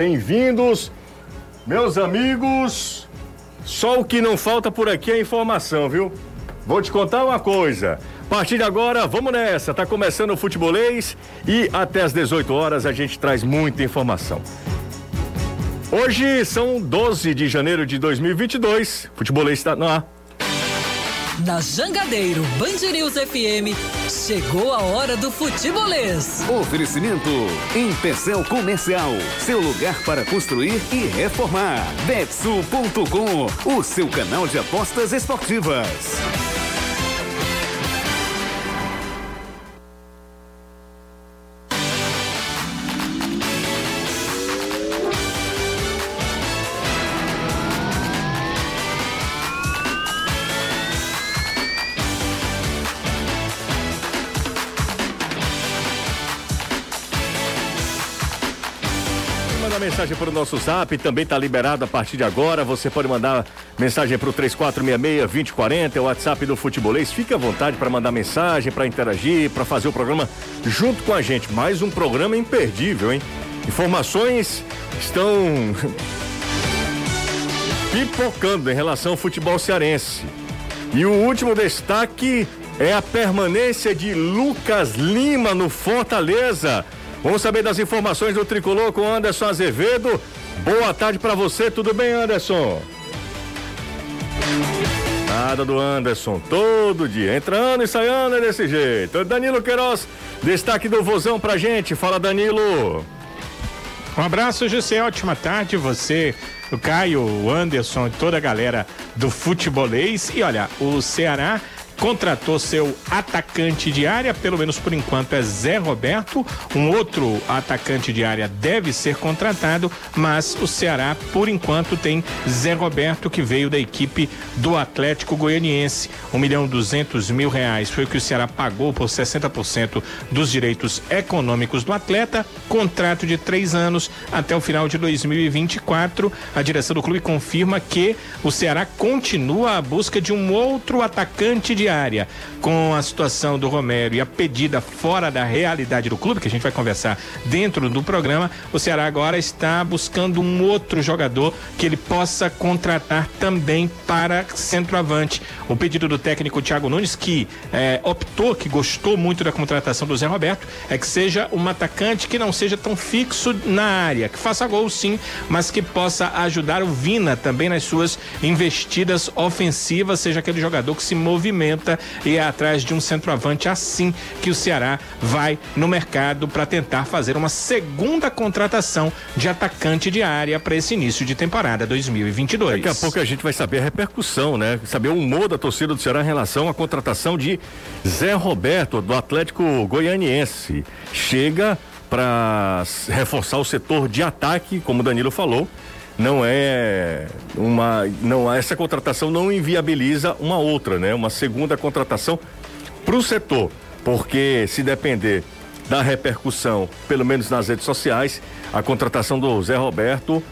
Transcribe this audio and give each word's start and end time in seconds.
Bem-vindos, 0.00 0.90
meus 1.66 1.98
amigos. 1.98 3.06
Só 3.66 4.00
o 4.00 4.04
que 4.04 4.22
não 4.22 4.34
falta 4.34 4.72
por 4.72 4.88
aqui 4.88 5.10
é 5.10 5.20
informação, 5.20 5.90
viu? 5.90 6.10
Vou 6.66 6.80
te 6.80 6.90
contar 6.90 7.22
uma 7.22 7.38
coisa. 7.38 7.98
A 8.22 8.24
partir 8.34 8.56
de 8.56 8.62
agora, 8.62 9.06
vamos 9.06 9.30
nessa. 9.30 9.74
Tá 9.74 9.84
começando 9.84 10.30
o 10.30 10.38
futebolês 10.38 11.18
e 11.46 11.68
até 11.70 12.00
às 12.00 12.14
18 12.14 12.50
horas 12.50 12.86
a 12.86 12.92
gente 12.92 13.18
traz 13.18 13.42
muita 13.42 13.82
informação. 13.82 14.40
Hoje 15.92 16.46
são 16.46 16.80
12 16.80 17.34
de 17.34 17.46
janeiro 17.46 17.84
de 17.84 17.98
2022. 17.98 19.10
Futebolês 19.14 19.58
está 19.58 19.76
no 19.76 19.86
ar. 19.86 20.19
Na 21.44 21.60
Jangadeiro 21.60 22.42
Band 22.58 22.90
News 22.92 23.14
FM, 23.14 23.74
chegou 24.10 24.74
a 24.74 24.82
hora 24.82 25.16
do 25.16 25.30
futebolês. 25.30 26.42
Oferecimento 26.48 27.30
Empecel 27.74 28.44
Comercial, 28.44 29.12
seu 29.38 29.60
lugar 29.60 30.02
para 30.04 30.24
construir 30.24 30.80
e 30.92 31.06
reformar. 31.06 31.86
Betsul.com, 32.06 33.74
o 33.74 33.82
seu 33.82 34.08
canal 34.08 34.46
de 34.46 34.58
apostas 34.58 35.12
esportivas. 35.12 35.86
Mensagem 60.00 60.16
para 60.16 60.30
o 60.30 60.32
nosso 60.32 60.56
zap, 60.56 60.96
também 60.96 61.24
está 61.24 61.36
liberado 61.36 61.84
a 61.84 61.86
partir 61.86 62.16
de 62.16 62.24
agora. 62.24 62.64
Você 62.64 62.88
pode 62.88 63.06
mandar 63.06 63.44
mensagem 63.78 64.16
para 64.16 64.30
o 64.30 64.32
3466-2040, 64.32 65.96
é 65.96 66.00
o 66.00 66.04
WhatsApp 66.04 66.46
do 66.46 66.56
Futebolês. 66.56 67.12
Fique 67.12 67.34
à 67.34 67.36
vontade 67.36 67.76
para 67.76 67.90
mandar 67.90 68.10
mensagem, 68.10 68.72
para 68.72 68.86
interagir, 68.86 69.50
para 69.50 69.62
fazer 69.62 69.88
o 69.88 69.92
programa 69.92 70.26
junto 70.64 71.02
com 71.02 71.12
a 71.12 71.20
gente. 71.20 71.52
Mais 71.52 71.82
um 71.82 71.90
programa 71.90 72.34
imperdível, 72.34 73.12
hein? 73.12 73.20
Informações 73.68 74.64
estão 74.98 75.28
pipocando 77.92 78.70
em 78.70 78.74
relação 78.74 79.12
ao 79.12 79.18
futebol 79.18 79.58
cearense. 79.58 80.22
E 80.94 81.04
o 81.04 81.12
último 81.12 81.54
destaque 81.54 82.48
é 82.78 82.94
a 82.94 83.02
permanência 83.02 83.94
de 83.94 84.14
Lucas 84.14 84.94
Lima 84.94 85.54
no 85.54 85.68
Fortaleza. 85.68 86.86
Vamos 87.22 87.42
saber 87.42 87.62
das 87.62 87.78
informações 87.78 88.34
do 88.34 88.44
tricolor 88.44 88.92
com 88.92 89.06
Anderson 89.06 89.46
Azevedo. 89.46 90.20
Boa 90.64 90.94
tarde 90.94 91.18
para 91.18 91.34
você, 91.34 91.70
tudo 91.70 91.92
bem, 91.92 92.12
Anderson? 92.12 92.80
Nada 95.28 95.64
do 95.64 95.78
Anderson, 95.78 96.40
todo 96.48 97.08
dia, 97.08 97.36
entrando 97.36 97.82
e 97.82 97.86
saindo 97.86 98.40
desse 98.40 98.66
jeito. 98.66 99.24
Danilo 99.24 99.62
Queiroz, 99.62 100.08
destaque 100.42 100.88
do 100.88 101.02
Vozão 101.02 101.38
pra 101.38 101.58
gente. 101.58 101.94
Fala, 101.94 102.18
Danilo. 102.18 103.04
Um 104.16 104.22
abraço, 104.22 104.68
José. 104.68 105.02
Ótima 105.02 105.36
tarde. 105.36 105.76
Você, 105.76 106.34
o 106.72 106.78
Caio, 106.78 107.22
o 107.22 107.50
Anderson 107.50 108.10
toda 108.18 108.38
a 108.38 108.40
galera 108.40 108.86
do 109.14 109.30
futebolês. 109.30 110.32
E 110.34 110.42
olha, 110.42 110.68
o 110.80 111.00
Ceará 111.00 111.60
contratou 112.00 112.58
seu 112.58 112.96
atacante 113.10 113.92
de 113.92 114.06
área, 114.06 114.32
pelo 114.32 114.56
menos 114.56 114.78
por 114.78 114.94
enquanto 114.94 115.34
é 115.34 115.42
Zé 115.42 115.76
Roberto. 115.76 116.44
Um 116.74 116.88
outro 116.88 117.40
atacante 117.46 118.10
de 118.10 118.24
área 118.24 118.48
deve 118.48 118.90
ser 118.90 119.16
contratado, 119.16 119.92
mas 120.16 120.56
o 120.60 120.66
Ceará, 120.66 121.14
por 121.30 121.46
enquanto, 121.46 121.98
tem 121.98 122.24
Zé 122.48 122.72
Roberto, 122.72 123.28
que 123.28 123.42
veio 123.42 123.68
da 123.68 123.78
equipe 123.78 124.30
do 124.56 124.78
Atlético 124.78 125.36
Goianiense. 125.36 126.10
Um 126.32 126.38
milhão 126.38 126.66
duzentos 126.66 127.30
mil 127.30 127.50
reais 127.50 127.90
foi 127.90 128.04
o 128.04 128.06
que 128.06 128.16
o 128.16 128.20
Ceará 128.20 128.48
pagou 128.48 128.94
por 128.94 129.06
60% 129.06 130.02
dos 130.30 130.50
direitos 130.50 131.02
econômicos 131.10 131.84
do 131.84 131.92
atleta. 131.92 132.46
Contrato 132.66 133.26
de 133.26 133.36
três 133.36 133.74
anos 133.74 134.10
até 134.32 134.56
o 134.56 134.60
final 134.60 134.88
de 134.88 134.96
2024. 134.96 136.32
A 136.56 136.62
direção 136.62 136.94
do 136.94 137.02
clube 137.02 137.20
confirma 137.20 137.78
que 137.78 138.16
o 138.42 138.50
Ceará 138.50 138.86
continua 138.86 139.76
à 139.76 139.82
busca 139.82 140.18
de 140.18 140.32
um 140.32 140.50
outro 140.50 141.02
atacante 141.02 141.74
de 141.74 141.89
diária 141.90 142.28
com 142.60 142.94
a 142.94 143.02
situação 143.02 143.58
do 143.58 143.68
Romero 143.68 144.14
e 144.14 144.20
a 144.20 144.26
pedida 144.26 144.80
fora 144.80 145.30
da 145.30 145.44
realidade 145.44 146.08
do 146.08 146.16
clube, 146.16 146.40
que 146.40 146.46
a 146.46 146.50
gente 146.50 146.62
vai 146.62 146.70
conversar 146.70 147.18
dentro 147.46 147.88
do 147.88 148.02
programa, 148.02 148.50
o 148.72 148.78
Ceará 148.78 149.06
agora 149.06 149.36
está 149.36 149.82
buscando 149.82 150.40
um 150.40 150.62
outro 150.62 151.02
jogador 151.02 151.52
que 151.76 151.86
ele 151.86 151.96
possa 151.96 152.48
contratar 152.48 153.28
também 153.40 153.90
para 154.06 154.44
centroavante. 154.54 155.42
O 155.68 155.74
pedido 155.74 156.06
do 156.06 156.18
técnico 156.18 156.62
Thiago 156.62 156.88
Nunes, 156.88 157.16
que 157.16 157.48
é, 157.72 157.98
optou, 158.04 158.54
que 158.54 158.68
gostou 158.68 159.16
muito 159.16 159.42
da 159.42 159.50
contratação 159.50 160.06
do 160.06 160.16
Zé 160.16 160.26
Roberto, 160.26 160.66
é 160.88 160.96
que 160.96 161.06
seja 161.06 161.48
um 161.52 161.66
atacante 161.68 162.28
que 162.28 162.38
não 162.38 162.52
seja 162.52 162.76
tão 162.76 162.94
fixo 162.94 163.54
na 163.66 163.82
área, 163.82 164.28
que 164.28 164.38
faça 164.38 164.66
gol 164.66 164.88
sim, 164.88 165.18
mas 165.48 165.70
que 165.70 165.82
possa 165.82 166.28
ajudar 166.42 166.82
o 166.82 166.86
Vina 166.86 167.36
também 167.36 167.68
nas 167.68 167.82
suas 167.82 168.18
investidas 168.42 169.30
ofensivas, 169.34 170.20
seja 170.20 170.40
aquele 170.40 170.60
jogador 170.60 170.94
que 170.94 171.02
se 171.02 171.14
movimenta 171.14 171.79
e 172.24 172.36
é 172.36 172.42
atrás 172.42 172.82
de 172.82 172.94
um 172.94 173.00
centroavante 173.00 173.68
assim 173.68 174.14
que 174.42 174.50
o 174.50 174.54
Ceará 174.54 174.98
vai 175.20 175.58
no 175.76 175.88
mercado 175.88 176.46
para 176.48 176.66
tentar 176.66 177.04
fazer 177.04 177.36
uma 177.36 177.48
segunda 177.48 178.30
contratação 178.30 179.12
de 179.36 179.48
atacante 179.48 180.10
de 180.10 180.22
área 180.22 180.58
para 180.60 180.74
esse 180.76 180.94
início 180.94 181.24
de 181.24 181.34
temporada 181.34 181.86
2022. 181.86 182.82
Daqui 182.82 182.88
a 182.88 182.94
pouco 182.94 183.18
a 183.18 183.24
gente 183.24 183.42
vai 183.42 183.52
saber 183.52 183.78
a 183.78 183.82
repercussão, 183.82 184.56
né? 184.56 184.80
Saber 184.84 185.08
o 185.08 185.14
humor 185.16 185.48
da 185.48 185.58
torcida 185.58 185.94
do 185.94 186.00
Ceará 186.00 186.20
em 186.20 186.26
relação 186.26 186.68
à 186.68 186.74
contratação 186.74 187.36
de 187.36 187.58
Zé 188.06 188.34
Roberto 188.34 189.00
do 189.00 189.14
Atlético 189.14 189.86
Goianiense. 189.86 190.84
Chega 191.12 191.78
para 192.08 192.82
reforçar 193.08 193.58
o 193.58 193.64
setor 193.64 194.08
de 194.08 194.22
ataque, 194.22 194.80
como 194.80 195.00
o 195.00 195.02
Danilo 195.02 195.30
falou, 195.30 195.68
não 196.20 196.42
é 196.44 197.26
uma 197.56 198.06
não 198.20 198.52
essa 198.52 198.76
contratação 198.76 199.30
não 199.30 199.50
inviabiliza 199.50 200.36
uma 200.38 200.58
outra, 200.58 200.98
né? 200.98 201.14
Uma 201.14 201.30
segunda 201.30 201.76
contratação 201.78 202.38
para 203.06 203.16
o 203.16 203.22
setor, 203.22 203.70
porque 204.04 204.66
se 204.68 204.82
depender 204.82 205.42
da 205.88 206.02
repercussão, 206.02 206.88
pelo 207.08 207.24
menos 207.24 207.48
nas 207.48 207.68
redes 207.68 207.84
sociais, 207.84 208.40
a 208.72 208.82
contratação 208.82 209.40
do 209.40 209.60
Zé 209.62 209.76
Roberto 209.76 210.42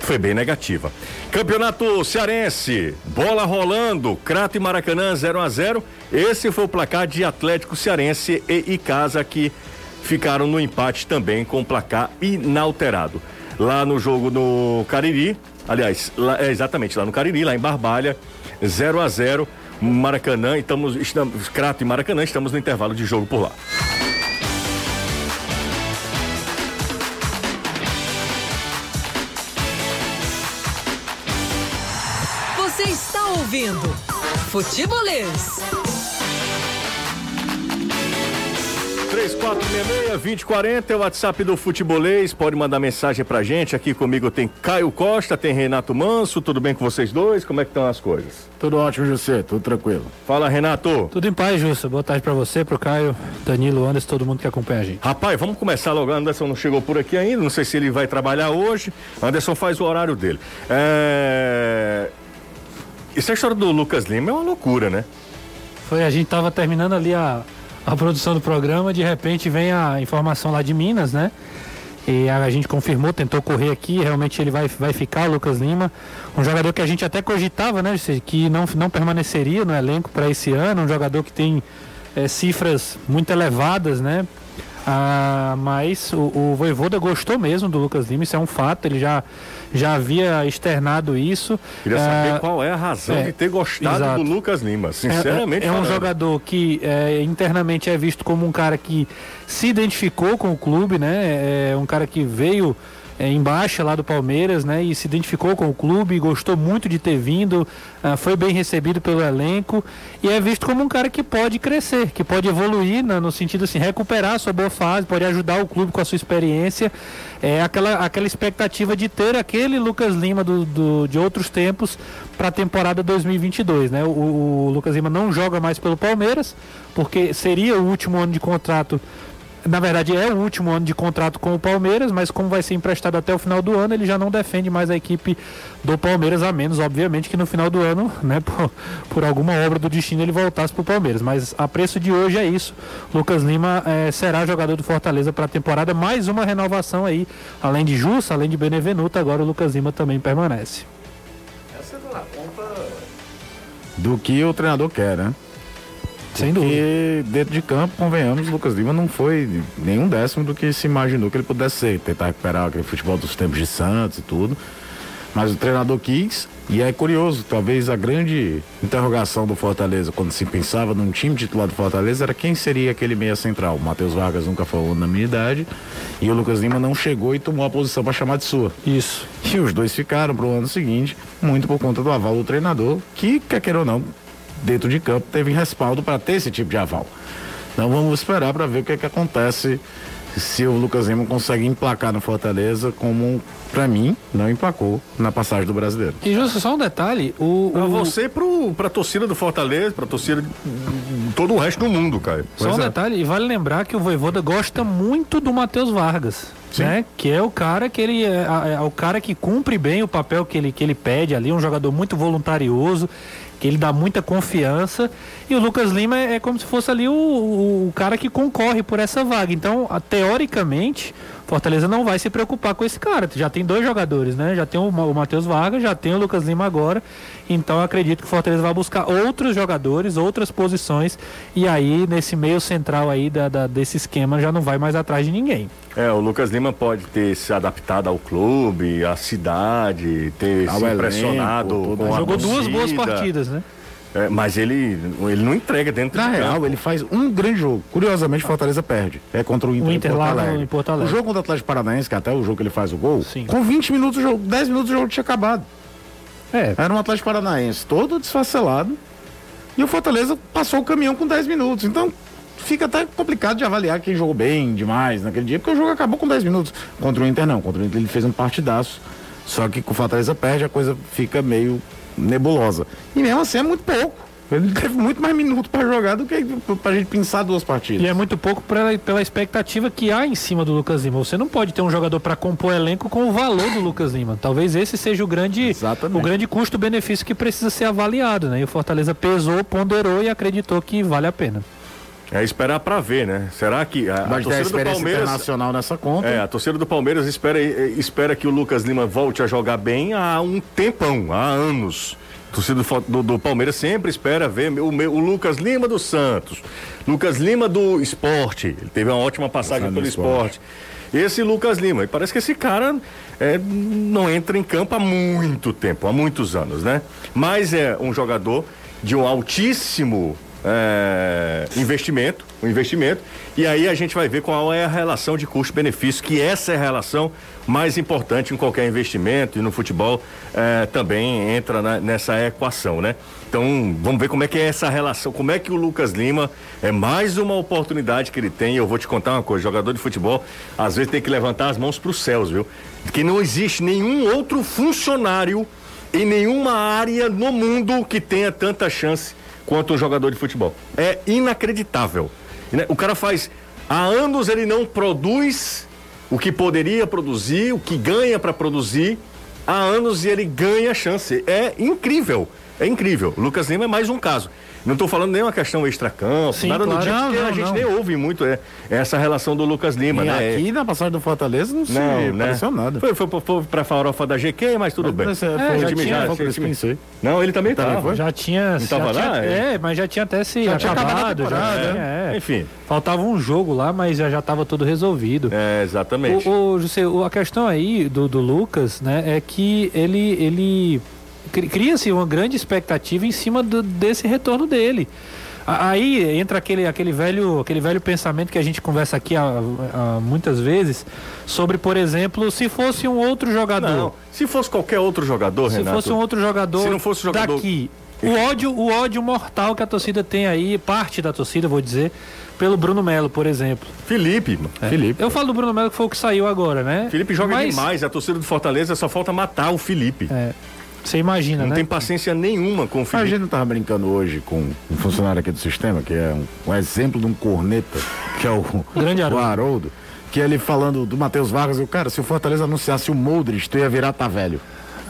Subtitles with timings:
[0.00, 0.92] foi bem negativa.
[1.30, 5.82] Campeonato Cearense, bola rolando, Crato e Maracanã 0 a 0.
[6.12, 9.50] Esse foi o placar de Atlético Cearense e Icasa que
[10.02, 13.20] ficaram no empate também com o placar inalterado
[13.60, 15.36] lá no jogo no Cariri.
[15.68, 18.16] Aliás, lá, é exatamente lá no Cariri, lá em Barbalha,
[18.64, 19.46] 0 a 0
[19.80, 23.52] Maracanã, estamos, estamos Crato e Maracanã, estamos no intervalo de jogo por lá.
[32.56, 33.88] Você está ouvindo
[34.50, 35.79] Futebolês.
[39.20, 42.32] 3466-2040 é o WhatsApp do Futebolês.
[42.32, 43.76] Pode mandar mensagem pra gente.
[43.76, 46.40] Aqui comigo tem Caio Costa, tem Renato Manso.
[46.40, 47.44] Tudo bem com vocês dois?
[47.44, 48.48] Como é que estão as coisas?
[48.58, 49.42] Tudo ótimo, José.
[49.42, 50.06] Tudo tranquilo.
[50.26, 51.10] Fala, Renato.
[51.12, 51.86] Tudo em paz, Jussa.
[51.86, 55.00] Boa tarde pra você, pro Caio, Danilo, Anderson, todo mundo que acompanha a gente.
[55.02, 56.10] Rapaz, vamos começar logo.
[56.10, 57.42] Anderson não chegou por aqui ainda.
[57.42, 58.90] Não sei se ele vai trabalhar hoje.
[59.22, 60.40] Anderson faz o horário dele.
[60.70, 62.08] É...
[63.14, 65.04] Essa história do Lucas Lima é uma loucura, né?
[65.90, 67.42] Foi, a gente tava terminando ali a
[67.86, 71.30] a produção do programa, de repente vem a informação lá de Minas, né?
[72.06, 75.92] E a gente confirmou, tentou correr aqui, realmente ele vai, vai ficar, Lucas Lima,
[76.36, 77.94] um jogador que a gente até cogitava, né,
[78.24, 81.62] que não, não permaneceria no elenco para esse ano, um jogador que tem
[82.16, 84.26] é, cifras muito elevadas, né?
[84.86, 88.98] Ah, mas o, o Voivoda gostou mesmo do Lucas Lima, isso é um fato, ele
[88.98, 89.22] já,
[89.74, 91.60] já havia externado isso.
[91.82, 94.24] Queria saber Ah, qual é a razão é, de ter gostado exato.
[94.24, 95.64] do Lucas Lima, É- sinceramente.
[95.66, 99.06] É, é um jogador que é, internamente é visto como um cara que
[99.46, 101.70] se identificou com o clube, né?
[101.72, 102.74] É um cara que veio
[103.20, 104.82] é, lá do Palmeiras, né?
[104.82, 107.68] E se identificou com o clube, gostou muito de ter vindo,
[108.02, 109.84] ah, foi bem recebido pelo elenco
[110.22, 113.64] e é visto como um cara que pode crescer, que pode evoluir né, no sentido
[113.64, 116.90] assim, recuperar a sua boa fase, pode ajudar o clube com a sua experiência.
[117.42, 121.98] É aquela, aquela expectativa de ter aquele Lucas Lima do, do- de outros tempos
[122.36, 124.02] para a temporada 2022, né?
[124.04, 126.54] O, o Lucas Lima não joga mais pelo Palmeiras,
[126.94, 129.00] porque seria o último ano de contrato
[129.66, 132.74] na verdade, é o último ano de contrato com o Palmeiras, mas como vai ser
[132.74, 135.36] emprestado até o final do ano, ele já não defende mais a equipe
[135.84, 138.70] do Palmeiras, a menos, obviamente, que no final do ano, né, por,
[139.08, 141.20] por alguma obra do destino, ele voltasse para o Palmeiras.
[141.20, 142.74] Mas a preço de hoje é isso.
[143.14, 145.92] Lucas Lima eh, será jogador do Fortaleza para a temporada.
[145.92, 147.26] Mais uma renovação aí,
[147.62, 150.84] além de Jussa, além de Benevenuto, agora o Lucas Lima também permanece.
[153.98, 155.34] Do que o treinador quer, né?
[156.34, 156.72] Sem dúvida.
[156.72, 160.86] Porque dentro de campo, convenhamos, o Lucas Lima não foi nenhum décimo do que se
[160.86, 162.00] imaginou que ele pudesse ser.
[162.00, 164.56] Tentar recuperar aquele futebol dos tempos de Santos e tudo.
[165.34, 170.44] Mas o treinador quis, e é curioso, talvez a grande interrogação do Fortaleza, quando se
[170.44, 173.76] pensava num time titular do Fortaleza, era quem seria aquele meia central.
[173.76, 175.66] O Matheus Vargas nunca foi unanimidade,
[176.20, 178.72] e o Lucas Lima não chegou e tomou a posição para chamar de sua.
[178.84, 179.24] Isso.
[179.44, 183.38] E os dois ficaram pro ano seguinte, muito por conta do aval do treinador, que,
[183.38, 184.02] quer queira ou não,
[184.62, 187.06] dentro de campo teve respaldo para ter esse tipo de aval.
[187.72, 189.80] Então vamos esperar para ver o que, é que acontece
[190.36, 193.42] se o Lucas Lima consegue emplacar no Fortaleza como,
[193.72, 196.14] para mim, não emplacou na passagem do brasileiro.
[196.22, 200.06] E justo só um detalhe, o, Pra o- você, pro, pra torcida do Fortaleza, pra
[200.06, 200.48] torcida de
[201.34, 202.44] todo o resto do mundo, cara.
[202.56, 202.84] Só um é.
[202.84, 206.84] detalhe, e vale lembrar que o Voivoda gosta muito do Matheus Vargas, Sim.
[206.84, 207.04] né?
[207.16, 210.06] Que é o cara que ele é, é- é o cara que cumpre bem o
[210.08, 213.10] papel que ele, que ele pede ali, um jogador muito voluntarioso,
[213.60, 215.10] que ele dá muita confiança.
[215.48, 218.28] E o Lucas Lima é, é como se fosse ali o, o- o cara que
[218.30, 219.52] concorre por essa vaga.
[219.52, 221.14] Então, a- teoricamente,
[221.50, 223.28] Fortaleza não vai se preocupar com esse cara.
[223.34, 224.54] Já tem dois jogadores, né?
[224.54, 227.02] Já tem o, o Matheus Vargas, já tem o Lucas Lima agora.
[227.48, 231.18] Então, eu acredito que o Fortaleza vai buscar outros jogadores, outras posições.
[231.56, 235.26] E aí, nesse meio central aí da, da- desse esquema, já não vai mais atrás
[235.26, 235.68] de ninguém.
[235.96, 240.84] É, o Lucas Lima pode ter se adaptado ao clube, à cidade, ter Ao se
[240.84, 243.60] elenco, impressionado com a Jogou duas boas partidas, né?
[244.14, 244.98] É, mas ele,
[245.28, 246.66] ele não entrega dentro Na de real, campo.
[246.66, 247.82] ele faz um grande jogo.
[247.92, 249.20] Curiosamente, Fortaleza perde.
[249.32, 250.62] É contra o Inter, O em Inter Porto Alegre.
[250.62, 251.06] em Porto Alegre.
[251.12, 252.96] O jogo contra o Atlético Paranaense, que é até o jogo que ele faz o
[252.96, 253.46] gol, Sim.
[253.46, 255.62] com 20 minutos, o jogo, 10 minutos o jogo tinha acabado.
[256.52, 258.98] É, Era um Atlético Paranaense todo desfacelado.
[259.78, 261.84] E o Fortaleza passou o caminhão com 10 minutos.
[261.84, 262.12] Então
[262.58, 266.18] fica até complicado de avaliar quem jogou bem demais naquele dia, porque o jogo acabou
[266.18, 266.74] com 10 minutos.
[267.00, 267.60] Contra o Inter não.
[267.62, 269.00] Contra o Inter ele fez um partidaço.
[269.46, 271.80] Só que com o Fortaleza perde, a coisa fica meio
[272.20, 272.86] nebulosa.
[273.14, 274.30] E mesmo assim é muito pouco.
[274.52, 276.44] Ele teve muito mais minutos para jogar do que
[276.82, 278.02] pra gente pensar duas partidas.
[278.02, 281.18] E é muito pouco pela, pela expectativa que há em cima do Lucas Lima.
[281.18, 284.36] Você não pode ter um jogador para compor elenco com o valor do Lucas Lima.
[284.40, 286.18] Talvez esse seja o grande, Exatamente.
[286.18, 288.60] o grande custo-benefício que precisa ser avaliado, né?
[288.60, 291.62] E o Fortaleza pesou, ponderou e acreditou que vale a pena.
[292.32, 293.48] É esperar pra ver, né?
[293.52, 296.28] Será que a, ter a torcida do Palmeiras internacional nessa conta.
[296.28, 299.76] É, a torcida do Palmeiras espera, eh, espera que o Lucas Lima volte a jogar
[299.76, 302.16] bem há um tempão, há anos.
[302.50, 306.62] A torcida do, do- Palmeiras sempre espera ver o, o Lucas Lima do Santos,
[307.06, 308.68] Lucas Lima do Esporte.
[308.68, 310.60] Ele teve uma ótima passagem pelo no esporte.
[311.12, 312.94] Esse Lucas Lima, e parece que esse cara
[313.40, 317.02] é, não entra em campo há muito tempo, há muitos anos, né?
[317.34, 318.64] Mas é um jogador
[319.02, 323.20] de um altíssimo é, investimento, um investimento,
[323.56, 326.76] e aí a gente vai ver qual é a relação de custo-benefício, que essa é
[326.76, 327.32] a relação
[327.66, 330.22] mais importante em qualquer investimento e no futebol
[330.54, 333.14] é, também entra na- nessa equação, né?
[333.48, 336.50] Então vamos ver como é que é essa relação, como é que o Lucas Lima
[336.82, 338.76] é mais uma oportunidade que ele tem.
[338.76, 340.44] Eu vou te contar uma coisa: jogador de futebol
[340.78, 342.66] às vezes tem que levantar as mãos para os céus, viu?
[343.12, 345.66] Que não existe nenhum outro funcionário
[346.12, 349.34] em nenhuma área no mundo que tenha tanta chance
[349.70, 350.74] quanto um jogador de futebol.
[350.96, 352.28] É inacreditável.
[352.72, 352.84] Né?
[352.88, 353.48] O cara faz.
[353.88, 355.86] Há anos ele não produz
[356.28, 359.16] o que poderia produzir, o que ganha para produzir.
[359.64, 361.44] Há anos e ele ganha chance.
[361.46, 362.48] É incrível.
[362.80, 363.32] é incrível.
[363.38, 364.50] Lucas Lima é mais um caso.
[364.84, 367.04] Não estou falando nem uma questão extracampo, nada do claro.
[367.06, 367.72] tipo, Não, porque a não, gente não.
[367.74, 368.58] nem ouve muito é,
[368.88, 370.54] essa relação do Lucas Lima, E né?
[370.54, 372.56] aqui na passagem do Fortaleza não se não, né?
[372.72, 372.98] nada.
[373.00, 375.26] Foi, foi, foi pra farofa da GQ, mas tudo bem.
[375.26, 376.98] Mas, é, É, foi já time tinha, já, foi time.
[377.22, 378.06] Não, ele também Também tava.
[378.06, 378.16] foi?
[378.16, 378.78] Já tinha.
[378.78, 379.12] Não tava lá?
[379.12, 382.36] tinha- É, mas já tinha até se Já acabado já temporada, tinha, é.
[382.36, 385.48] Enfim, Faltava um jogo lá, mas já estava tudo resolvido.
[385.52, 386.48] é, exatamente.
[386.48, 391.00] O, o, José, a questão aí do, do Lucas, né, é que ele, ele
[391.50, 395.08] cria-se uma grande expectativa em cima do- desse retorno dele.
[395.66, 399.60] Aí entra aquele, aquele, velho, aquele velho pensamento que a gente conversa aqui há,
[400.20, 401.06] muitas vezes
[401.46, 403.90] sobre, por exemplo, se fosse um outro jogador.
[403.90, 405.94] Não, se fosse qualquer outro jogador, Se Renato.
[405.96, 407.90] fosse um outro jogador, Se não fosse jogador- daqui,
[408.22, 412.10] o ódio, o ódio mortal que a torcida tem aí, parte da torcida, vou dizer,
[412.58, 413.88] pelo Bruno Melo, por exemplo.
[414.06, 414.70] Felipe, mano.
[414.90, 415.22] Felipe.
[415.22, 417.08] Eu falo do Bruno Melo que foi o que saiu agora, né?
[417.10, 418.02] Felipe joga Mas, demais.
[418.02, 420.28] A torcida do Fortaleza só falta matar o Felipe.
[420.30, 420.52] É,
[421.04, 421.74] você imagina, Não né?
[421.76, 423.30] tem paciência nenhuma com o A Felipe.
[423.30, 426.34] gente não tava brincando hoje com um funcionário aqui do sistema, que é
[426.66, 427.98] um, um exemplo de um corneta,
[428.40, 428.64] que é o,
[428.94, 429.42] Grande Haroldo.
[429.44, 429.92] o Haroldo,
[430.30, 433.66] que é ele falando do Matheus Vargas, eu, cara, se o Fortaleza anunciasse o Moldris,
[433.66, 434.60] tu ia virar tá velho.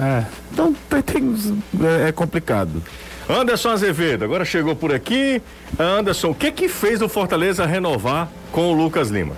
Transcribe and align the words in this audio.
É. 0.01 0.25
Então 0.53 0.75
tem, 0.89 1.03
tem- 1.03 1.63
é, 2.05 2.09
é 2.09 2.13
complicado. 2.13 2.83
Anderson 3.29 3.69
Azevedo, 3.71 4.25
agora 4.25 4.45
chegou 4.45 4.75
por 4.75 4.93
aqui. 4.95 5.41
Anderson, 5.79 6.31
o 6.31 6.35
que 6.35 6.51
que 6.51 6.69
fez 6.69 7.01
o 7.03 7.09
Fortaleza 7.09 7.65
renovar 7.67 8.29
com 8.51 8.73
o 8.73 8.73
Lucas 8.73 9.11
Lima? 9.11 9.35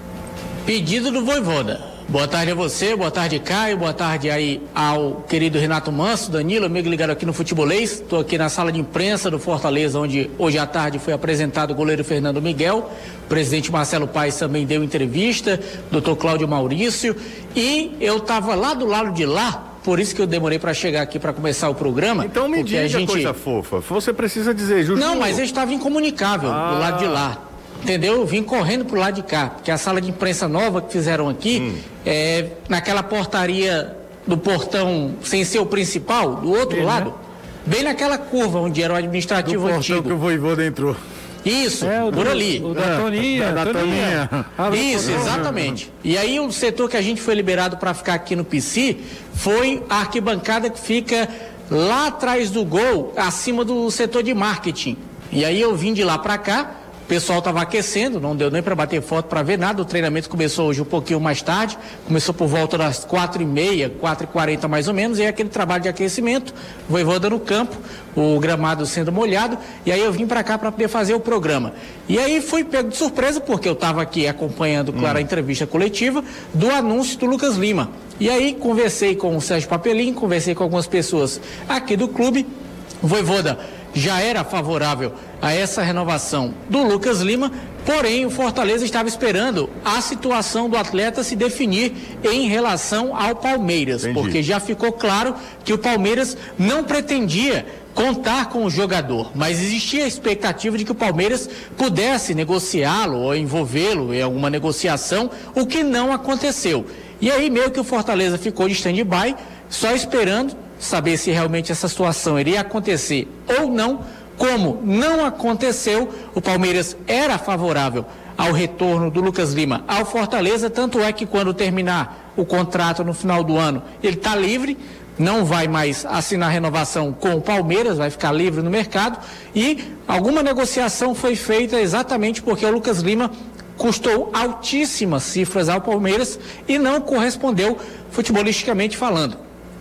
Pedido 0.65 1.11
do 1.11 1.25
Voivoda. 1.25 1.92
Boa 2.13 2.29
tarde 2.29 2.53
a 2.53 2.55
você, 2.55 2.95
boa 2.95 3.11
tarde 3.11 3.39
Caio, 3.39 3.79
boa 3.79 3.95
tarde 3.95 4.31
aí 4.31 4.61
ao 4.75 5.25
querido 5.27 5.59
Renato 5.59 5.91
Manso, 5.91 6.31
Danilo, 6.31 6.67
amigo 6.67 6.87
ligado 6.87 7.09
aqui 7.09 7.25
no 7.25 7.33
Futebolês. 7.33 7.93
Estou 8.03 8.21
aqui 8.21 8.37
na 8.37 8.51
sala 8.51 8.71
de 8.71 8.79
imprensa 8.79 9.31
do 9.31 9.39
Fortaleza, 9.39 9.99
onde 9.99 10.31
hoje 10.39 10.59
à 10.59 10.67
tarde 10.67 10.99
foi 10.99 11.15
apresentado 11.15 11.71
o 11.71 11.75
goleiro 11.75 12.05
Fernando 12.05 12.43
Miguel. 12.43 12.91
O 13.25 13.29
presidente 13.31 13.73
Marcelo 13.73 14.07
Paes 14.07 14.37
também 14.37 14.67
deu 14.67 14.85
entrevista, 14.85 15.59
doutor 15.91 16.15
Cláudio 16.17 16.47
Maurício. 16.47 17.17
E 17.57 17.97
eu 17.99 18.19
estava 18.19 18.55
lá 18.55 18.75
do 18.75 18.85
lado 18.85 19.13
de 19.13 19.25
lá, 19.25 19.73
por 19.83 19.99
isso 19.99 20.15
que 20.15 20.21
eu 20.21 20.27
demorei 20.27 20.59
para 20.59 20.75
chegar 20.75 21.01
aqui 21.01 21.19
para 21.19 21.33
começar 21.33 21.71
o 21.71 21.75
programa. 21.75 22.27
Então 22.27 22.47
me 22.47 22.63
diga 22.63 23.07
coisa 23.07 23.33
fofa. 23.33 23.81
Você 23.81 24.13
precisa 24.13 24.53
dizer, 24.53 24.85
Juju. 24.85 25.01
não, 25.01 25.19
mas 25.19 25.39
eu 25.39 25.45
estava 25.47 25.73
incomunicável 25.73 26.53
Ah. 26.53 26.73
do 26.75 26.79
lado 26.79 26.99
de 26.99 27.07
lá. 27.07 27.49
Entendeu? 27.83 28.15
Eu 28.15 28.27
vim 28.27 28.43
correndo 28.43 28.85
pro 28.85 28.99
lado 28.99 29.17
de 29.17 29.23
cá, 29.23 29.49
porque 29.51 29.71
a 29.71 29.77
sala 29.77 30.01
de 30.01 30.09
imprensa 30.11 30.47
nova 30.49 30.81
que 30.81 30.93
fizeram 30.93 31.29
aqui, 31.29 31.61
Hum. 31.61 31.79
é 32.07 32.47
naquela 32.69 33.03
portaria 33.03 33.97
do 34.27 34.39
portão 34.39 35.15
sem 35.25 35.45
ser 35.45 35.59
o 35.59 35.67
principal, 35.67 36.37
do 36.37 36.51
outro 36.53 36.77
Bem, 36.77 36.85
lado, 36.87 37.11
né? 37.11 37.17
bem 37.67 37.83
naquela 37.83 38.17
curva 38.19 38.61
onde 38.61 38.81
era 38.83 38.93
o 38.93 38.97
Do 38.97 38.99
administrativo 39.01 39.63
portão 39.63 39.79
antigo. 39.79 40.03
que 40.05 40.13
o 40.13 40.17
Voivoda 40.17 40.65
entrou. 40.65 40.97
Isso, 41.45 41.85
É, 41.87 42.05
o 42.05 42.13
por 42.13 42.25
do- 42.27 42.31
ali. 42.31 42.63
O 42.65 42.73
da 42.73 42.99
Toninha. 43.01 43.51
da 43.53 43.67
Toninha. 43.67 44.29
Toninha. 44.57 44.71
O 44.71 44.75
Isso, 44.97 45.11
exatamente. 45.11 45.93
E 46.05 46.17
aí 46.17 46.39
o 46.39 46.53
setor 46.53 46.89
que 46.89 46.97
a 46.97 47.03
gente 47.03 47.21
foi 47.21 47.35
liberado 47.35 47.77
para 47.79 47.93
ficar 47.93 48.15
aqui 48.15 48.37
no 48.37 48.45
PC 48.45 48.97
foi 49.35 49.83
a 49.91 49.97
arquibancada 50.03 50.71
que 50.71 50.79
fica 50.79 51.29
lá 51.69 52.07
atrás 52.07 52.49
do 52.49 52.65
gol, 52.65 53.13
acima 53.17 53.65
do 53.65 53.91
setor 53.91 54.23
de 54.23 54.33
marketing. 54.33 54.97
E 55.33 55.45
aí 55.45 55.61
eu 55.61 55.75
vim 55.75 55.93
de 55.93 56.05
lá 56.05 56.17
para 56.17 56.39
cá, 56.39 56.71
o 57.03 57.09
pessoal 57.09 57.41
estava 57.41 57.61
aquecendo, 57.61 58.21
não 58.21 58.35
deu 58.35 58.51
nem 58.51 58.63
para 58.63 58.75
bater 58.75 59.03
foto 59.03 59.27
para 59.27 59.43
ver 59.43 59.59
nada. 59.59 59.83
O 59.83 59.85
treinamento 59.85 60.31
começou 60.31 60.69
hoje 60.69 60.81
um 60.81 60.85
pouquinho 60.85 61.21
mais 61.21 61.43
tarde, 61.43 61.77
começou 62.07 62.33
por 62.33 62.47
volta 62.47 62.79
das 62.79 63.05
quatro 63.05 63.43
e 63.43 63.45
meia, 63.45 63.91
quatro 63.91 64.25
e 64.25 64.27
quarenta 64.27 64.69
mais 64.69 64.89
ou 64.89 64.95
menos, 64.95 65.19
e 65.19 65.23
aí 65.23 65.29
aquele 65.29 65.49
trabalho 65.49 65.83
de 65.83 65.89
aquecimento, 65.89 66.55
voivoda 66.89 67.29
no 67.29 67.41
campo, 67.41 67.77
o 68.17 68.39
gramado 68.39 68.87
sendo 68.87 69.11
molhado, 69.11 69.59
e 69.85 69.93
aí 69.93 70.01
eu 70.01 70.13
vim 70.13 70.27
para 70.27 70.43
cá 70.43 70.57
para 70.57 70.71
poder 70.71 70.89
fazer 70.89 71.15
o 71.15 71.21
programa. 71.21 71.75
E 72.09 72.19
aí 72.19 72.41
fui 72.41 72.65
pego 72.65 72.89
de 72.89 72.97
surpresa, 72.97 73.41
porque 73.41 73.69
eu 73.69 73.75
estava 73.75 74.01
aqui 74.01 74.27
acompanhando, 74.27 74.93
claro, 74.93 75.19
a 75.19 75.21
entrevista 75.21 75.67
coletiva 75.67 76.25
do 76.55 76.71
anúncio 76.71 77.19
do 77.19 77.27
Lucas 77.27 77.57
Lima. 77.57 77.91
E 78.21 78.31
aí 78.31 78.55
conversei 78.55 79.17
com 79.17 79.37
o 79.37 79.41
Sérgio 79.41 79.69
Papelim, 79.69 80.15
conversei 80.15 80.55
com 80.55 80.63
algumas 80.63 80.87
pessoas 80.87 81.41
aqui 81.69 81.97
do 81.97 82.07
clube, 82.09 82.47
Voivoda 83.03 83.59
já 83.93 84.21
era 84.21 84.45
favorável 84.45 85.13
a 85.43 85.53
essa 85.53 85.83
renovação 85.83 86.55
do 86.71 86.85
Lucas 86.85 87.21
Lima, 87.21 87.51
porém 87.85 88.25
o 88.25 88.31
Fortaleza 88.31 88.85
estava 88.85 89.09
esperando 89.09 89.69
a 89.85 90.01
situação 90.01 90.71
do 90.71 90.77
atleta 90.77 91.25
se 91.25 91.35
definir 91.35 91.93
em 92.23 92.47
relação 92.49 93.15
ao 93.15 93.35
Palmeiras, 93.35 94.05
Entendi. 94.05 94.21
porque 94.21 94.41
já 94.41 94.61
ficou 94.61 94.93
claro 94.93 95.35
que 95.65 95.73
o 95.73 95.79
Palmeiras 95.79 96.37
não 96.57 96.85
pretendia 96.85 97.67
contar 97.93 98.49
com 98.49 98.65
o 98.65 98.71
jogador, 98.71 99.33
mas 99.35 99.61
existia 99.61 100.05
a 100.05 100.09
expectativa 100.09 100.79
de 100.79 100.85
que 100.85 100.93
o 100.93 100.95
Palmeiras 100.95 101.51
pudesse 101.77 102.35
negociá-lo 102.35 103.19
ou 103.19 103.35
envolvê-lo 103.35 104.15
em 104.15 104.23
alguma 104.23 104.49
negociação, 104.49 105.29
o 105.55 105.67
que 105.67 105.83
não 105.83 106.13
aconteceu. 106.13 106.87
E 107.21 107.31
aí 107.31 107.51
meio 107.51 107.71
que 107.71 107.81
o 107.81 107.85
Fortaleza 107.85 108.39
ficou 108.39 108.67
de 108.69 108.75
stand-by, 108.75 109.35
só 109.69 109.93
esperando 109.93 110.57
saber 110.79 111.17
se 111.17 111.31
realmente 111.31 111.71
essa 111.71 111.89
situação 111.89 112.39
iria 112.39 112.61
acontecer 112.61 113.29
ou 113.59 113.69
não. 113.69 114.01
Como 114.37 114.81
não 114.83 115.25
aconteceu, 115.25 116.09
o 116.35 116.41
Palmeiras 116.41 116.97
era 117.07 117.39
favorável 117.39 118.05
ao 118.37 118.53
retorno 118.53 119.11
do 119.11 119.21
Lucas 119.21 119.53
Lima 119.53 119.85
ao 119.87 120.05
Fortaleza, 120.05 120.71
tanto 120.71 121.01
é 121.01 121.13
que 121.13 121.27
quando 121.27 121.53
terminar 121.53 122.33
o 122.37 122.45
contrato 122.45 123.05
no 123.05 123.13
final 123.13 123.45
do 123.45 123.57
ano, 123.57 123.83
ele 124.03 124.17
está 124.17 124.35
livre, 124.35 124.79
não 125.19 125.45
vai 125.45 125.69
mais 125.69 126.07
assinar 126.07 126.51
renovação 126.51 127.13
com 127.13 127.35
o 127.35 127.41
Palmeiras, 127.41 127.99
vai 127.99 128.11
ficar 128.11 128.33
livre 128.33 128.63
no 128.63 128.71
mercado 128.71 129.19
e 129.55 129.85
alguma 130.09 130.43
negociação 130.43 131.15
foi 131.15 131.37
feita 131.37 131.81
exatamente 131.81 132.43
porque 132.43 132.65
o 132.65 132.71
Lucas 132.71 133.01
Lima 133.01 133.31
custou 133.77 134.31
altíssimas 134.33 135.23
cifras 135.25 135.69
ao 135.69 135.81
Palmeiras 135.81 136.39
e 136.67 136.79
não 136.79 137.01
correspondeu 137.01 137.79
futebolisticamente 138.11 138.97
falando. 138.97 139.37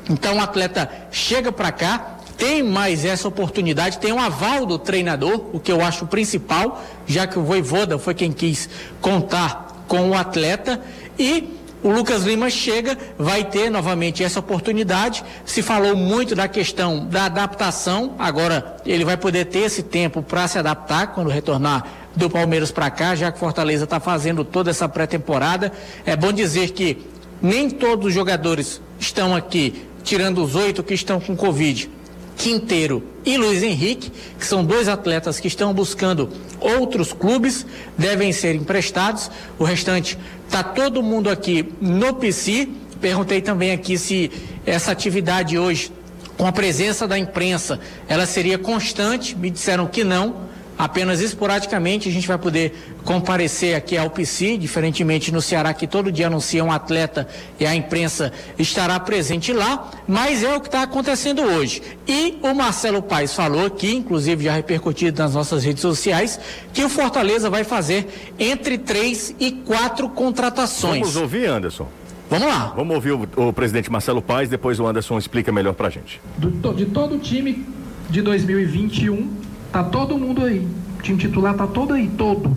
Então 0.09 0.35
o 0.35 0.39
atleta 0.39 0.89
chega 1.11 1.51
para 1.51 1.71
cá, 1.71 2.17
tem 2.41 2.63
mais 2.63 3.05
essa 3.05 3.27
oportunidade, 3.27 3.99
tem 3.99 4.11
um 4.11 4.19
aval 4.19 4.65
do 4.65 4.79
treinador, 4.79 5.45
o 5.53 5.59
que 5.59 5.71
eu 5.71 5.79
acho 5.79 6.07
principal, 6.07 6.83
já 7.05 7.27
que 7.27 7.37
o 7.37 7.43
Voivoda 7.43 7.99
foi 7.99 8.15
quem 8.15 8.31
quis 8.31 8.67
contar 8.99 9.85
com 9.87 10.09
o 10.09 10.15
atleta 10.15 10.81
e 11.19 11.47
o 11.83 11.91
Lucas 11.91 12.23
Lima 12.23 12.49
chega, 12.49 12.97
vai 13.15 13.43
ter 13.43 13.69
novamente 13.69 14.23
essa 14.23 14.39
oportunidade. 14.39 15.23
Se 15.45 15.61
falou 15.61 15.95
muito 15.95 16.33
da 16.33 16.47
questão 16.47 17.05
da 17.05 17.25
adaptação, 17.25 18.15
agora 18.17 18.75
ele 18.87 19.05
vai 19.05 19.17
poder 19.17 19.45
ter 19.45 19.59
esse 19.59 19.83
tempo 19.83 20.23
para 20.23 20.47
se 20.47 20.57
adaptar 20.57 21.13
quando 21.13 21.29
retornar 21.29 21.85
do 22.15 22.27
Palmeiras 22.27 22.71
para 22.71 22.89
cá, 22.89 23.13
já 23.13 23.31
que 23.31 23.37
Fortaleza 23.37 23.83
está 23.83 23.99
fazendo 23.99 24.43
toda 24.43 24.71
essa 24.71 24.89
pré-temporada. 24.89 25.71
É 26.03 26.15
bom 26.15 26.33
dizer 26.33 26.71
que 26.71 27.05
nem 27.39 27.69
todos 27.69 28.07
os 28.07 28.13
jogadores 28.15 28.81
estão 28.99 29.35
aqui, 29.35 29.85
tirando 30.03 30.43
os 30.43 30.55
oito 30.55 30.81
que 30.81 30.95
estão 30.95 31.19
com 31.19 31.35
Covid. 31.35 32.00
Quinteiro 32.37 33.03
e 33.25 33.37
Luiz 33.37 33.61
Henrique, 33.61 34.11
que 34.39 34.45
são 34.45 34.63
dois 34.65 34.87
atletas 34.87 35.39
que 35.39 35.47
estão 35.47 35.73
buscando 35.73 36.29
outros 36.59 37.13
clubes, 37.13 37.65
devem 37.97 38.31
ser 38.31 38.55
emprestados. 38.55 39.29
O 39.59 39.63
restante 39.63 40.17
está 40.45 40.63
todo 40.63 41.03
mundo 41.03 41.29
aqui 41.29 41.71
no 41.79 42.13
PC. 42.13 42.67
Perguntei 42.99 43.41
também 43.41 43.71
aqui 43.71 43.97
se 43.97 44.31
essa 44.65 44.91
atividade 44.91 45.57
hoje, 45.57 45.91
com 46.37 46.45
a 46.45 46.51
presença 46.51 47.07
da 47.07 47.17
imprensa, 47.17 47.79
ela 48.07 48.25
seria 48.25 48.57
constante. 48.57 49.35
Me 49.35 49.49
disseram 49.49 49.87
que 49.87 50.03
não 50.03 50.50
apenas 50.83 51.21
esporadicamente 51.21 52.09
a 52.09 52.11
gente 52.11 52.27
vai 52.27 52.37
poder 52.37 52.73
comparecer 53.03 53.75
aqui 53.75 53.95
ao 53.97 54.09
PC, 54.09 54.57
diferentemente 54.57 55.31
no 55.31 55.41
Ceará 55.41 55.73
que 55.73 55.85
todo 55.85 56.11
dia 56.11 56.27
anuncia 56.27 56.63
um 56.63 56.71
atleta 56.71 57.27
e 57.59 57.65
a 57.65 57.75
imprensa 57.75 58.31
estará 58.57 58.99
presente 58.99 59.53
lá, 59.53 59.91
mas 60.07 60.43
é 60.43 60.55
o 60.55 60.59
que 60.59 60.67
está 60.67 60.81
acontecendo 60.83 61.41
hoje. 61.43 61.81
E 62.07 62.37
o 62.41 62.53
Marcelo 62.55 63.01
Paes 63.01 63.33
falou 63.33 63.65
aqui, 63.67 63.93
inclusive 63.95 64.45
já 64.45 64.53
repercutido 64.53 65.21
nas 65.21 65.33
nossas 65.35 65.63
redes 65.63 65.81
sociais, 65.81 66.39
que 66.73 66.83
o 66.83 66.89
Fortaleza 66.89 67.49
vai 67.49 67.63
fazer 67.63 68.07
entre 68.39 68.77
três 68.77 69.35
e 69.39 69.51
quatro 69.51 70.09
contratações. 70.09 70.99
Vamos 71.01 71.15
ouvir, 71.15 71.45
Anderson. 71.47 71.87
Vamos 72.29 72.47
lá. 72.47 72.73
Vamos 72.75 72.95
ouvir 72.95 73.11
o, 73.11 73.27
o 73.49 73.53
presidente 73.53 73.91
Marcelo 73.91 74.21
Paes, 74.21 74.47
depois 74.49 74.79
o 74.79 74.87
Anderson 74.87 75.17
explica 75.17 75.51
melhor 75.51 75.73
pra 75.73 75.89
gente. 75.89 76.21
do- 76.37 76.73
de 76.73 76.85
todo 76.85 77.15
o 77.15 77.19
time 77.19 77.65
de 78.09 78.21
2021, 78.21 79.29
tá 79.71 79.83
todo 79.83 80.17
mundo 80.17 80.43
aí. 80.43 80.67
O 80.99 81.01
time 81.01 81.17
titular 81.17 81.53
tá 81.53 81.65
todo 81.65 81.93
aí, 81.93 82.07
todo. 82.07 82.55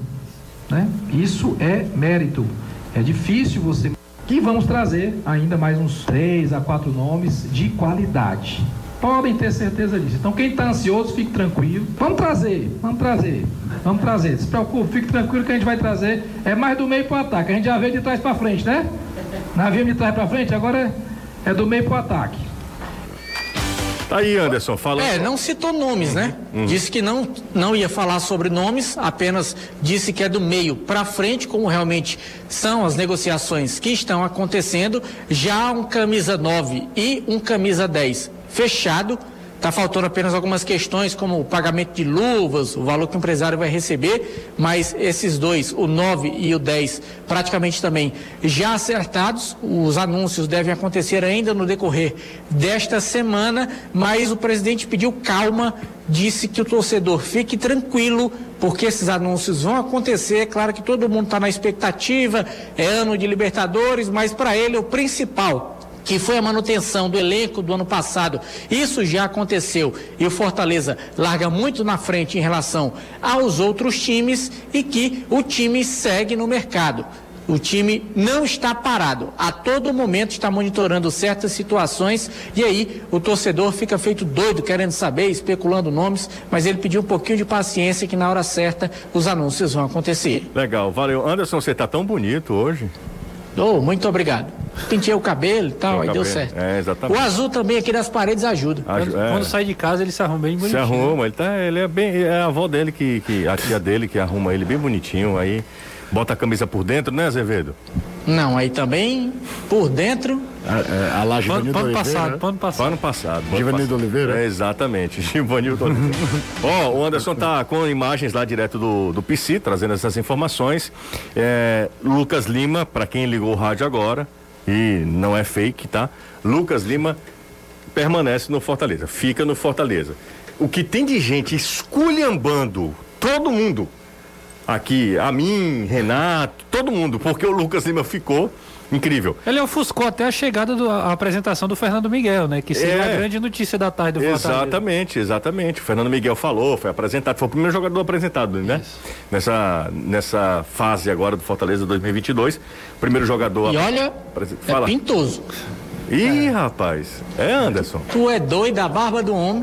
Né? 0.70 0.88
Isso 1.12 1.56
é 1.60 1.86
mérito. 1.96 2.44
É 2.94 3.00
difícil 3.00 3.62
você. 3.62 3.92
E 4.28 4.40
vamos 4.40 4.66
trazer 4.66 5.20
ainda 5.24 5.56
mais 5.56 5.78
uns 5.78 6.04
três 6.04 6.52
a 6.52 6.60
quatro 6.60 6.90
nomes 6.90 7.46
de 7.52 7.68
qualidade. 7.70 8.64
Podem 9.00 9.36
ter 9.36 9.52
certeza 9.52 10.00
disso. 10.00 10.16
Então, 10.18 10.32
quem 10.32 10.50
está 10.50 10.70
ansioso, 10.70 11.14
fique 11.14 11.30
tranquilo. 11.30 11.86
Vamos 11.98 12.16
trazer, 12.16 12.70
vamos 12.80 12.98
trazer, 12.98 13.44
vamos 13.84 14.00
trazer. 14.00 14.38
Se 14.38 14.46
preocupe, 14.46 14.92
fique 14.92 15.08
tranquilo 15.08 15.44
que 15.44 15.52
a 15.52 15.54
gente 15.56 15.64
vai 15.64 15.76
trazer. 15.76 16.24
É 16.42 16.54
mais 16.54 16.78
do 16.78 16.86
meio 16.86 17.04
para 17.04 17.18
o 17.18 17.20
ataque. 17.20 17.52
A 17.52 17.54
gente 17.54 17.66
já 17.66 17.76
veio 17.76 17.92
de 17.92 18.00
trás 18.00 18.18
para 18.18 18.34
frente, 18.34 18.64
né? 18.64 18.88
Navio 19.54 19.84
de 19.84 19.94
trás 19.94 20.14
para 20.14 20.26
frente, 20.26 20.54
agora 20.54 20.90
é, 21.44 21.52
do 21.52 21.66
meio 21.66 21.84
para 21.84 21.92
o 21.92 21.96
ataque. 21.96 22.38
Aí, 24.14 24.38
Anderson, 24.38 24.76
fala. 24.76 25.02
É, 25.02 25.18
não 25.18 25.36
citou 25.36 25.72
nomes, 25.72 26.14
né? 26.14 26.36
Uhum. 26.54 26.66
Disse 26.66 26.88
que 26.88 27.02
não, 27.02 27.26
não 27.52 27.74
ia 27.74 27.88
falar 27.88 28.20
sobre 28.20 28.48
nomes, 28.48 28.96
apenas 28.96 29.56
disse 29.82 30.12
que 30.12 30.22
é 30.22 30.28
do 30.28 30.40
meio 30.40 30.76
para 30.76 31.04
frente, 31.04 31.48
como 31.48 31.66
realmente 31.66 32.16
são 32.48 32.84
as 32.84 32.94
negociações 32.94 33.80
que 33.80 33.90
estão 33.90 34.22
acontecendo. 34.22 35.02
Já 35.28 35.72
um 35.72 35.82
camisa 35.82 36.38
9 36.38 36.86
e 36.96 37.24
um 37.26 37.40
camisa 37.40 37.88
10 37.88 38.30
fechado. 38.48 39.18
Está 39.64 39.72
faltando 39.72 40.06
apenas 40.06 40.34
algumas 40.34 40.62
questões, 40.62 41.14
como 41.14 41.40
o 41.40 41.44
pagamento 41.46 41.94
de 41.94 42.04
luvas, 42.04 42.76
o 42.76 42.84
valor 42.84 43.06
que 43.06 43.16
o 43.16 43.18
empresário 43.18 43.56
vai 43.56 43.70
receber, 43.70 44.52
mas 44.58 44.94
esses 44.98 45.38
dois, 45.38 45.72
o 45.72 45.86
9 45.86 46.30
e 46.36 46.54
o 46.54 46.58
10, 46.58 47.00
praticamente 47.26 47.80
também 47.80 48.12
já 48.42 48.74
acertados. 48.74 49.56
Os 49.62 49.96
anúncios 49.96 50.46
devem 50.46 50.70
acontecer 50.70 51.24
ainda 51.24 51.54
no 51.54 51.64
decorrer 51.64 52.14
desta 52.50 53.00
semana, 53.00 53.70
mas 53.90 54.30
o 54.30 54.36
presidente 54.36 54.86
pediu 54.86 55.10
calma, 55.10 55.72
disse 56.06 56.46
que 56.46 56.60
o 56.60 56.64
torcedor 56.66 57.20
fique 57.20 57.56
tranquilo, 57.56 58.30
porque 58.60 58.84
esses 58.84 59.08
anúncios 59.08 59.62
vão 59.62 59.76
acontecer. 59.76 60.40
É 60.40 60.46
claro 60.46 60.74
que 60.74 60.82
todo 60.82 61.08
mundo 61.08 61.24
está 61.24 61.40
na 61.40 61.48
expectativa, 61.48 62.44
é 62.76 62.84
ano 62.84 63.16
de 63.16 63.26
Libertadores, 63.26 64.10
mas 64.10 64.30
para 64.30 64.54
ele 64.54 64.76
o 64.76 64.82
principal 64.82 65.73
que 66.04 66.18
foi 66.18 66.36
a 66.36 66.42
manutenção 66.42 67.08
do 67.08 67.18
elenco 67.18 67.62
do 67.62 67.74
ano 67.74 67.86
passado. 67.86 68.40
Isso 68.70 69.04
já 69.04 69.24
aconteceu 69.24 69.94
e 70.18 70.26
o 70.26 70.30
Fortaleza 70.30 70.96
larga 71.16 71.48
muito 71.48 71.82
na 71.82 71.98
frente 71.98 72.38
em 72.38 72.40
relação 72.40 72.92
aos 73.22 73.58
outros 73.58 73.98
times 73.98 74.52
e 74.72 74.82
que 74.82 75.24
o 75.30 75.42
time 75.42 75.84
segue 75.84 76.36
no 76.36 76.46
mercado. 76.46 77.04
O 77.46 77.58
time 77.58 78.10
não 78.16 78.42
está 78.42 78.74
parado, 78.74 79.28
a 79.36 79.52
todo 79.52 79.92
momento 79.92 80.30
está 80.30 80.50
monitorando 80.50 81.10
certas 81.10 81.52
situações 81.52 82.30
e 82.56 82.64
aí 82.64 83.02
o 83.10 83.20
torcedor 83.20 83.70
fica 83.70 83.98
feito 83.98 84.24
doido 84.24 84.62
querendo 84.62 84.92
saber, 84.92 85.28
especulando 85.28 85.90
nomes, 85.90 86.30
mas 86.50 86.64
ele 86.64 86.78
pediu 86.78 87.02
um 87.02 87.04
pouquinho 87.04 87.36
de 87.36 87.44
paciência 87.44 88.08
que 88.08 88.16
na 88.16 88.30
hora 88.30 88.42
certa 88.42 88.90
os 89.12 89.26
anúncios 89.26 89.74
vão 89.74 89.84
acontecer. 89.84 90.50
Legal, 90.54 90.90
valeu. 90.90 91.28
Anderson, 91.28 91.60
você 91.60 91.72
está 91.72 91.86
tão 91.86 92.04
bonito 92.04 92.54
hoje. 92.54 92.88
Oh, 93.56 93.80
muito 93.80 94.08
obrigado. 94.08 94.52
Pintei 94.88 95.14
o 95.14 95.20
cabelo 95.20 95.68
e 95.68 95.72
tal, 95.72 96.00
aí 96.00 96.10
deu 96.10 96.24
certo. 96.24 96.58
É, 96.58 96.78
exatamente. 96.80 97.16
O 97.16 97.22
azul 97.22 97.48
também 97.48 97.78
aqui 97.78 97.92
das 97.92 98.08
paredes 98.08 98.42
ajuda. 98.42 98.82
Quando, 98.82 99.12
quando 99.12 99.44
sai 99.44 99.64
de 99.64 99.74
casa, 99.74 100.02
ele 100.02 100.10
se 100.10 100.20
arruma 100.22 100.40
bem 100.40 100.54
Se 100.58 100.60
bonitinho. 100.60 100.82
arruma, 100.82 101.24
ele, 101.26 101.32
tá, 101.34 101.56
ele 101.58 101.78
é 101.78 101.86
bem. 101.86 102.22
É 102.24 102.40
a 102.40 102.46
avó 102.46 102.66
dele 102.66 102.90
que, 102.90 103.20
que. 103.20 103.46
A 103.46 103.56
tia 103.56 103.78
dele 103.78 104.08
que 104.08 104.18
arruma 104.18 104.52
ele 104.52 104.64
bem 104.64 104.76
bonitinho. 104.76 105.38
Aí 105.38 105.62
bota 106.14 106.32
a 106.32 106.36
camisa 106.36 106.64
por 106.64 106.84
dentro, 106.84 107.12
né, 107.12 107.26
Azevedo? 107.26 107.74
Não, 108.24 108.56
aí 108.56 108.70
também, 108.70 109.32
por 109.68 109.88
dentro, 109.88 110.40
A, 110.64 111.20
a 111.20 111.24
lá 111.24 111.42
Pano 111.42 111.54
Oliveira. 111.60 111.90
passado, 111.92 112.30
né? 112.30 112.36
pano 112.38 112.56
passado. 112.56 112.86
Ano 112.86 112.96
passado. 112.96 113.44
ano 113.48 113.56
Givanildo 113.56 113.82
passado. 113.82 114.00
Oliveira? 114.00 114.40
É, 114.40 114.44
exatamente, 114.44 115.20
Givanildo 115.26 115.84
Oliveira. 115.84 116.16
Ó, 116.62 116.90
o 116.90 117.04
Anderson 117.04 117.34
tá 117.34 117.64
com 117.64 117.86
imagens 117.86 118.32
lá 118.32 118.44
direto 118.44 118.78
do, 118.78 119.12
do 119.12 119.22
PC, 119.22 119.58
trazendo 119.58 119.92
essas 119.92 120.16
informações. 120.16 120.92
É, 121.34 121.90
Lucas 122.02 122.46
Lima, 122.46 122.86
para 122.86 123.06
quem 123.06 123.26
ligou 123.26 123.50
o 123.52 123.56
rádio 123.56 123.84
agora, 123.84 124.26
e 124.66 125.02
não 125.04 125.36
é 125.36 125.42
fake, 125.42 125.88
tá? 125.88 126.08
Lucas 126.44 126.84
Lima 126.84 127.16
permanece 127.92 128.50
no 128.52 128.60
Fortaleza, 128.60 129.08
fica 129.08 129.44
no 129.44 129.56
Fortaleza. 129.56 130.14
O 130.60 130.68
que 130.68 130.84
tem 130.84 131.04
de 131.04 131.18
gente 131.18 131.56
esculhambando 131.56 132.94
todo 133.18 133.50
mundo, 133.50 133.88
aqui, 134.66 135.18
a 135.18 135.30
mim, 135.32 135.84
Renato, 135.86 136.64
todo 136.70 136.90
mundo, 136.90 137.18
porque 137.18 137.46
o 137.46 137.50
Lucas 137.50 137.84
Lima 137.84 138.02
ficou 138.04 138.50
incrível. 138.92 139.36
Ele 139.46 139.58
ofuscou 139.60 140.06
até 140.06 140.24
a 140.24 140.30
chegada 140.30 140.76
da 140.76 141.10
apresentação 141.10 141.66
do 141.66 141.74
Fernando 141.74 142.08
Miguel, 142.08 142.46
né? 142.46 142.62
Que 142.62 142.74
seria 142.74 142.94
É. 143.02 143.14
a 143.14 143.16
grande 143.16 143.40
notícia 143.40 143.76
da 143.78 143.90
tarde 143.90 144.18
do 144.20 144.24
Fortaleza. 144.24 144.48
Exatamente, 144.62 145.18
exatamente. 145.18 145.80
O 145.80 145.84
Fernando 145.84 146.08
Miguel 146.10 146.36
falou, 146.36 146.76
foi 146.76 146.90
apresentado, 146.90 147.36
foi 147.36 147.46
o 147.46 147.50
primeiro 147.50 147.72
jogador 147.72 148.00
apresentado, 148.00 148.58
né? 148.60 148.82
Nessa, 149.32 149.90
nessa 149.92 150.64
fase 150.70 151.10
agora 151.10 151.34
do 151.36 151.42
Fortaleza 151.42 151.84
2022. 151.86 152.60
Primeiro 153.00 153.26
jogador. 153.26 153.72
e 153.74 153.76
olha, 153.76 154.12
é 154.36 154.46
Fala. 154.70 154.86
pintoso. 154.86 155.42
Ih, 156.10 156.50
rapaz. 156.50 157.22
É 157.38 157.50
Anderson. 157.52 158.00
Tu 158.12 158.28
é 158.30 158.38
doido, 158.38 158.78
a 158.78 158.88
barba 158.88 159.22
do 159.22 159.34
homem. 159.34 159.62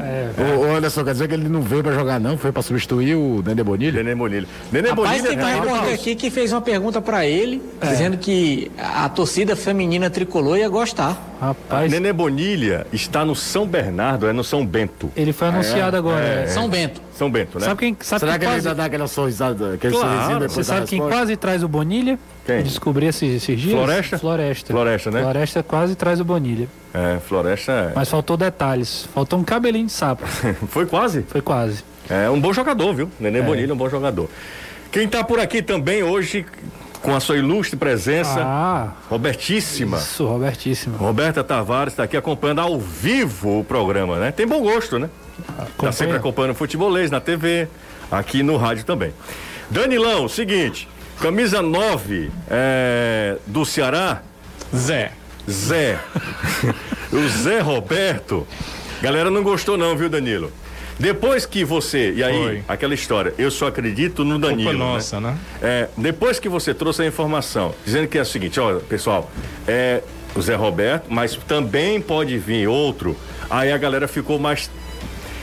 Ô, 0.57 0.61
ô, 0.61 0.75
Anderson, 0.75 1.03
quer 1.03 1.13
dizer 1.13 1.27
que 1.27 1.33
ele 1.35 1.47
não 1.47 1.61
veio 1.61 1.83
pra 1.83 1.93
jogar, 1.93 2.19
não? 2.19 2.37
Foi 2.37 2.51
pra 2.51 2.61
substituir 2.61 3.15
o 3.15 3.43
Nenê 3.45 3.63
Bonilha? 3.63 4.03
Nenê 4.03 4.15
Bonilha. 4.15 4.47
Nenê 4.71 4.89
Rapaz, 4.89 5.21
Bonilha. 5.21 5.37
tem 5.37 5.45
um 5.45 5.47
é, 5.47 5.53
repórter 5.59 5.93
aqui 5.93 6.15
que 6.15 6.29
fez 6.29 6.51
uma 6.51 6.61
pergunta 6.61 6.99
pra 7.01 7.25
ele, 7.25 7.61
dizendo 7.81 8.17
que 8.17 8.71
a 8.77 9.07
torcida 9.09 9.55
feminina 9.55 10.09
tricolor 10.09 10.57
ia 10.57 10.67
gostar. 10.69 11.17
Rapaz, 11.39 11.91
Nenê 11.91 12.11
Bonilha 12.11 12.85
está 12.91 13.23
no 13.23 13.35
São 13.35 13.67
Bernardo, 13.67 14.27
é 14.27 14.33
no 14.33 14.43
São 14.43 14.65
Bento. 14.65 15.11
ele 15.15 15.33
foi 15.33 15.47
anunciado 15.49 15.95
agora. 15.97 16.23
é. 16.23 16.47
São 16.47 16.67
Bento. 16.69 17.01
São 17.13 17.29
Bento, 17.29 17.59
né? 17.59 17.65
Sabe 17.65 17.79
quem, 17.79 17.97
sabe 18.01 18.19
Será 18.21 18.31
que 18.39 18.45
ele 18.45 18.51
quase, 18.53 18.67
ainda 18.67 18.75
dá 18.75 18.85
aquela 18.85 19.07
sorrisada, 19.07 19.73
aquele 19.73 19.93
Claro, 19.95 20.09
sorrisinho 20.09 20.39
depois 20.39 20.53
Você 20.53 20.63
sabe 20.63 20.87
quem 20.87 20.99
resposta? 20.99 21.17
quase 21.19 21.35
traz 21.37 21.63
o 21.63 21.67
Bonilha? 21.67 22.19
Quem? 22.45 22.63
Descobri 22.63 23.05
esses, 23.05 23.35
esses 23.35 23.59
dias. 23.59 23.75
Floresta? 23.77 24.17
Floresta. 24.17 24.73
Floresta, 24.73 25.11
né? 25.11 25.21
Floresta 25.21 25.63
quase 25.63 25.95
traz 25.95 26.19
o 26.19 26.23
Bonilha. 26.25 26.67
É, 26.93 27.19
Floresta. 27.19 27.91
Mas 27.95 28.09
faltou 28.09 28.35
detalhes. 28.37 29.07
Faltou 29.13 29.37
um 29.39 29.43
cabelinho 29.43 29.85
de 29.85 29.91
sapo. 29.91 30.23
é- 30.45 30.53
Foi 30.67 30.85
quase. 30.85 31.23
Foi 31.27 31.41
quase. 31.41 31.83
É 32.09 32.29
um 32.29 32.39
bom 32.41 32.51
jogador, 32.51 32.93
viu? 32.93 33.09
Nenê 33.19 33.41
Bonilha 33.41 33.71
é 33.71 33.73
um 33.73 33.77
bom 33.77 33.89
jogador. 33.89 34.29
Quem 34.91 35.05
está 35.05 35.23
por 35.23 35.39
aqui 35.39 35.61
também 35.61 36.03
hoje, 36.03 36.45
com 37.01 37.15
a 37.15 37.19
sua 37.19 37.37
ilustre 37.37 37.77
presença, 37.77 38.41
Ah, 38.43 38.89
Robertíssima. 39.09 39.97
isso, 39.97 40.25
Robertíssimo. 40.25 40.97
Roberta 40.97 41.43
Tavares 41.43 41.93
está 41.93 42.03
aqui 42.03 42.17
acompanhando 42.17 42.59
ao 42.59 42.77
vivo 42.79 43.59
o 43.59 43.63
programa, 43.63 44.17
né? 44.19 44.31
Tem 44.31 44.45
bom 44.47 44.61
gosto, 44.61 44.99
né? 44.99 45.09
Tá 45.77 45.91
sempre 45.91 46.17
acompanhando 46.17 46.51
o 46.51 46.55
futebolês 46.55 47.09
na 47.09 47.19
TV, 47.19 47.67
aqui 48.11 48.43
no 48.43 48.57
rádio 48.57 48.85
também. 48.85 49.13
Danilão, 49.69 50.27
seguinte, 50.27 50.87
camisa 51.19 51.61
9 51.61 52.31
é, 52.49 53.37
do 53.47 53.65
Ceará, 53.65 54.21
Zé. 54.75 55.11
Zé. 55.49 55.99
o 57.11 57.27
Zé 57.27 57.59
Roberto. 57.59 58.47
Galera 59.01 59.31
não 59.31 59.41
gostou 59.41 59.77
não, 59.77 59.95
viu, 59.95 60.09
Danilo? 60.09 60.51
Depois 60.99 61.47
que 61.47 61.65
você, 61.65 62.13
e 62.13 62.23
aí, 62.23 62.63
aquela 62.67 62.93
história, 62.93 63.33
eu 63.35 63.49
só 63.49 63.67
acredito 63.67 64.23
no 64.23 64.37
Danilo. 64.37 64.69
Culpa 64.69 64.85
né? 64.85 64.91
nossa, 64.93 65.19
né? 65.19 65.35
É, 65.59 65.87
depois 65.97 66.39
que 66.39 66.47
você 66.47 66.75
trouxe 66.75 67.01
a 67.01 67.07
informação, 67.07 67.73
dizendo 67.83 68.07
que 68.07 68.19
é 68.19 68.21
o 68.21 68.25
seguinte, 68.25 68.59
olha, 68.59 68.79
pessoal, 68.81 69.31
é 69.67 70.03
o 70.35 70.41
Zé 70.41 70.53
Roberto, 70.53 71.05
mas 71.09 71.35
também 71.47 71.99
pode 71.99 72.37
vir 72.37 72.67
outro, 72.67 73.17
aí 73.49 73.71
a 73.71 73.77
galera 73.79 74.07
ficou 74.07 74.37
mais, 74.37 74.69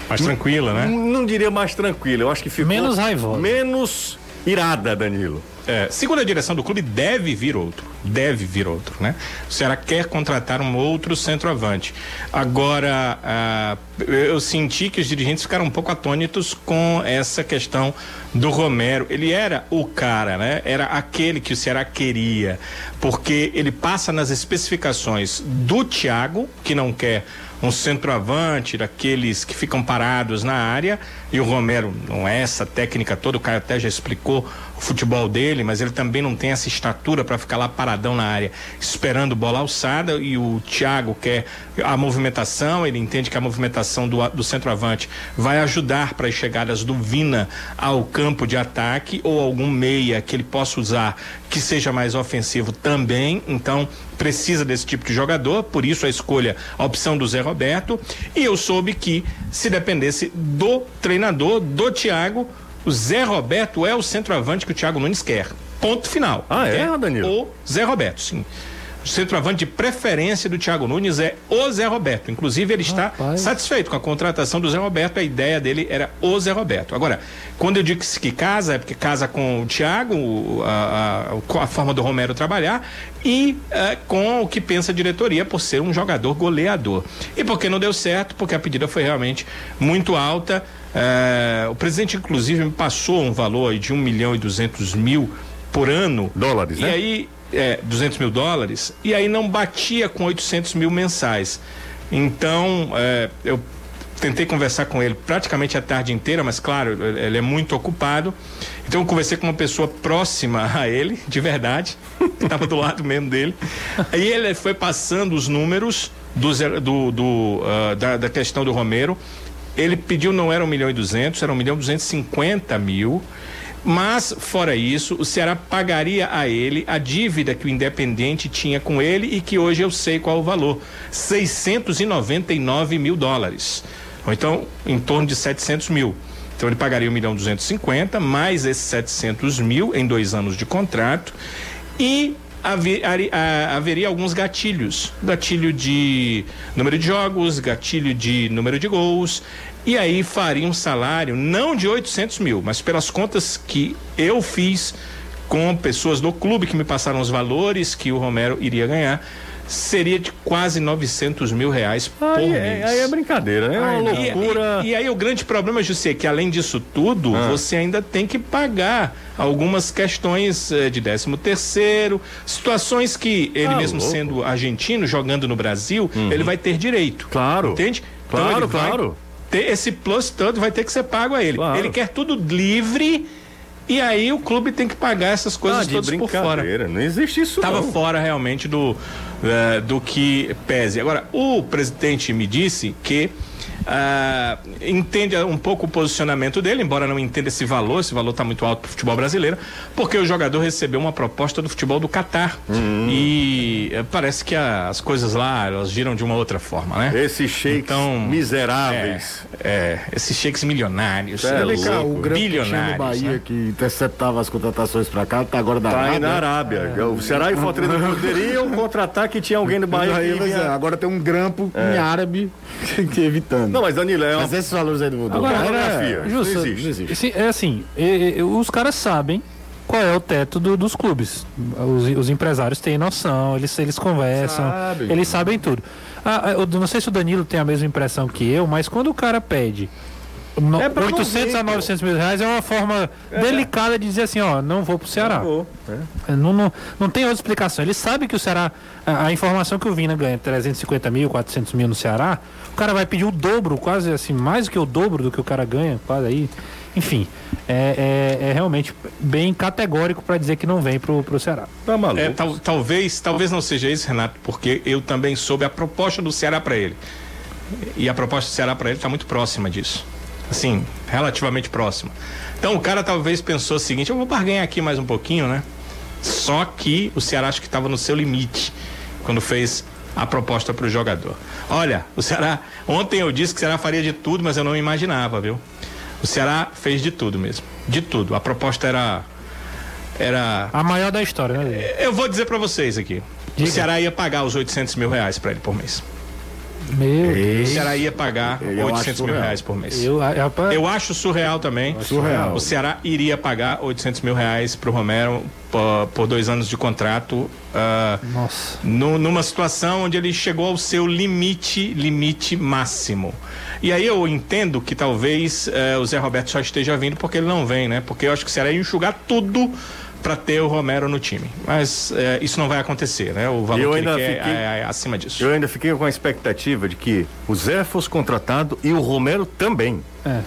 Mais 0.09 0.21
tranquila, 0.21 0.73
né? 0.73 0.87
não 0.87 1.27
diria 1.27 1.51
mais 1.51 1.75
tranquila, 1.75 2.23
eu 2.23 2.31
acho 2.31 2.43
que 2.43 2.51
ficou 2.51 2.69
Menos 2.69 2.97
raivosa. 2.97 3.39
menos 3.41 4.19
irada, 4.47 4.97
Danilo. 4.97 5.43
É, 5.67 5.89
segundo 5.91 6.19
a 6.19 6.25
direção 6.25 6.57
do 6.57 6.65
clube, 6.65 6.81
deve 6.81 7.35
vir 7.35 7.55
outro. 7.55 7.85
Deve 8.03 8.47
vir 8.47 8.67
outro, 8.67 8.95
né? 9.01 9.15
O 9.51 9.53
Ceará 9.53 9.77
quer 9.77 10.07
contratar 10.07 10.63
um 10.63 10.75
outro 10.75 11.15
centroavante. 11.15 11.93
Agora, 12.33 13.19
ah, 13.23 13.77
eu 14.07 14.41
senti 14.41 14.89
que 14.89 14.99
os 15.03 15.07
dirigentes 15.07 15.43
ficaram 15.43 15.67
um 15.67 15.71
pouco 15.71 15.93
atônitos 15.93 16.55
com 16.55 17.03
essa 17.05 17.45
questão 17.45 17.93
do 18.33 18.49
Romero. 18.49 19.07
Ele 19.11 19.31
era 19.31 19.67
o 19.69 19.85
cara, 19.85 20.39
né? 20.39 20.63
Era 20.65 20.87
aquele 20.87 21.39
que 21.39 21.53
o 21.53 21.57
Ceará 21.57 21.85
queria, 21.85 22.59
porque 22.99 23.53
ele 23.55 23.71
passa 23.71 24.11
nas 24.11 24.31
especificações 24.31 25.43
do 25.45 25.85
Thiago, 25.85 26.49
que 26.65 26.75
não 26.75 26.95
quer 26.95 27.27
um 27.63 27.71
centroavante, 27.71 28.77
daqueles 28.77 29.45
que 29.45 29.55
ficam 29.55 29.83
parados 29.83 30.45
na 30.45 30.55
área, 30.55 30.99
e 31.33 31.41
o 31.41 31.45
Romero 31.45 31.93
não 32.09 32.27
é 32.27 32.41
essa 32.41 32.65
técnica 32.65 33.17
toda, 33.17 33.37
o 33.37 33.41
Caio 33.41 33.59
até 33.59 33.79
já 33.79 33.89
explicou 33.89 34.49
o 34.79 34.81
futebol 34.81 35.29
dele, 35.29 35.65
mas 35.65 35.81
ele 35.81 35.91
também 35.91 36.23
não 36.23 36.37
tem 36.37 36.53
essa 36.53 36.69
estatura 36.69 37.25
para 37.25 37.37
ficar 37.37 37.57
lá 37.57 37.69
paradão 37.69 38.15
na 38.15 38.23
área 38.23 38.53
esperando 38.81 39.35
bola 39.35 39.59
alçada 39.59 40.15
e 40.15 40.39
o 40.39 40.63
Thiago 40.65 41.17
quer 41.21 41.47
a 41.83 41.97
movimentação, 41.97 42.87
ele 42.87 42.99
entende 42.99 43.29
que 43.29 43.37
a 43.37 43.41
movimentação 43.41 44.09
do, 44.09 44.27
do 44.29 44.45
centroavante 44.45 45.09
vai 45.37 45.59
ajudar 45.59 46.15
para 46.15 46.29
as 46.29 46.35
chegadas 46.35 46.85
do 46.85 46.95
Vina 46.95 47.49
ao 47.77 48.05
campo 48.05 48.47
de 48.47 48.57
ataque 48.57 49.21
ou 49.25 49.41
algum 49.41 49.69
meia 49.69 50.23
que 50.23 50.37
ele 50.37 50.45
possa 50.45 50.81
usar 50.81 51.21
que 51.51 51.61
seja 51.61 51.93
mais 51.93 52.15
ofensivo 52.15 52.71
também, 52.71 53.43
então 53.49 53.89
precisa 54.17 54.65
desse 54.65 54.87
tipo 54.87 55.05
de 55.05 55.13
jogador, 55.13 55.65
por 55.65 55.85
isso 55.85 56.07
a 56.07 56.09
escolha, 56.09 56.55
a 56.77 56.85
opção 56.85 57.19
do 57.19 57.27
Zé 57.27 57.41
Roberto, 57.41 57.99
e 58.37 58.45
eu 58.45 58.57
soube 58.57 58.95
que 58.95 59.25
se 59.51 59.71
dependesse 59.71 60.31
do 60.35 60.83
treinador, 61.01 61.61
do 61.61 61.91
Thiago, 61.91 62.47
o 62.85 62.91
Zé 62.91 63.23
Roberto 63.25 63.87
é 63.87 63.95
o 63.95 64.03
centroavante 64.03 64.65
que 64.67 64.73
o 64.73 64.75
Thiago 64.75 64.99
Nunes 65.01 65.23
quer. 65.23 65.47
Ponto 65.81 66.09
final. 66.09 66.45
Ah, 66.51 66.69
é, 66.69 66.79
é 66.81 66.99
Danilo? 66.99 67.29
O 67.43 67.49
Zé 67.67 67.85
Roberto, 67.85 68.21
sim. 68.21 68.45
O 69.05 69.07
centroavante 69.09 69.61
de 69.61 69.67
preferência 69.67 70.51
do 70.51 70.59
Thiago 70.59 70.87
Nunes 70.89 71.19
é 71.21 71.37
o 71.49 71.71
Zé 71.71 71.87
Roberto. 71.87 72.31
Inclusive, 72.33 72.75
ele 72.75 72.83
está 72.83 73.05
Rapaz. 73.05 73.41
satisfeito 73.41 73.89
com 73.89 73.97
a 73.97 74.01
contratação 74.01 74.61
do 74.61 74.69
Zé 74.69 74.77
Roberto. 74.77 75.19
A 75.19 75.23
ideia 75.23 75.61
dele 75.61 75.87
era 75.89 76.11
o 76.21 76.39
Zé 76.41 76.51
Roberto. 76.51 76.95
Agora, 76.97 77.21
quando 77.57 77.77
eu 77.77 77.83
digo 77.83 78.01
que 78.21 78.33
casa, 78.33 78.75
é 78.75 78.79
porque 78.79 78.95
casa 78.95 79.29
com 79.29 79.63
o 79.63 79.67
Thiago, 79.67 80.63
a, 80.65 80.69
a- 81.37 81.41
com 81.47 81.61
a 81.61 81.67
forma 81.67 81.95
do 81.95 82.03
Romero 82.03 82.35
trabalhar 82.35 82.87
e 83.25 83.57
eh, 83.71 83.97
com 84.09 84.43
o 84.43 84.49
que 84.49 84.61
pensa 84.61 84.91
a 84.91 84.95
diretoria 84.95 85.45
por 85.45 85.61
ser 85.61 85.81
um 85.81 85.93
jogador 85.93 86.35
goleador. 86.35 87.05
E 87.37 87.45
por 87.45 87.59
que 87.59 87.69
não 87.69 87.79
deu 87.79 87.93
certo? 87.93 88.35
Porque 88.35 88.55
a 88.55 88.59
pedida 88.59 88.89
foi 88.89 89.05
realmente 89.05 89.47
muito 89.81 90.17
alta. 90.17 90.63
Eh, 90.95 91.67
o 91.71 91.75
presidente, 91.75 92.17
inclusive, 92.17 92.65
me 92.65 92.71
passou 92.71 93.23
um 93.23 93.33
valor 93.33 93.79
de 93.79 93.93
1 93.93 93.97
milhão 93.97 94.35
e 94.35 94.39
200 94.39 94.95
mil 94.95 95.31
por 95.73 95.89
ano. 95.89 96.31
Dólares, 96.35 96.79
e 96.79 96.83
né? 96.83 96.91
aí, 96.91 97.29
é, 97.53 97.79
200 97.83 98.19
mil 98.19 98.31
dólares, 98.31 98.93
e 99.05 99.15
aí 99.15 99.29
não 99.29 99.49
batia 99.49 100.09
com 100.09 100.25
800 100.25 100.75
mil 100.75 100.91
mensais. 100.91 101.61
Então, 102.11 102.91
é, 102.95 103.29
eu 103.45 103.61
tentei 104.21 104.45
conversar 104.45 104.87
com 104.87 105.01
ele 105.03 105.15
praticamente 105.15 105.79
a 105.79 105.83
tarde 105.83 106.13
inteira, 106.13 106.43
mas 106.43 106.59
claro, 106.59 106.99
ele 107.17 107.39
é 107.39 107.41
muito 107.41 107.77
ocupado. 107.77 108.35
Então, 108.87 109.03
eu 109.03 109.07
conversei 109.07 109.37
com 109.37 109.47
uma 109.47 109.55
pessoa 109.55 109.87
próxima 109.87 110.71
a 110.75 110.89
ele, 110.89 111.21
de 111.29 111.41
verdade, 111.41 111.97
estava 112.41 112.67
do 112.67 112.77
lado 112.77 113.05
mesmo 113.05 113.29
dele. 113.29 113.55
Aí 114.11 114.27
ele 114.27 114.55
foi 114.55 114.75
passando 114.75 115.35
os 115.35 115.47
números 115.47 116.11
do, 116.35 116.81
do, 116.81 117.13
do, 117.13 117.63
ah, 117.65 117.95
da, 117.95 118.17
da 118.17 118.29
questão 118.29 118.65
do 118.65 118.73
Romero. 118.73 119.17
Ele 119.79 119.97
pediu, 119.97 120.33
não 120.33 120.53
era 120.53 120.65
1 120.65 120.67
milhão 120.67 120.91
e 120.91 120.93
200, 120.93 121.41
era 121.41 121.53
1 121.53 121.55
milhão 121.55 121.77
e 121.77 121.79
250 121.79 122.77
mil. 122.79 123.23
Mas, 123.85 124.35
fora 124.37 124.75
isso, 124.75 125.15
o 125.15 125.25
Ceará 125.25 125.55
pagaria 125.55 126.29
a 126.33 126.49
ele 126.49 126.83
a 126.87 126.99
dívida 126.99 127.55
que 127.55 127.65
o 127.65 127.69
Independente 127.69 128.49
tinha 128.49 128.81
com 128.81 129.01
ele 129.01 129.29
e 129.37 129.41
que 129.41 129.57
hoje 129.57 129.83
eu 129.83 129.91
sei 129.91 130.19
qual 130.19 130.41
o 130.41 130.43
valor: 130.43 130.83
699 131.13 132.99
mil 132.99 133.17
dólares. 133.17 133.85
Ou 134.27 134.33
então, 134.33 134.67
em 134.85 134.99
torno 134.99 135.29
de 135.29 135.37
700 135.37 135.91
mil. 135.91 136.15
Então, 136.57 136.69
ele 136.69 136.77
pagaria 136.77 137.09
1 137.09 137.13
milhão 137.13 137.33
e 137.33 137.37
250, 137.37 138.19
mais 138.19 138.65
esses 138.67 138.83
700 138.83 139.61
mil 139.61 139.95
em 139.95 140.05
dois 140.05 140.35
anos 140.35 140.57
de 140.57 140.67
contrato. 140.67 141.33
E 142.01 142.37
haveria 142.63 144.09
alguns 144.09 144.33
gatilhos: 144.33 145.13
gatilho 145.23 145.73
de 145.73 146.45
número 146.75 146.99
de 146.99 147.07
jogos, 147.07 147.61
gatilho 147.61 148.13
de 148.13 148.49
número 148.49 148.79
de 148.79 148.89
gols. 148.89 149.43
E 149.87 149.97
aí 149.97 150.23
faria 150.23 150.67
um 150.69 150.73
salário 150.73 151.35
não 151.35 151.75
de 151.75 151.89
800 151.89 152.39
mil, 152.41 152.61
mas 152.63 152.83
pelas 152.83 153.11
contas 153.11 153.57
que 153.57 153.97
eu 154.17 154.43
fiz 154.43 154.95
com 155.49 155.75
pessoas 155.77 156.21
do 156.21 156.31
clube 156.33 156.67
que 156.67 156.77
me 156.77 156.85
passaram 156.85 157.21
os 157.21 157.31
valores 157.31 157.95
que 157.95 158.13
o 158.13 158.19
Romero 158.19 158.59
iria 158.61 158.87
ganhar, 158.87 159.27
seria 159.67 160.19
de 160.19 160.31
quase 160.45 160.79
900 160.81 161.53
mil 161.53 161.71
reais 161.71 162.07
por 162.09 162.39
Aí, 162.39 162.49
mês. 162.51 162.63
é, 162.63 162.85
aí 162.85 162.99
é 163.01 163.09
brincadeira, 163.09 163.67
é 163.75 163.81
uma 163.81 163.99
loucura. 164.01 164.81
E, 164.85 164.89
e 164.89 164.95
aí 164.95 165.09
o 165.09 165.15
grande 165.15 165.45
problema, 165.45 165.83
José, 165.83 166.11
é 166.11 166.15
que 166.15 166.27
além 166.27 166.51
disso 166.51 166.81
tudo, 166.81 167.35
Ah. 167.35 167.49
você 167.49 167.77
ainda 167.77 168.03
tem 168.03 168.27
que 168.27 168.39
pagar 168.39 169.17
algumas 169.39 169.91
questões 169.91 170.71
eh, 170.73 170.91
de 170.91 171.01
13 171.01 171.35
terceiro, 171.39 172.21
situações 172.45 173.17
que 173.17 173.51
ele 173.55 173.73
Ah, 173.75 173.77
mesmo 173.77 173.99
louco. 174.01 174.13
sendo 174.13 174.43
argentino, 174.45 175.07
jogando 175.07 175.47
no 175.49 175.57
Brasil, 175.57 176.11
ele 176.31 176.43
vai 176.45 176.57
ter 176.59 176.77
direito. 176.77 177.29
Claro. 177.31 177.71
Entende? 177.73 178.03
Então 178.27 178.41
Claro, 178.41 178.69
vai 178.69 178.89
claro. 178.89 179.17
Ter 179.51 179.71
esse 179.71 179.91
plus 179.93 180.31
todo 180.31 180.61
vai 180.61 180.71
ter 180.71 180.85
que 180.85 180.93
ser 180.93 181.05
pago 181.05 181.35
a 181.35 181.43
ele. 181.43 181.57
Claro. 181.57 181.79
Ele 181.79 181.91
quer 181.91 182.09
tudo 182.09 182.35
livre 182.35 183.27
e 183.89 184.01
aí 184.01 184.31
o 184.33 184.39
clube 184.39 184.71
tem 184.73 184.87
que 184.87 184.95
pagar 184.95 185.29
essas 185.29 185.57
coisas 185.57 185.81
Ah, 185.81 185.85
de 185.85 185.93
todas 185.95 186.11
por 186.17 186.29
fora. 186.31 186.87
não 186.89 187.01
existe 187.01 187.41
isso 187.41 187.61
Estava 187.61 187.81
não. 187.81 187.91
fora 187.93 188.21
realmente 188.21 188.69
do, 188.69 188.95
eh, 189.43 189.81
do 189.81 189.99
que 190.01 190.55
pese. 190.67 191.01
Agora, 191.01 191.27
o 191.33 191.63
presidente 191.63 192.33
me 192.35 192.47
disse 192.47 192.95
que 193.03 193.31
ah, 193.87 194.59
entende 194.81 195.37
um 195.37 195.57
pouco 195.57 195.87
o 195.87 195.89
posicionamento 195.89 196.61
dele, 196.61 196.83
embora 196.83 197.07
não 197.07 197.19
entenda 197.19 197.49
esse 197.49 197.65
valor, 197.65 198.01
esse 198.01 198.13
valor 198.15 198.31
está 198.31 198.45
muito 198.45 198.65
alto 198.65 198.81
para 198.81 198.89
o 198.89 198.91
futebol 198.91 199.17
brasileiro, 199.17 199.57
porque 199.95 200.17
o 200.19 200.27
jogador 200.27 200.61
recebeu 200.61 200.99
uma 201.01 201.13
proposta 201.13 201.63
do 201.63 201.69
futebol 201.69 201.99
do 202.01 202.09
Catar. 202.09 202.59
E 203.09 203.91
eh, 203.93 204.05
parece 204.11 204.45
que 204.45 204.55
a- 204.55 204.89
as 204.89 205.01
coisas 205.01 205.35
lá 205.35 205.67
elas 205.67 205.91
giram 205.91 206.15
de 206.15 206.23
uma 206.25 206.35
outra 206.35 206.59
forma, 206.59 206.97
né? 206.99 207.13
Esses 207.25 207.51
shakes 207.51 207.79
Então, 207.81 208.21
miseráveis. 208.21 209.47
É, 209.63 209.69
é, 209.69 210.01
esses 210.15 210.37
cheques 210.37 210.65
milionários. 210.65 211.45
É 211.45 211.65
Vem 211.65 211.81
cá, 211.83 211.99
louco. 212.01 212.19
o 212.19 212.21
grande 212.21 212.41
que 212.43 212.49
tinha 212.49 212.61
no 212.61 212.67
bilionários. 212.69 212.99
Bahia 212.99 213.31
né? 213.33 213.41
que 213.45 213.53
interceptava 213.53 214.41
as 214.41 214.49
contratações 214.49 215.09
pra 215.09 215.25
cá, 215.27 215.45
tá 215.45 215.59
agora 215.59 215.81
da 215.81 215.91
Tá 215.91 215.99
Arábia. 215.99 216.19
na 216.21 216.33
Arábia. 216.35 217.07
O 217.09 217.21
Ceará 217.23 217.51
e 217.51 217.55
o 217.55 217.59
poderiam 217.61 218.71
contratar 218.71 219.29
que 219.29 219.41
tinha 219.41 219.59
alguém 219.59 219.81
do 219.81 219.87
Bahia 219.87 220.15
Aí, 220.17 220.33
que 220.35 220.41
mas 220.41 220.53
é, 220.55 220.67
agora 220.69 220.97
tem 220.97 221.09
um 221.09 221.19
grampo 221.19 221.71
em 221.95 221.99
árabe 221.99 222.51
que 223.13 223.21
evitando. 223.21 223.68
Não, 223.71 223.83
mas 223.83 223.95
Danilo, 223.95 224.25
é 224.25 224.33
uma 224.37 224.43
Mas 224.43 224.53
esses 224.53 224.71
valores 224.71 225.01
aí 225.03 225.11
do, 225.11 225.29
do 225.29 225.37
Agora, 225.37 225.55
pornografia. 225.59 226.23
é, 226.25 226.29
justo, 226.29 226.55
Não 226.55 226.67
existe. 226.67 226.83
não 226.83 226.91
existe. 226.91 227.33
É 227.37 227.49
assim, 227.49 227.85
os 228.59 228.71
caras 228.71 228.95
sabem 228.95 229.43
qual 229.87 230.03
é 230.03 230.15
o 230.15 230.21
teto 230.21 230.61
do- 230.61 230.77
dos 230.77 230.95
clubes. 230.95 231.47
Os, 231.79 232.05
os 232.19 232.29
empresários 232.31 232.79
têm 232.81 232.99
noção, 232.99 233.57
eles, 233.57 233.79
eles 233.79 233.99
conversam, 233.99 234.69
Sabem. 234.71 235.11
eles 235.11 235.29
sabem 235.29 235.59
tudo. 235.59 235.83
Ah, 236.25 236.51
eu 236.53 236.67
não 236.67 236.87
sei 236.87 237.01
se 237.01 237.09
o 237.09 237.11
Danilo 237.11 237.45
tem 237.45 237.59
a 237.59 237.65
mesma 237.65 237.87
impressão 237.87 238.29
que 238.29 238.51
eu, 238.51 238.67
mas 238.67 238.87
quando 238.89 239.09
o 239.09 239.15
cara 239.15 239.41
pede 239.41 239.89
no- 240.61 240.81
É 240.81 240.89
pra 240.89 241.05
800 241.07 241.55
a 241.55 241.63
não 241.63 241.71
ver, 241.73 241.77
900 241.77 242.03
mil 242.03 242.17
reais 242.17 242.41
é 242.41 242.47
uma 242.47 242.63
forma 242.63 243.11
delicada 243.31 243.99
de 243.99 244.07
dizer 244.07 244.23
assim, 244.23 244.41
ó, 244.41 244.61
não 244.63 244.83
vou 244.85 244.99
pro 244.99 245.09
Ceará. 245.09 245.39
Vou, 245.39 245.67
é. 246.29 246.33
Não, 246.33 246.53
não, 246.53 246.73
não 246.99 247.09
tem 247.11 247.25
outra 247.25 247.37
explicação. 247.37 247.85
Ele 247.85 247.95
sabe 247.95 248.27
que 248.29 248.37
o 248.37 248.39
Ceará, 248.39 248.71
a, 249.07 249.27
a 249.27 249.33
informação 249.33 249.79
que 249.79 249.89
o 249.89 249.95
Vina 249.95 250.15
ganha 250.17 250.39
350 250.39 251.11
mil, 251.11 251.29
400 251.31 251.73
mil 251.73 251.89
no 251.89 251.95
Ceará, 251.95 252.39
o 252.73 252.77
cara 252.77 252.93
vai 252.95 253.07
pedir 253.07 253.25
o 253.25 253.31
dobro, 253.31 253.77
quase 253.79 254.13
assim, 254.13 254.33
mais 254.33 254.67
do 254.67 254.71
que 254.71 254.79
o 254.79 254.87
dobro 254.87 255.23
do 255.23 255.31
que 255.31 255.41
o 255.41 255.45
cara 255.45 255.65
ganha, 255.65 256.01
quase 256.07 256.27
aí. 256.27 256.51
Enfim, 256.97 257.29
é, 257.69 258.39
é- 258.41 258.49
é 258.49 258.53
realmente 258.53 258.93
bem 259.21 259.55
categórico 259.55 260.21
para 260.23 260.37
dizer 260.37 260.57
que 260.57 260.67
não 260.67 260.81
vem 260.81 260.99
pro, 260.99 261.23
pro 261.23 261.39
Ceará. 261.39 261.69
Tá 261.87 261.97
maluco. 261.97 262.21
É, 262.21 262.31
tal- 262.31 262.59
talvez, 262.59 263.21
talvez 263.21 263.51
não 263.53 263.61
seja 263.61 263.89
isso, 263.89 264.09
Renato, 264.09 264.35
porque 264.43 264.83
eu 264.85 265.01
também 265.01 265.37
soube 265.37 265.65
a 265.65 265.71
proposta 265.71 266.21
do 266.21 266.33
Ceará 266.33 266.61
para 266.61 266.77
ele. 266.77 266.97
E 267.97 268.09
a 268.09 268.15
proposta 268.15 268.51
do 268.51 268.55
Ceará 268.55 268.75
para 268.75 268.89
ele 268.89 268.99
está 268.99 269.09
muito 269.09 269.27
próxima 269.27 269.69
disso. 269.69 270.05
Assim, 270.51 270.85
relativamente 271.07 271.69
próxima. 271.69 272.11
Então 272.59 272.75
o 272.75 272.81
cara 272.81 273.03
talvez 273.05 273.41
pensou 273.41 273.77
o 273.77 273.81
seguinte: 273.81 274.11
eu 274.11 274.17
vou 274.17 274.27
barganhar 274.27 274.65
aqui 274.65 274.81
mais 274.81 274.99
um 274.99 275.05
pouquinho, 275.05 275.47
né? 275.47 275.63
Só 276.23 276.65
que 276.65 277.13
o 277.15 277.21
Ceará 277.21 277.49
acho 277.49 277.61
que 277.61 277.67
estava 277.67 277.89
no 277.89 277.97
seu 277.99 278.17
limite 278.17 278.73
quando 279.25 279.41
fez 279.41 279.85
a 280.17 280.27
proposta 280.27 280.75
para 280.75 280.87
o 280.87 280.91
jogador. 280.91 281.37
Olha, 281.71 282.05
o 282.17 282.23
Ceará. 282.23 282.61
Ontem 282.87 283.21
eu 283.21 283.31
disse 283.31 283.55
que 283.55 283.59
o 283.59 283.61
Ceará 283.61 283.79
faria 283.79 284.03
de 284.03 284.13
tudo, 284.13 284.43
mas 284.43 284.57
eu 284.57 284.65
não 284.65 284.77
imaginava, 284.77 285.41
viu? 285.41 285.61
O 286.23 286.27
Ceará 286.27 286.69
fez 286.75 287.01
de 287.03 287.11
tudo 287.13 287.39
mesmo. 287.39 287.65
De 287.87 288.03
tudo. 288.03 288.35
A 288.35 288.41
proposta 288.41 288.87
era. 288.89 289.23
Era 290.19 290.69
A 290.73 290.83
maior 290.83 291.13
da 291.13 291.23
história, 291.23 291.59
né? 291.59 291.95
eu 292.01 292.13
vou 292.13 292.29
dizer 292.29 292.47
pra 292.47 292.59
vocês 292.59 292.99
aqui. 292.99 293.23
Diga. 293.57 293.69
O 293.69 293.73
Ceará 293.73 294.01
ia 294.01 294.11
pagar 294.11 294.43
os 294.43 294.57
800 294.57 294.97
mil 294.97 295.09
reais 295.09 295.39
pra 295.39 295.53
ele 295.53 295.61
por 295.61 295.75
mês. 295.77 296.03
Meu 296.93 297.33
Deus. 297.35 297.69
O 297.69 297.73
Ceará 297.73 297.97
ia 297.97 298.11
pagar 298.13 298.61
Eu 298.63 298.87
acho 298.89 298.97
800 298.97 299.21
mil 299.23 299.35
reais 299.35 299.61
por 299.63 299.77
mês. 299.77 300.03
Eu, 300.03 300.19
rapaz, 300.19 300.75
Eu 300.75 300.87
acho 300.87 301.15
surreal 301.15 301.59
também. 301.59 301.97
Surreal. 302.03 302.55
O 302.55 302.61
Ceará 302.61 302.99
iria 303.05 303.37
pagar 303.37 303.79
800 303.83 304.21
mil 304.23 304.35
reais 304.35 304.75
pro 304.77 304.91
Romero 304.91 305.43
por, 305.71 306.07
por 306.15 306.27
dois 306.27 306.49
anos 306.49 306.69
de 306.69 306.77
contrato. 306.77 307.51
ah, 307.75 308.19
Nossa. 308.33 308.79
nu- 308.83 309.19
numa 309.19 309.43
situação 309.43 310.05
onde 310.05 310.17
ele 310.17 310.33
chegou 310.33 310.67
ao 310.67 310.77
seu 310.77 311.07
limite, 311.07 311.93
limite 311.95 312.57
máximo. 312.57 313.35
E 313.83 313.93
aí 313.93 314.05
eu 314.07 314.27
entendo 314.27 314.81
que 314.81 314.95
talvez 314.95 315.69
eh, 315.73 315.97
o 315.99 316.05
Zé 316.05 316.19
Roberto 316.19 316.51
só 316.51 316.59
esteja 316.59 316.97
vindo 316.97 317.17
porque 317.17 317.39
ele 317.39 317.47
não 317.47 317.65
vem, 317.65 317.87
né? 317.87 318.03
Porque 318.05 318.27
eu 318.27 318.33
acho 318.33 318.45
que 318.45 318.51
o 318.51 318.53
Ceará 318.53 318.73
ia 318.73 318.81
enxugar 318.81 319.17
tudo 319.29 319.71
para 320.23 320.37
ter 320.37 320.61
o 320.61 320.67
Romero 320.67 321.09
no 321.09 321.19
time. 321.19 321.49
Mas 321.67 322.13
eh, 322.17 322.39
isso 322.43 322.59
não 322.59 322.69
vai 322.69 322.79
acontecer, 322.79 323.33
né? 323.33 323.49
O 323.49 323.65
valor 323.65 323.83
Eu 323.83 323.91
que 323.93 323.99
ele 323.99 324.09
ainda 324.09 324.19
quer 324.21 324.37
fiquei- 324.39 324.53
é, 324.53 324.79
é 324.81 324.85
acima 324.85 325.17
disso. 325.19 325.43
Eu 325.43 325.51
ainda 325.53 325.69
fiquei 325.69 325.93
com 325.95 326.05
a 326.05 326.09
expectativa 326.09 326.89
de 326.89 326.97
que 326.97 327.27
o 327.47 327.55
Zé 327.55 327.85
fosse 327.85 328.09
contratado 328.11 328.79
e 328.83 328.93
o 328.93 329.01
Romero 329.01 329.47
também. 329.47 330.03
É. 330.27 330.41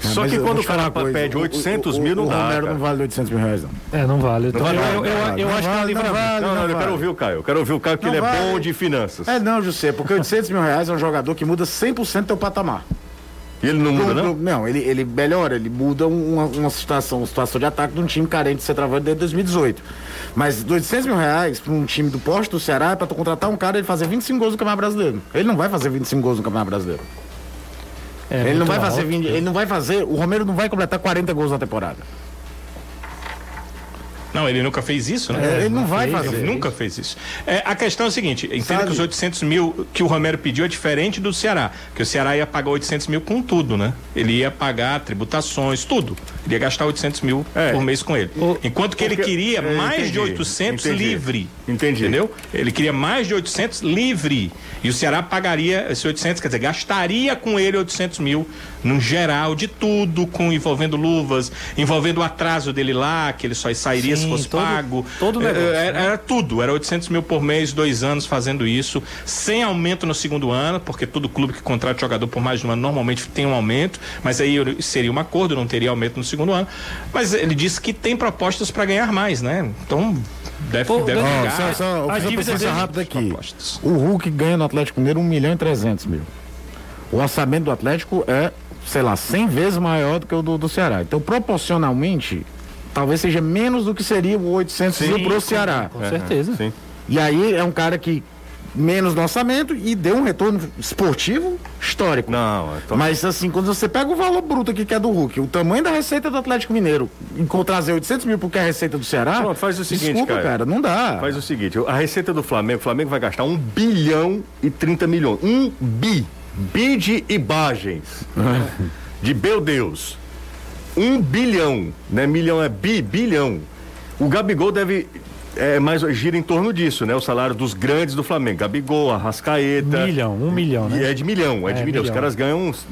Só 0.00 0.28
que 0.28 0.36
eu 0.36 0.44
quando 0.44 0.60
o 0.60 0.64
cara 0.64 0.88
pede 0.90 1.36
o- 1.36 1.40
800 1.40 1.96
o- 1.96 2.00
mil, 2.00 2.14
não 2.14 2.26
o 2.26 2.28
dá. 2.28 2.42
Romero 2.44 2.60
cara. 2.66 2.72
não 2.74 2.80
vale 2.80 3.02
800 3.02 3.30
mil 3.32 3.40
reais, 3.44 3.62
não. 3.64 3.70
É, 3.92 4.06
não 4.06 4.18
vale. 4.20 4.48
Então, 4.48 4.60
vale, 4.62 4.78
eu, 4.78 4.82
não 4.82 5.04
eu, 5.06 5.18
vale, 5.18 5.42
eu 5.42 5.48
não 5.48 5.54
acho 5.56 5.62
que 5.62 5.68
é 5.68 5.70
um 5.70 5.74
vale, 5.78 5.94
não 5.94 6.02
vale. 6.02 6.40
Não, 6.40 6.54
não, 6.54 6.62
eu 6.62 6.68
vale. 6.68 6.74
quero 6.78 6.92
ouvir 6.92 7.06
o 7.08 7.14
Caio. 7.14 7.34
Eu 7.36 7.42
quero 7.42 7.58
ouvir 7.58 7.72
o 7.72 7.80
Caio, 7.80 7.98
que 7.98 8.04
Não 8.06 8.10
ele 8.14 8.18
é 8.18 8.20
vale. 8.20 8.52
bom 8.52 8.60
de 8.60 8.72
finanças. 8.72 9.26
É, 9.26 9.40
não, 9.40 9.60
José, 9.60 9.90
porque 9.90 10.12
800 10.14 10.50
mil 10.50 10.62
reais 10.62 10.88
é 10.88 10.92
um 10.92 10.98
jogador 10.98 11.34
que 11.34 11.44
muda 11.44 11.64
100% 11.66 12.26
teu 12.26 12.36
patamar. 12.36 12.84
E 13.62 13.66
ele 13.66 13.78
não 13.78 13.92
muda, 13.92 14.14
não? 14.14 14.34
não, 14.34 14.68
ele, 14.68 14.78
ele 14.78 15.04
melhora, 15.04 15.56
ele 15.56 15.68
muda 15.68 16.06
uma, 16.06 16.44
uma 16.44 16.70
situação, 16.70 17.18
uma 17.18 17.26
situação 17.26 17.58
de 17.58 17.66
ataque 17.66 17.94
de 17.94 18.00
um 18.00 18.06
time 18.06 18.26
carente 18.26 18.58
de 18.58 18.62
centroavante 18.62 19.04
desde 19.04 19.20
2018. 19.20 19.82
Mas 20.34 20.64
800 20.68 21.06
mil 21.06 21.16
reais 21.16 21.58
para 21.58 21.72
um 21.72 21.84
time 21.84 22.08
do 22.08 22.18
poste 22.20 22.50
do 22.50 22.60
Ceará 22.60 22.92
é 22.92 22.96
para 22.96 23.06
tu 23.06 23.14
contratar 23.14 23.50
um 23.50 23.56
cara 23.56 23.76
e 23.76 23.80
ele 23.80 23.86
fazer 23.86 24.06
25 24.06 24.38
gols 24.38 24.52
no 24.52 24.58
Campeonato 24.58 24.80
Brasileiro. 24.80 25.22
Ele 25.34 25.48
não 25.48 25.56
vai 25.56 25.68
fazer 25.68 25.88
25 25.90 26.22
gols 26.22 26.38
no 26.38 26.44
Campeonato 26.44 26.70
Brasileiro. 26.70 27.02
É 28.30 28.42
ele 28.42 28.58
não 28.58 28.66
vai 28.66 28.78
fazer 28.78 29.00
alto. 29.00 29.08
20, 29.08 29.26
ele 29.26 29.40
não 29.40 29.52
vai 29.52 29.66
fazer, 29.66 30.04
o 30.04 30.14
Romero 30.14 30.44
não 30.44 30.54
vai 30.54 30.68
completar 30.68 30.98
40 30.98 31.32
gols 31.32 31.50
na 31.50 31.58
temporada. 31.58 31.96
Não, 34.34 34.48
ele 34.48 34.62
nunca 34.62 34.82
fez 34.82 35.08
isso, 35.08 35.32
né? 35.32 35.40
É, 35.42 35.60
ele 35.60 35.68
não 35.70 35.86
vai 35.86 36.04
Ele 36.04 36.12
fazer. 36.12 36.38
nunca 36.44 36.70
fez 36.70 36.98
isso. 36.98 37.16
É, 37.46 37.62
a 37.64 37.74
questão 37.74 38.06
é 38.06 38.08
a 38.08 38.12
seguinte: 38.12 38.46
entenda 38.46 38.62
Sabe? 38.64 38.84
que 38.86 38.92
os 38.92 38.98
800 38.98 39.42
mil 39.42 39.86
que 39.92 40.02
o 40.02 40.06
Romero 40.06 40.36
pediu 40.38 40.64
é 40.64 40.68
diferente 40.68 41.20
do 41.20 41.32
Ceará. 41.32 41.70
Que 41.94 42.02
o 42.02 42.06
Ceará 42.06 42.36
ia 42.36 42.46
pagar 42.46 42.70
800 42.70 43.06
mil 43.06 43.20
com 43.20 43.40
tudo, 43.42 43.76
né? 43.76 43.92
Ele 44.14 44.32
ia 44.32 44.50
pagar 44.50 45.00
tributações, 45.00 45.84
tudo. 45.84 46.16
Ele 46.48 46.54
ia 46.54 46.58
gastar 46.58 46.86
800 46.86 47.20
mil 47.20 47.44
É. 47.54 47.72
por 47.72 47.82
mês 47.82 48.02
com 48.02 48.16
ele. 48.16 48.30
Enquanto 48.64 48.96
que 48.96 49.04
ele 49.04 49.16
queria 49.16 49.58
é, 49.58 49.76
mais 49.76 49.94
entendi, 49.98 50.12
de 50.12 50.18
800 50.20 50.86
entendi. 50.86 51.04
livre. 51.04 51.48
Entendi. 51.68 52.00
Entendeu? 52.02 52.32
Ele 52.54 52.72
queria 52.72 52.92
mais 52.92 53.26
de 53.26 53.34
800 53.34 53.82
livre. 53.82 54.50
E 54.82 54.88
o 54.88 54.92
Ceará 54.92 55.22
pagaria 55.22 55.86
esse 55.90 56.06
800, 56.06 56.40
quer 56.40 56.48
dizer, 56.48 56.58
gastaria 56.60 57.36
com 57.36 57.60
ele 57.60 57.76
800 57.76 58.18
mil 58.20 58.48
no 58.82 58.98
geral 59.00 59.54
de 59.54 59.68
tudo, 59.68 60.26
com 60.26 60.50
envolvendo 60.52 60.96
luvas, 60.96 61.52
envolvendo 61.76 62.18
o 62.18 62.22
atraso 62.22 62.72
dele 62.72 62.92
lá, 62.94 63.32
que 63.32 63.46
ele 63.46 63.54
só 63.54 63.72
sairia 63.74 64.16
se 64.16 64.22
Sim, 64.22 64.30
fosse 64.30 64.48
todo- 64.48 64.62
pago. 64.62 65.04
todo 65.18 65.40
o 65.40 65.42
É, 65.42 65.52
negócio, 65.52 65.68
Era, 65.74 65.98
era 66.00 66.18
tudo, 66.18 66.62
era 66.62 66.72
800 66.72 67.08
mil 67.08 67.22
por 67.22 67.42
mês, 67.42 67.72
dois 67.72 68.02
anos 68.02 68.24
fazendo 68.24 68.66
isso, 68.66 69.02
sem 69.26 69.62
aumento 69.64 70.06
no 70.06 70.14
segundo 70.14 70.50
ano, 70.50 70.80
porque 70.80 71.06
todo 71.06 71.28
clube 71.28 71.52
que 71.52 71.60
contrata 71.62 72.00
jogador 72.00 72.26
por 72.28 72.40
mais 72.40 72.60
de 72.60 72.66
um 72.66 72.70
ano 72.70 72.80
normalmente 72.80 73.26
tem 73.28 73.44
um 73.44 73.52
aumento, 73.52 74.00
mas 74.22 74.40
aí 74.40 74.56
seria 74.80 75.10
um 75.12 75.18
acordo, 75.18 75.56
não 75.56 75.66
teria 75.66 75.90
aumento 75.90 76.16
no 76.16 76.24
segundo 76.24 76.37
ano. 76.52 76.66
Mas 77.12 77.32
ele 77.34 77.54
disse 77.54 77.80
que 77.80 77.92
tem 77.92 78.16
propostas 78.16 78.70
para 78.70 78.84
ganhar 78.84 79.12
mais, 79.12 79.40
né? 79.42 79.70
Então 79.86 80.16
deve, 80.70 80.84
Pô, 80.86 81.00
deve 81.00 81.20
Ó, 81.20 81.22
pegar 81.22 81.50
só, 81.50 81.72
só, 81.72 82.06
dele- 82.66 82.70
rápida 82.72 83.00
aqui. 83.02 83.26
propostas. 83.28 83.80
O 83.82 83.90
Hulk 83.90 84.30
ganha 84.30 84.56
no 84.56 84.64
Atlético 84.64 85.00
Mineiro 85.00 85.20
1 85.20 85.24
milhão 85.24 85.52
e 85.52 85.56
300 85.56 86.06
mil. 86.06 86.22
O 87.10 87.16
orçamento 87.18 87.64
do 87.64 87.70
Atlético 87.70 88.24
é, 88.26 88.52
sei 88.86 89.02
lá, 89.02 89.16
100 89.16 89.48
vezes 89.48 89.78
maior 89.78 90.18
do 90.18 90.26
que 90.26 90.34
o 90.34 90.42
do, 90.42 90.58
do 90.58 90.68
Ceará. 90.68 91.00
Então, 91.02 91.20
proporcionalmente, 91.20 92.44
talvez 92.92 93.20
seja 93.20 93.40
menos 93.40 93.84
do 93.86 93.94
que 93.94 94.02
seria 94.04 94.38
o 94.38 94.50
800 94.50 95.00
mil 95.00 95.22
pro 95.22 95.40
Ceará. 95.40 95.90
Com 95.92 96.00
certeza. 96.08 96.54
Sim. 96.56 96.72
E 97.08 97.18
aí 97.18 97.54
é 97.54 97.64
um 97.64 97.72
cara 97.72 97.96
que 97.96 98.22
menos 98.74 99.14
no 99.14 99.22
orçamento 99.22 99.74
e 99.74 99.94
deu 99.94 100.16
um 100.16 100.22
retorno 100.22 100.60
esportivo 100.78 101.58
histórico. 101.80 102.30
Não, 102.30 102.68
to- 102.86 102.96
Mas 102.96 103.24
assim, 103.24 103.50
quando 103.50 103.66
você 103.66 103.88
pega 103.88 104.10
o 104.10 104.16
valor 104.16 104.42
bruto 104.42 104.70
aqui 104.70 104.84
que 104.84 104.94
é 104.94 104.98
do 104.98 105.10
Hulk, 105.10 105.40
o 105.40 105.46
tamanho 105.46 105.82
da 105.82 105.90
receita 105.90 106.30
do 106.30 106.36
Atlético 106.36 106.72
Mineiro, 106.72 107.10
trazer 107.66 107.92
800 107.92 108.26
mil 108.26 108.38
porque 108.38 108.58
é 108.58 108.60
a 108.60 108.64
receita 108.64 108.96
do 108.98 109.04
Ceará, 109.04 109.40
Pronto, 109.40 109.56
faz 109.58 109.78
o 109.78 109.84
seguinte, 109.84 110.08
desculpa, 110.12 110.32
Caio. 110.34 110.44
cara, 110.44 110.66
não 110.66 110.80
dá. 110.80 111.18
Faz 111.20 111.36
o 111.36 111.42
seguinte, 111.42 111.78
a 111.86 111.94
receita 111.96 112.32
do 112.32 112.42
Flamengo, 112.42 112.78
o 112.78 112.82
Flamengo 112.82 113.10
vai 113.10 113.20
gastar 113.20 113.44
1 113.44 113.56
bilhão 113.56 114.42
e 114.62 114.70
30 114.70 115.06
milhões. 115.06 115.38
Um 115.42 115.70
bi. 115.80 116.26
Bi 116.54 116.96
de 116.96 117.24
imagens. 117.28 118.02
de 119.22 119.34
meu 119.34 119.60
Deus. 119.60 120.16
Um 120.96 121.20
bilhão. 121.20 121.92
Não 122.10 122.22
é 122.22 122.26
milhão, 122.26 122.62
é 122.62 122.68
bi, 122.68 123.00
bilhão. 123.00 123.60
O 124.18 124.28
Gabigol 124.28 124.72
deve. 124.72 125.06
É, 125.58 125.80
mais 125.80 126.02
gira 126.16 126.36
em 126.36 126.42
torno 126.42 126.72
disso, 126.72 127.04
né? 127.04 127.14
O 127.14 127.20
salário 127.20 127.54
dos 127.54 127.74
grandes 127.74 128.14
do 128.14 128.22
Flamengo. 128.22 128.58
Gabigol, 128.60 129.10
Arrascaeta. 129.10 130.06
Milhão, 130.06 130.34
um 130.34 130.52
milhão, 130.52 130.86
E 130.88 130.94
né? 130.94 131.10
é 131.10 131.14
de 131.14 131.24
milhão, 131.24 131.68
é, 131.68 131.72
de 131.72 131.82
É, 131.82 131.84
milhão. 131.84 132.02
Os 132.02 132.08
milhão. 132.08 132.14
caras 132.14 132.34
ganham 132.36 132.68
uns. 132.68 132.86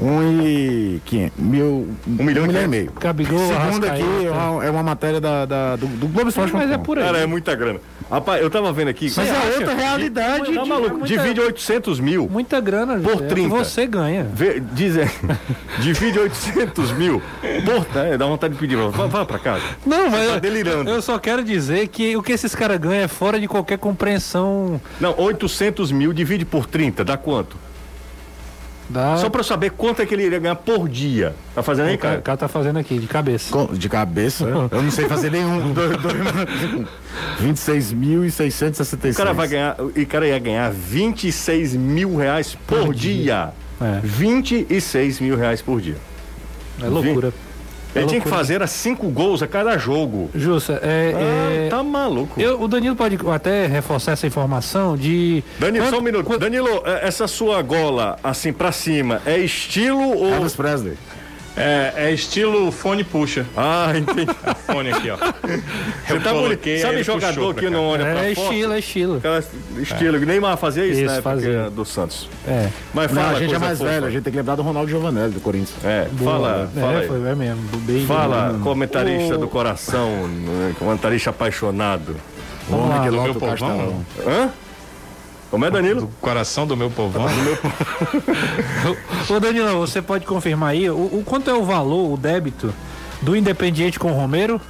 Um 0.00 0.22
e 0.42 1.00
quinhentos, 1.04 1.38
mil, 1.42 1.88
um 2.06 2.22
milhão 2.24 2.44
e 2.44 2.48
e 2.48 2.50
quinhentos. 2.50 2.70
meio. 2.70 2.92
Gabigol, 3.00 3.38
Segundo 3.48 3.84
aqui 3.86 4.02
é 4.26 4.30
uma, 4.30 4.64
é 4.64 4.70
uma 4.70 4.82
matéria 4.82 5.20
da, 5.20 5.44
da- 5.44 5.76
do, 5.76 5.86
do 5.86 6.06
Globo 6.08 6.28
Esporte. 6.28 6.52
Mas 6.54 6.70
é 6.70 6.78
por 6.78 6.96
aí. 6.98 7.04
Cara, 7.04 7.18
é 7.18 7.26
muita 7.26 7.54
grana. 7.54 7.80
Rapaz, 8.10 8.40
eu 8.42 8.48
tava 8.48 8.72
vendo 8.72 8.88
aqui. 8.88 9.04
Mas 9.16 9.28
Você 9.28 9.34
é 9.34 9.56
outra 9.58 9.74
realidade. 9.74 10.54
Tá 10.54 10.64
maluco? 10.64 10.90
muita- 10.98 11.06
Divide 11.06 11.40
800 11.40 12.00
mil. 12.00 12.28
Muita 12.30 12.60
grana, 12.60 12.94
Por 12.98 13.12
José, 13.12 13.12
é 13.12 13.14
o 13.14 13.18
que 13.18 13.26
30. 13.34 13.56
Você 13.56 13.86
ganha. 13.86 14.24
Vê, 14.32 14.60
diz, 14.60 14.96
é, 14.96 15.10
divide 15.80 16.18
800 16.18 16.92
mil. 16.92 17.22
Porra, 17.64 18.06
é, 18.06 18.16
dá 18.16 18.26
vontade 18.26 18.54
de 18.54 18.60
pedir. 18.60 18.76
Vá, 18.76 19.06
vá 19.06 19.24
pra 19.24 19.38
casa. 19.38 19.62
Não, 19.84 20.08
mas 20.10 20.26
tá 20.28 20.34
eu- 20.34 20.40
delirando. 20.40 20.90
Eu 20.90 21.02
só 21.02 21.18
quero 21.18 21.44
dizer 21.44 21.88
que 21.88 22.16
o 22.16 22.22
que 22.22 22.32
esses 22.32 22.54
caras 22.54 22.78
ganham 22.78 23.04
é 23.04 23.08
fora 23.08 23.38
de 23.38 23.46
qualquer 23.46 23.78
compreensão 23.78 24.80
Não, 25.00 25.14
800 25.18 25.92
mil 25.92 26.12
divide 26.12 26.44
por 26.44 26.66
30, 26.66 27.04
dá 27.04 27.16
quanto? 27.16 27.56
Da. 28.88 29.16
Só 29.18 29.28
pra 29.28 29.40
eu 29.40 29.44
saber 29.44 29.70
quanto 29.72 30.00
é 30.02 30.06
que 30.06 30.14
ele 30.14 30.24
iria 30.24 30.38
ganhar 30.38 30.54
por 30.56 30.88
dia. 30.88 31.34
Tá 31.54 31.62
fazendo 31.62 31.88
aí, 31.88 31.94
o 31.96 31.98
cara, 31.98 32.18
o 32.18 32.22
cara 32.22 32.38
tá 32.38 32.48
fazendo 32.48 32.78
aqui, 32.78 32.98
de 32.98 33.06
cabeça. 33.06 33.50
Com- 33.52 33.66
De 33.72 33.88
cabeça, 33.88 34.44
eu 34.44 34.82
não 34.82 34.90
sei 34.90 35.06
fazer 35.06 35.30
nenhum. 35.30 35.72
Dois- 35.74 35.96
dois- 35.98 36.86
26.666. 37.40 39.14
O 39.14 39.16
cara 39.16 39.32
vai 39.32 39.48
ganhar, 39.48 39.76
o 39.80 40.06
cara 40.06 40.26
ia 40.26 40.38
ganhar 40.38 40.70
26 40.72 41.74
mil 41.74 42.16
reais 42.16 42.56
por, 42.66 42.94
dia. 42.94 43.50
É. 43.80 44.00
26 44.02 45.20
mil 45.20 45.36
reais 45.36 45.62
por 45.62 45.80
dia. 45.80 45.96
É 46.82 46.86
loucura. 46.86 47.32
Ele 47.94 48.06
tinha 48.06 48.20
que 48.20 48.28
fazer 48.28 48.62
a 48.62 48.66
cinco 48.66 49.08
gols 49.08 49.42
a 49.42 49.46
cada 49.46 49.76
jogo. 49.78 50.30
Justa, 50.34 50.78
é. 50.82 51.12
Ah, 51.14 51.64
é- 51.66 51.68
tá 51.68 51.82
maluco. 51.82 52.40
eu- 52.40 52.60
o 52.62 52.68
Danilo 52.68 52.94
pode 52.94 53.18
até 53.32 53.66
reforçar 53.66 54.12
essa 54.12 54.26
informação 54.26 54.96
de. 54.96 55.42
Danilo, 55.58 55.86
só 55.88 55.98
um 55.98 56.02
minuto. 56.02 56.24
quanto- 56.24 56.40
Danilo, 56.40 56.82
é, 56.84 57.06
essa 57.06 57.26
sua 57.26 57.60
gola 57.62 58.16
assim 58.22 58.52
pra 58.52 58.70
cima 58.72 59.20
é 59.26 59.38
estilo 59.38 60.00
ou. 60.16 60.32
Elvis 60.34 60.54
Presley. 60.54 60.94
É, 61.58 61.92
é 61.96 62.12
estilo 62.12 62.70
fone 62.70 63.02
puxa. 63.04 63.44
Ah, 63.56 63.92
entendi. 63.96 64.26
A 64.44 64.54
fone 64.72 64.90
aqui, 64.92 65.10
ó. 65.10 65.16
Você 65.16 66.20
tá 66.20 66.30
bonito. 66.32 66.42
coloquei, 66.42 66.74
aí 66.74 66.80
Sabe 66.80 67.02
jogador 67.02 67.54
que 67.54 67.64
cá. 67.64 67.70
não 67.70 67.84
olha 67.88 68.04
pra 68.04 68.24
É 68.24 68.34
foto? 68.34 68.44
estilo, 68.52 68.72
é 68.72 68.78
estilo. 68.78 69.16
Aquela 69.18 69.44
estilo. 69.78 70.18
Neymar 70.20 70.56
fazia 70.56 70.86
isso, 70.86 71.00
Isso, 71.00 71.14
época 71.14 71.22
fazia. 71.30 71.70
do 71.70 71.84
Santos. 71.84 72.28
É. 72.46 72.68
Mas 72.94 73.12
Não, 73.12 73.22
fala 73.22 73.36
a 73.36 73.40
gente 73.40 73.54
é 73.54 73.58
mais 73.58 73.78
fofa. 73.78 73.90
velho, 73.90 74.06
a 74.06 74.10
gente 74.10 74.22
tem 74.22 74.32
que 74.32 74.38
lembrar 74.38 74.54
do 74.54 74.62
Ronaldo 74.62 74.88
Giovanelli, 74.90 75.32
do 75.32 75.40
Corinthians. 75.40 75.84
É, 75.84 76.06
fala, 76.22 76.70
é, 76.76 76.80
fala 76.80 76.98
aí. 77.00 77.06
foi, 77.08 77.28
é 77.28 77.34
mesmo. 77.34 77.62
Bem, 77.78 78.06
Fala, 78.06 78.50
bem- 78.52 78.60
comentarista 78.60 79.34
O- 79.34 79.38
do 79.38 79.48
coração, 79.48 80.28
né, 80.28 80.74
comentarista 80.78 81.30
apaixonado. 81.30 82.16
O 82.70 82.74
homem 82.76 82.88
lá, 82.98 83.02
que 83.04 83.10
do 83.10 83.16
lota 83.16 83.28
meu 83.30 83.34
povão. 83.40 84.04
Hã? 84.26 84.50
Como 85.50 85.64
é, 85.64 85.70
Danilo? 85.70 86.02
Do 86.02 86.08
coração 86.20 86.66
do 86.66 86.76
meu 86.76 86.90
povão. 86.90 87.26
Ô 89.28 89.40
Danilo, 89.40 89.78
você 89.78 90.02
pode 90.02 90.26
confirmar 90.26 90.70
aí 90.70 90.90
o, 90.90 90.94
o 90.94 91.22
quanto 91.24 91.50
é 91.50 91.54
o 91.54 91.64
valor, 91.64 92.12
o 92.12 92.16
débito 92.16 92.72
do 93.22 93.34
Independiente 93.34 93.98
com 93.98 94.12
o 94.12 94.14
Romero? 94.14 94.60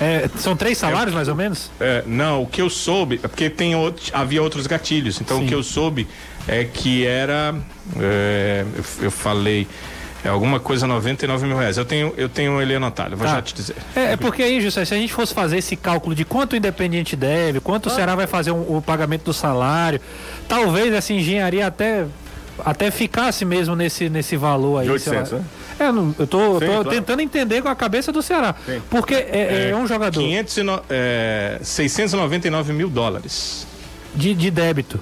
É, 0.00 0.28
são 0.38 0.56
três 0.56 0.78
salários, 0.78 1.14
mais 1.14 1.28
ou 1.28 1.34
menos? 1.34 1.70
É, 1.78 2.02
não, 2.06 2.42
o 2.42 2.46
que 2.46 2.62
eu 2.62 2.70
soube, 2.70 3.20
é 3.22 3.28
porque 3.28 3.50
tem 3.50 3.74
outro, 3.74 4.02
havia 4.14 4.42
outros 4.42 4.66
gatilhos. 4.66 5.20
Então 5.20 5.38
Sim. 5.38 5.44
o 5.44 5.48
que 5.48 5.54
eu 5.54 5.62
soube 5.62 6.08
é 6.48 6.64
que 6.64 7.06
era. 7.06 7.54
é, 7.98 8.64
eu, 8.76 8.84
eu 9.04 9.10
falei. 9.10 9.66
É 10.24 10.28
alguma 10.28 10.60
coisa 10.60 10.86
99 10.86 11.46
mil 11.46 11.56
reais. 11.56 11.78
Eu 11.78 11.84
tenho, 11.84 12.12
eu 12.16 12.28
tenho 12.28 12.60
ele 12.60 12.74
anotado, 12.74 13.16
vou 13.16 13.26
Tá. 13.26 13.36
já 13.36 13.42
te 13.42 13.54
dizer. 13.54 13.76
É, 13.96 14.12
é 14.12 14.16
porque 14.16 14.42
aí, 14.42 14.60
José, 14.60 14.84
se 14.84 14.92
a 14.92 14.96
gente 14.96 15.12
fosse 15.12 15.32
fazer 15.32 15.56
esse 15.58 15.76
cálculo 15.76 16.14
de 16.14 16.24
quanto 16.24 16.52
o 16.52 16.56
Independiente 16.56 17.16
deve, 17.16 17.58
quanto 17.60 17.86
o 17.86 17.90
Ceará 17.90 18.14
vai 18.14 18.26
fazer 18.26 18.50
um- 18.50 18.76
o 18.76 18.82
pagamento 18.82 19.24
do 19.24 19.32
salário, 19.32 20.00
talvez 20.46 20.92
essa 20.92 21.12
engenharia 21.14 21.66
até, 21.66 22.04
até 22.64 22.90
ficasse 22.90 23.44
mesmo 23.46 23.74
nesse, 23.74 24.10
nesse 24.10 24.36
valor 24.36 24.80
aí. 24.82 24.88
De 24.88 24.98
sei 24.98 25.12
lá. 25.14 25.18
800, 25.20 25.40
né? 25.40 25.44
É, 25.78 25.90
não, 25.90 26.14
eu 26.18 26.26
tô, 26.26 26.58
Sim, 26.60 26.66
tô 26.66 26.72
claro. 26.72 26.90
tentando 26.90 27.22
entender 27.22 27.62
com 27.62 27.68
a 27.70 27.74
cabeça 27.74 28.12
do 28.12 28.20
Ceará. 28.22 28.54
Porque 28.90 29.14
é, 29.14 29.70
é 29.70 29.74
um 29.76 29.86
jogador 29.86 30.20
500 30.20 30.56
e 30.58 30.62
no, 30.62 30.82
é, 30.90 31.58
699 31.62 32.74
mil 32.74 32.90
dólares 32.90 33.66
de, 34.14 34.34
de 34.34 34.50
débito. 34.50 35.00